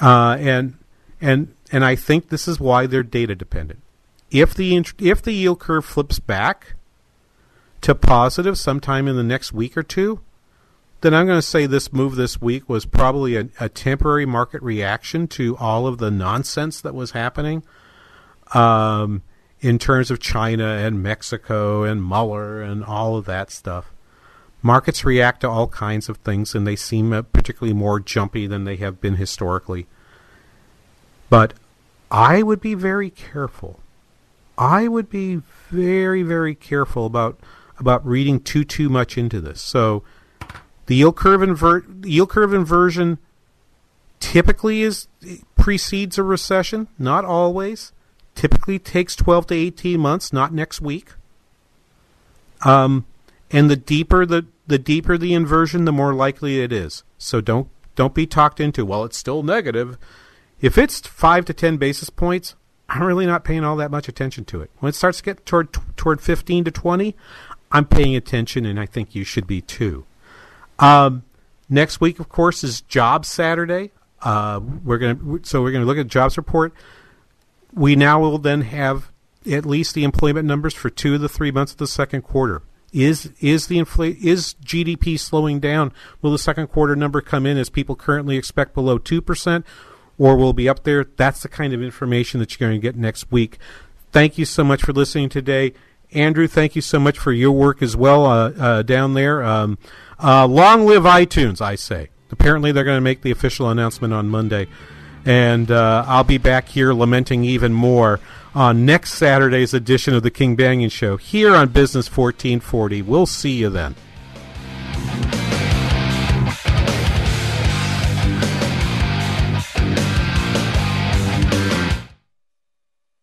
Uh, 0.00 0.36
and 0.38 0.76
and 1.20 1.54
and 1.70 1.84
I 1.84 1.94
think 1.96 2.28
this 2.28 2.48
is 2.48 2.60
why 2.60 2.86
they're 2.86 3.02
data 3.02 3.34
dependent. 3.34 3.80
If 4.30 4.54
the 4.54 4.84
if 4.98 5.22
the 5.22 5.32
yield 5.32 5.60
curve 5.60 5.84
flips 5.84 6.18
back 6.18 6.74
to 7.82 7.94
positive 7.94 8.58
sometime 8.58 9.08
in 9.08 9.16
the 9.16 9.22
next 9.22 9.52
week 9.52 9.76
or 9.76 9.82
two, 9.82 10.20
then 11.02 11.14
I'm 11.14 11.26
going 11.26 11.38
to 11.38 11.46
say 11.46 11.66
this 11.66 11.92
move 11.92 12.14
this 12.14 12.40
week 12.40 12.68
was 12.68 12.86
probably 12.86 13.36
a, 13.36 13.48
a 13.60 13.68
temporary 13.68 14.24
market 14.24 14.62
reaction 14.62 15.26
to 15.28 15.56
all 15.58 15.86
of 15.86 15.98
the 15.98 16.10
nonsense 16.10 16.80
that 16.80 16.94
was 16.94 17.10
happening 17.10 17.64
um, 18.54 19.22
in 19.60 19.78
terms 19.78 20.10
of 20.10 20.20
China 20.20 20.64
and 20.64 21.02
Mexico 21.02 21.82
and 21.82 22.06
Mueller 22.06 22.62
and 22.62 22.84
all 22.84 23.16
of 23.16 23.24
that 23.26 23.50
stuff. 23.50 23.92
Markets 24.62 25.04
react 25.04 25.40
to 25.40 25.48
all 25.48 25.66
kinds 25.66 26.08
of 26.08 26.18
things, 26.18 26.54
and 26.54 26.64
they 26.64 26.76
seem 26.76 27.12
uh, 27.12 27.22
particularly 27.22 27.74
more 27.74 27.98
jumpy 27.98 28.46
than 28.46 28.62
they 28.62 28.76
have 28.76 29.00
been 29.00 29.16
historically. 29.16 29.88
But 31.28 31.54
I 32.12 32.44
would 32.44 32.60
be 32.60 32.74
very 32.74 33.10
careful. 33.10 33.80
I 34.56 34.86
would 34.86 35.10
be 35.10 35.40
very, 35.70 36.22
very 36.22 36.54
careful 36.54 37.06
about 37.06 37.40
about 37.78 38.06
reading 38.06 38.38
too 38.38 38.62
too 38.62 38.88
much 38.88 39.18
into 39.18 39.40
this. 39.40 39.60
So 39.60 40.04
the 40.86 40.96
yield 40.96 41.16
curve 41.16 41.42
invert 41.42 41.84
yield 42.04 42.30
curve 42.30 42.52
inversion 42.52 43.18
typically 44.20 44.82
is 44.82 45.08
precedes 45.56 46.18
a 46.18 46.22
recession, 46.22 46.88
not 46.98 47.24
always. 47.24 47.92
Typically 48.34 48.78
takes 48.78 49.14
12 49.14 49.48
to 49.48 49.54
18 49.54 50.00
months, 50.00 50.32
not 50.32 50.54
next 50.54 50.80
week. 50.80 51.12
Um, 52.62 53.04
and 53.50 53.70
the 53.70 53.76
deeper 53.76 54.24
the 54.24 54.46
the 54.66 54.78
deeper 54.78 55.18
the 55.18 55.34
inversion, 55.34 55.84
the 55.84 55.92
more 55.92 56.14
likely 56.14 56.60
it 56.60 56.72
is. 56.72 57.04
So 57.18 57.40
don't 57.40 57.68
don't 57.94 58.14
be 58.14 58.26
talked 58.26 58.60
into. 58.60 58.86
Well, 58.86 59.04
it's 59.04 59.18
still 59.18 59.42
negative. 59.42 59.98
If 60.60 60.78
it's 60.78 61.00
five 61.00 61.44
to 61.46 61.52
ten 61.52 61.76
basis 61.76 62.08
points, 62.08 62.54
I'm 62.88 63.02
really 63.02 63.26
not 63.26 63.44
paying 63.44 63.64
all 63.64 63.76
that 63.76 63.90
much 63.90 64.08
attention 64.08 64.44
to 64.46 64.62
it. 64.62 64.70
When 64.78 64.90
it 64.90 64.94
starts 64.94 65.18
to 65.18 65.24
get 65.24 65.44
toward 65.44 65.72
toward 65.96 66.20
15 66.20 66.64
to 66.64 66.70
20, 66.70 67.16
I'm 67.70 67.86
paying 67.86 68.14
attention, 68.16 68.64
and 68.64 68.78
I 68.78 68.86
think 68.86 69.14
you 69.14 69.24
should 69.24 69.46
be 69.46 69.60
too. 69.60 70.04
Um, 70.82 71.22
next 71.68 72.00
week, 72.00 72.18
of 72.18 72.28
course, 72.28 72.64
is 72.64 72.80
Jobs 72.82 73.28
Saturday. 73.28 73.92
Uh, 74.20 74.60
we're 74.84 74.98
gonna 74.98 75.40
so 75.44 75.62
we're 75.62 75.72
gonna 75.72 75.84
look 75.84 75.98
at 75.98 76.08
jobs 76.08 76.36
report. 76.36 76.74
We 77.72 77.96
now 77.96 78.20
will 78.20 78.38
then 78.38 78.62
have 78.62 79.10
at 79.50 79.64
least 79.64 79.94
the 79.94 80.04
employment 80.04 80.46
numbers 80.46 80.74
for 80.74 80.90
two 80.90 81.14
of 81.14 81.20
the 81.20 81.28
three 81.28 81.50
months 81.50 81.72
of 81.72 81.78
the 81.78 81.86
second 81.86 82.22
quarter. 82.22 82.62
Is 82.92 83.30
is 83.40 83.68
the 83.68 83.78
infl- 83.78 84.20
is 84.22 84.54
GDP 84.62 85.18
slowing 85.18 85.60
down? 85.60 85.92
Will 86.20 86.32
the 86.32 86.38
second 86.38 86.66
quarter 86.66 86.94
number 86.94 87.20
come 87.20 87.46
in 87.46 87.56
as 87.56 87.70
people 87.70 87.96
currently 87.96 88.36
expect 88.36 88.74
below 88.74 88.98
two 88.98 89.22
percent, 89.22 89.64
or 90.18 90.36
will 90.36 90.52
be 90.52 90.68
up 90.68 90.84
there? 90.84 91.06
That's 91.16 91.42
the 91.42 91.48
kind 91.48 91.72
of 91.72 91.82
information 91.82 92.38
that 92.40 92.58
you're 92.58 92.68
going 92.68 92.80
to 92.80 92.86
get 92.86 92.96
next 92.96 93.32
week. 93.32 93.58
Thank 94.12 94.36
you 94.36 94.44
so 94.44 94.62
much 94.62 94.82
for 94.82 94.92
listening 94.92 95.30
today, 95.30 95.72
Andrew. 96.12 96.46
Thank 96.46 96.76
you 96.76 96.82
so 96.82 97.00
much 97.00 97.18
for 97.18 97.32
your 97.32 97.52
work 97.52 97.80
as 97.80 97.96
well 97.96 98.26
uh, 98.26 98.50
uh, 98.50 98.82
down 98.82 99.14
there. 99.14 99.42
Um, 99.42 99.78
uh, 100.22 100.46
long 100.46 100.86
live 100.86 101.02
iTunes, 101.02 101.60
I 101.60 101.74
say. 101.74 102.08
Apparently, 102.30 102.72
they're 102.72 102.84
going 102.84 102.96
to 102.96 103.02
make 103.02 103.22
the 103.22 103.30
official 103.30 103.68
announcement 103.68 104.14
on 104.14 104.28
Monday. 104.28 104.68
And 105.24 105.70
uh, 105.70 106.04
I'll 106.06 106.24
be 106.24 106.38
back 106.38 106.68
here 106.68 106.92
lamenting 106.92 107.44
even 107.44 107.72
more 107.72 108.20
on 108.54 108.84
next 108.84 109.14
Saturday's 109.14 109.72
edition 109.72 110.14
of 110.14 110.22
the 110.22 110.30
King 110.30 110.56
Banaian 110.56 110.90
Show 110.90 111.16
here 111.16 111.54
on 111.54 111.68
Business 111.68 112.06
1440. 112.06 113.02
We'll 113.02 113.26
see 113.26 113.52
you 113.52 113.70
then. 113.70 113.94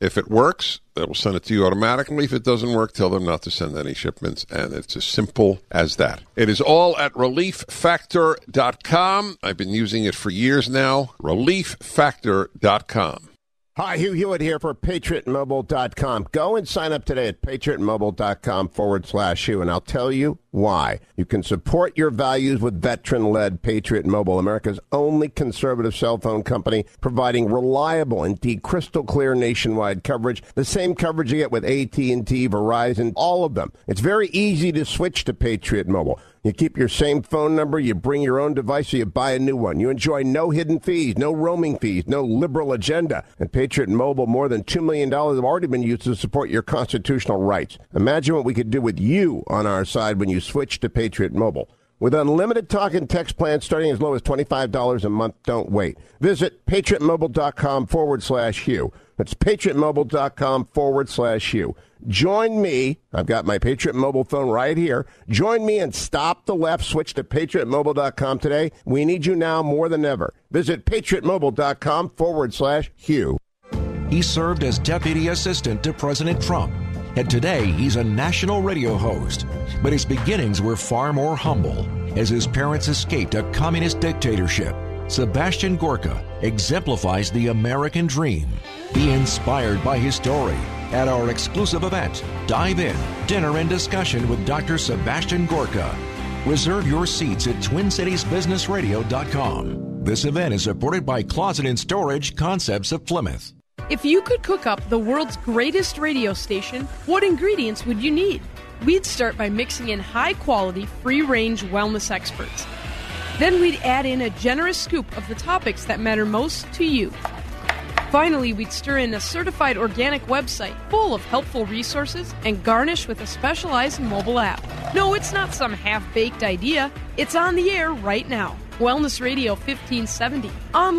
If 0.00 0.16
it 0.16 0.30
works, 0.30 0.80
they 0.94 1.04
will 1.04 1.14
send 1.14 1.36
it 1.36 1.44
to 1.44 1.54
you 1.54 1.64
automatically. 1.66 2.24
If 2.24 2.32
it 2.32 2.44
doesn't 2.44 2.72
work, 2.72 2.92
tell 2.92 3.10
them 3.10 3.24
not 3.24 3.42
to 3.42 3.50
send 3.50 3.76
any 3.76 3.94
shipments. 3.94 4.46
And 4.50 4.72
it's 4.72 4.96
as 4.96 5.04
simple 5.04 5.60
as 5.70 5.96
that. 5.96 6.22
It 6.36 6.48
is 6.48 6.60
all 6.60 6.96
at 6.98 7.12
relieffactor.com. 7.14 9.38
I've 9.42 9.56
been 9.56 9.70
using 9.70 10.04
it 10.04 10.14
for 10.14 10.30
years 10.30 10.68
now. 10.68 11.14
Relieffactor.com. 11.20 13.28
Hi, 13.78 13.96
Hugh 13.96 14.12
Hewitt 14.12 14.40
here 14.40 14.58
for 14.58 14.74
PatriotMobile.com. 14.74 16.26
Go 16.32 16.56
and 16.56 16.66
sign 16.66 16.90
up 16.90 17.04
today 17.04 17.28
at 17.28 17.40
PatriotMobile.com 17.42 18.70
forward 18.70 19.06
slash 19.06 19.46
Hugh, 19.46 19.62
and 19.62 19.70
I'll 19.70 19.80
tell 19.80 20.10
you 20.10 20.40
why. 20.58 21.00
You 21.16 21.24
can 21.24 21.42
support 21.42 21.96
your 21.96 22.10
values 22.10 22.60
with 22.60 22.82
veteran-led 22.82 23.62
Patriot 23.62 24.06
Mobile, 24.06 24.38
America's 24.38 24.80
only 24.92 25.28
conservative 25.28 25.94
cell 25.94 26.18
phone 26.18 26.42
company, 26.42 26.84
providing 27.00 27.50
reliable, 27.50 28.24
indeed 28.24 28.62
crystal 28.62 29.04
clear 29.04 29.34
nationwide 29.34 30.04
coverage. 30.04 30.42
The 30.54 30.64
same 30.64 30.94
coverage 30.94 31.32
you 31.32 31.38
get 31.38 31.52
with 31.52 31.64
AT&T, 31.64 32.48
Verizon, 32.48 33.12
all 33.16 33.44
of 33.44 33.54
them. 33.54 33.72
It's 33.86 34.00
very 34.00 34.28
easy 34.28 34.72
to 34.72 34.84
switch 34.84 35.24
to 35.24 35.34
Patriot 35.34 35.88
Mobile. 35.88 36.20
You 36.44 36.52
keep 36.52 36.78
your 36.78 36.88
same 36.88 37.22
phone 37.22 37.56
number, 37.56 37.78
you 37.80 37.94
bring 37.94 38.22
your 38.22 38.38
own 38.38 38.54
device, 38.54 38.94
or 38.94 38.98
you 38.98 39.06
buy 39.06 39.32
a 39.32 39.38
new 39.38 39.56
one. 39.56 39.80
You 39.80 39.90
enjoy 39.90 40.22
no 40.22 40.50
hidden 40.50 40.78
fees, 40.78 41.18
no 41.18 41.32
roaming 41.32 41.78
fees, 41.78 42.06
no 42.06 42.22
liberal 42.22 42.72
agenda. 42.72 43.24
And 43.38 43.52
Patriot 43.52 43.88
Mobile, 43.90 44.26
more 44.26 44.48
than 44.48 44.62
$2 44.62 44.82
million 44.82 45.10
have 45.10 45.44
already 45.44 45.66
been 45.66 45.82
used 45.82 46.02
to 46.02 46.14
support 46.14 46.48
your 46.48 46.62
constitutional 46.62 47.42
rights. 47.42 47.76
Imagine 47.94 48.36
what 48.36 48.44
we 48.44 48.54
could 48.54 48.70
do 48.70 48.80
with 48.80 49.00
you 49.00 49.42
on 49.48 49.66
our 49.66 49.84
side 49.84 50.20
when 50.20 50.28
you 50.28 50.40
switch 50.48 50.80
to 50.80 50.88
Patriot 50.88 51.32
Mobile. 51.32 51.68
With 52.00 52.14
unlimited 52.14 52.68
talk 52.68 52.94
and 52.94 53.10
text 53.10 53.36
plans 53.36 53.64
starting 53.64 53.90
as 53.90 54.00
low 54.00 54.14
as 54.14 54.22
$25 54.22 55.04
a 55.04 55.08
month, 55.08 55.34
don't 55.44 55.70
wait. 55.70 55.98
Visit 56.20 56.64
patriotmobile.com 56.66 57.86
forward 57.86 58.22
slash 58.22 58.62
Hugh. 58.64 58.92
That's 59.16 59.34
patriotmobile.com 59.34 60.66
forward 60.66 61.08
slash 61.08 61.52
Hugh. 61.52 61.74
Join 62.06 62.62
me. 62.62 63.00
I've 63.12 63.26
got 63.26 63.44
my 63.44 63.58
Patriot 63.58 63.96
Mobile 63.96 64.22
phone 64.22 64.48
right 64.48 64.76
here. 64.76 65.06
Join 65.28 65.66
me 65.66 65.80
and 65.80 65.92
stop 65.92 66.46
the 66.46 66.54
left. 66.54 66.84
Switch 66.84 67.14
to 67.14 67.24
patriotmobile.com 67.24 68.38
today. 68.38 68.70
We 68.84 69.04
need 69.04 69.26
you 69.26 69.34
now 69.34 69.64
more 69.64 69.88
than 69.88 70.04
ever. 70.04 70.32
Visit 70.52 70.84
patriotmobile.com 70.84 72.10
forward 72.10 72.54
slash 72.54 72.92
Hugh. 72.94 73.38
He 74.08 74.22
served 74.22 74.62
as 74.62 74.78
deputy 74.78 75.28
assistant 75.28 75.82
to 75.82 75.92
President 75.92 76.40
Trump 76.40 76.72
and 77.18 77.28
today 77.28 77.66
he's 77.72 77.96
a 77.96 78.04
national 78.04 78.62
radio 78.62 78.96
host. 78.96 79.44
But 79.82 79.92
his 79.92 80.04
beginnings 80.04 80.62
were 80.62 80.76
far 80.76 81.12
more 81.12 81.34
humble 81.34 81.84
as 82.16 82.28
his 82.28 82.46
parents 82.46 82.86
escaped 82.86 83.34
a 83.34 83.42
communist 83.50 83.98
dictatorship. 83.98 84.76
Sebastian 85.08 85.76
Gorka 85.76 86.24
exemplifies 86.42 87.32
the 87.32 87.48
American 87.48 88.06
dream. 88.06 88.46
Be 88.94 89.10
inspired 89.10 89.82
by 89.82 89.98
his 89.98 90.14
story 90.14 90.54
at 90.92 91.08
our 91.08 91.30
exclusive 91.30 91.82
event, 91.82 92.22
Dive 92.46 92.78
In, 92.78 92.94
Dinner 93.26 93.58
and 93.58 93.68
Discussion 93.68 94.28
with 94.28 94.46
Dr. 94.46 94.78
Sebastian 94.78 95.46
Gorka. 95.46 95.92
Reserve 96.46 96.86
your 96.86 97.04
seats 97.04 97.48
at 97.48 97.56
TwinCitiesBusinessRadio.com. 97.56 100.04
This 100.04 100.24
event 100.24 100.54
is 100.54 100.62
supported 100.62 101.04
by 101.04 101.24
Closet 101.24 101.66
and 101.66 101.78
Storage 101.78 102.36
Concepts 102.36 102.92
of 102.92 103.04
Plymouth. 103.04 103.52
If 103.90 104.04
you 104.04 104.20
could 104.20 104.42
cook 104.42 104.66
up 104.66 104.86
the 104.90 104.98
world's 104.98 105.38
greatest 105.38 105.96
radio 105.96 106.34
station, 106.34 106.84
what 107.06 107.24
ingredients 107.24 107.86
would 107.86 108.02
you 108.02 108.10
need? 108.10 108.42
We'd 108.84 109.06
start 109.06 109.38
by 109.38 109.48
mixing 109.48 109.88
in 109.88 109.98
high 109.98 110.34
quality, 110.34 110.84
free 110.84 111.22
range 111.22 111.62
wellness 111.64 112.10
experts. 112.10 112.66
Then 113.38 113.62
we'd 113.62 113.80
add 113.82 114.04
in 114.04 114.20
a 114.20 114.28
generous 114.28 114.76
scoop 114.76 115.16
of 115.16 115.26
the 115.26 115.34
topics 115.34 115.86
that 115.86 116.00
matter 116.00 116.26
most 116.26 116.70
to 116.74 116.84
you. 116.84 117.10
Finally, 118.10 118.52
we'd 118.52 118.72
stir 118.72 118.98
in 118.98 119.14
a 119.14 119.20
certified 119.20 119.78
organic 119.78 120.22
website 120.26 120.76
full 120.90 121.14
of 121.14 121.24
helpful 121.24 121.64
resources 121.64 122.34
and 122.44 122.62
garnish 122.62 123.08
with 123.08 123.22
a 123.22 123.26
specialized 123.26 124.00
mobile 124.00 124.38
app. 124.38 124.62
No, 124.94 125.14
it's 125.14 125.32
not 125.32 125.54
some 125.54 125.72
half 125.72 126.04
baked 126.12 126.42
idea, 126.42 126.92
it's 127.16 127.34
on 127.34 127.54
the 127.54 127.70
air 127.70 127.92
right 127.92 128.28
now. 128.28 128.54
Wellness 128.78 129.18
Radio 129.18 129.52
1570. 129.52 130.50
On 130.74 130.98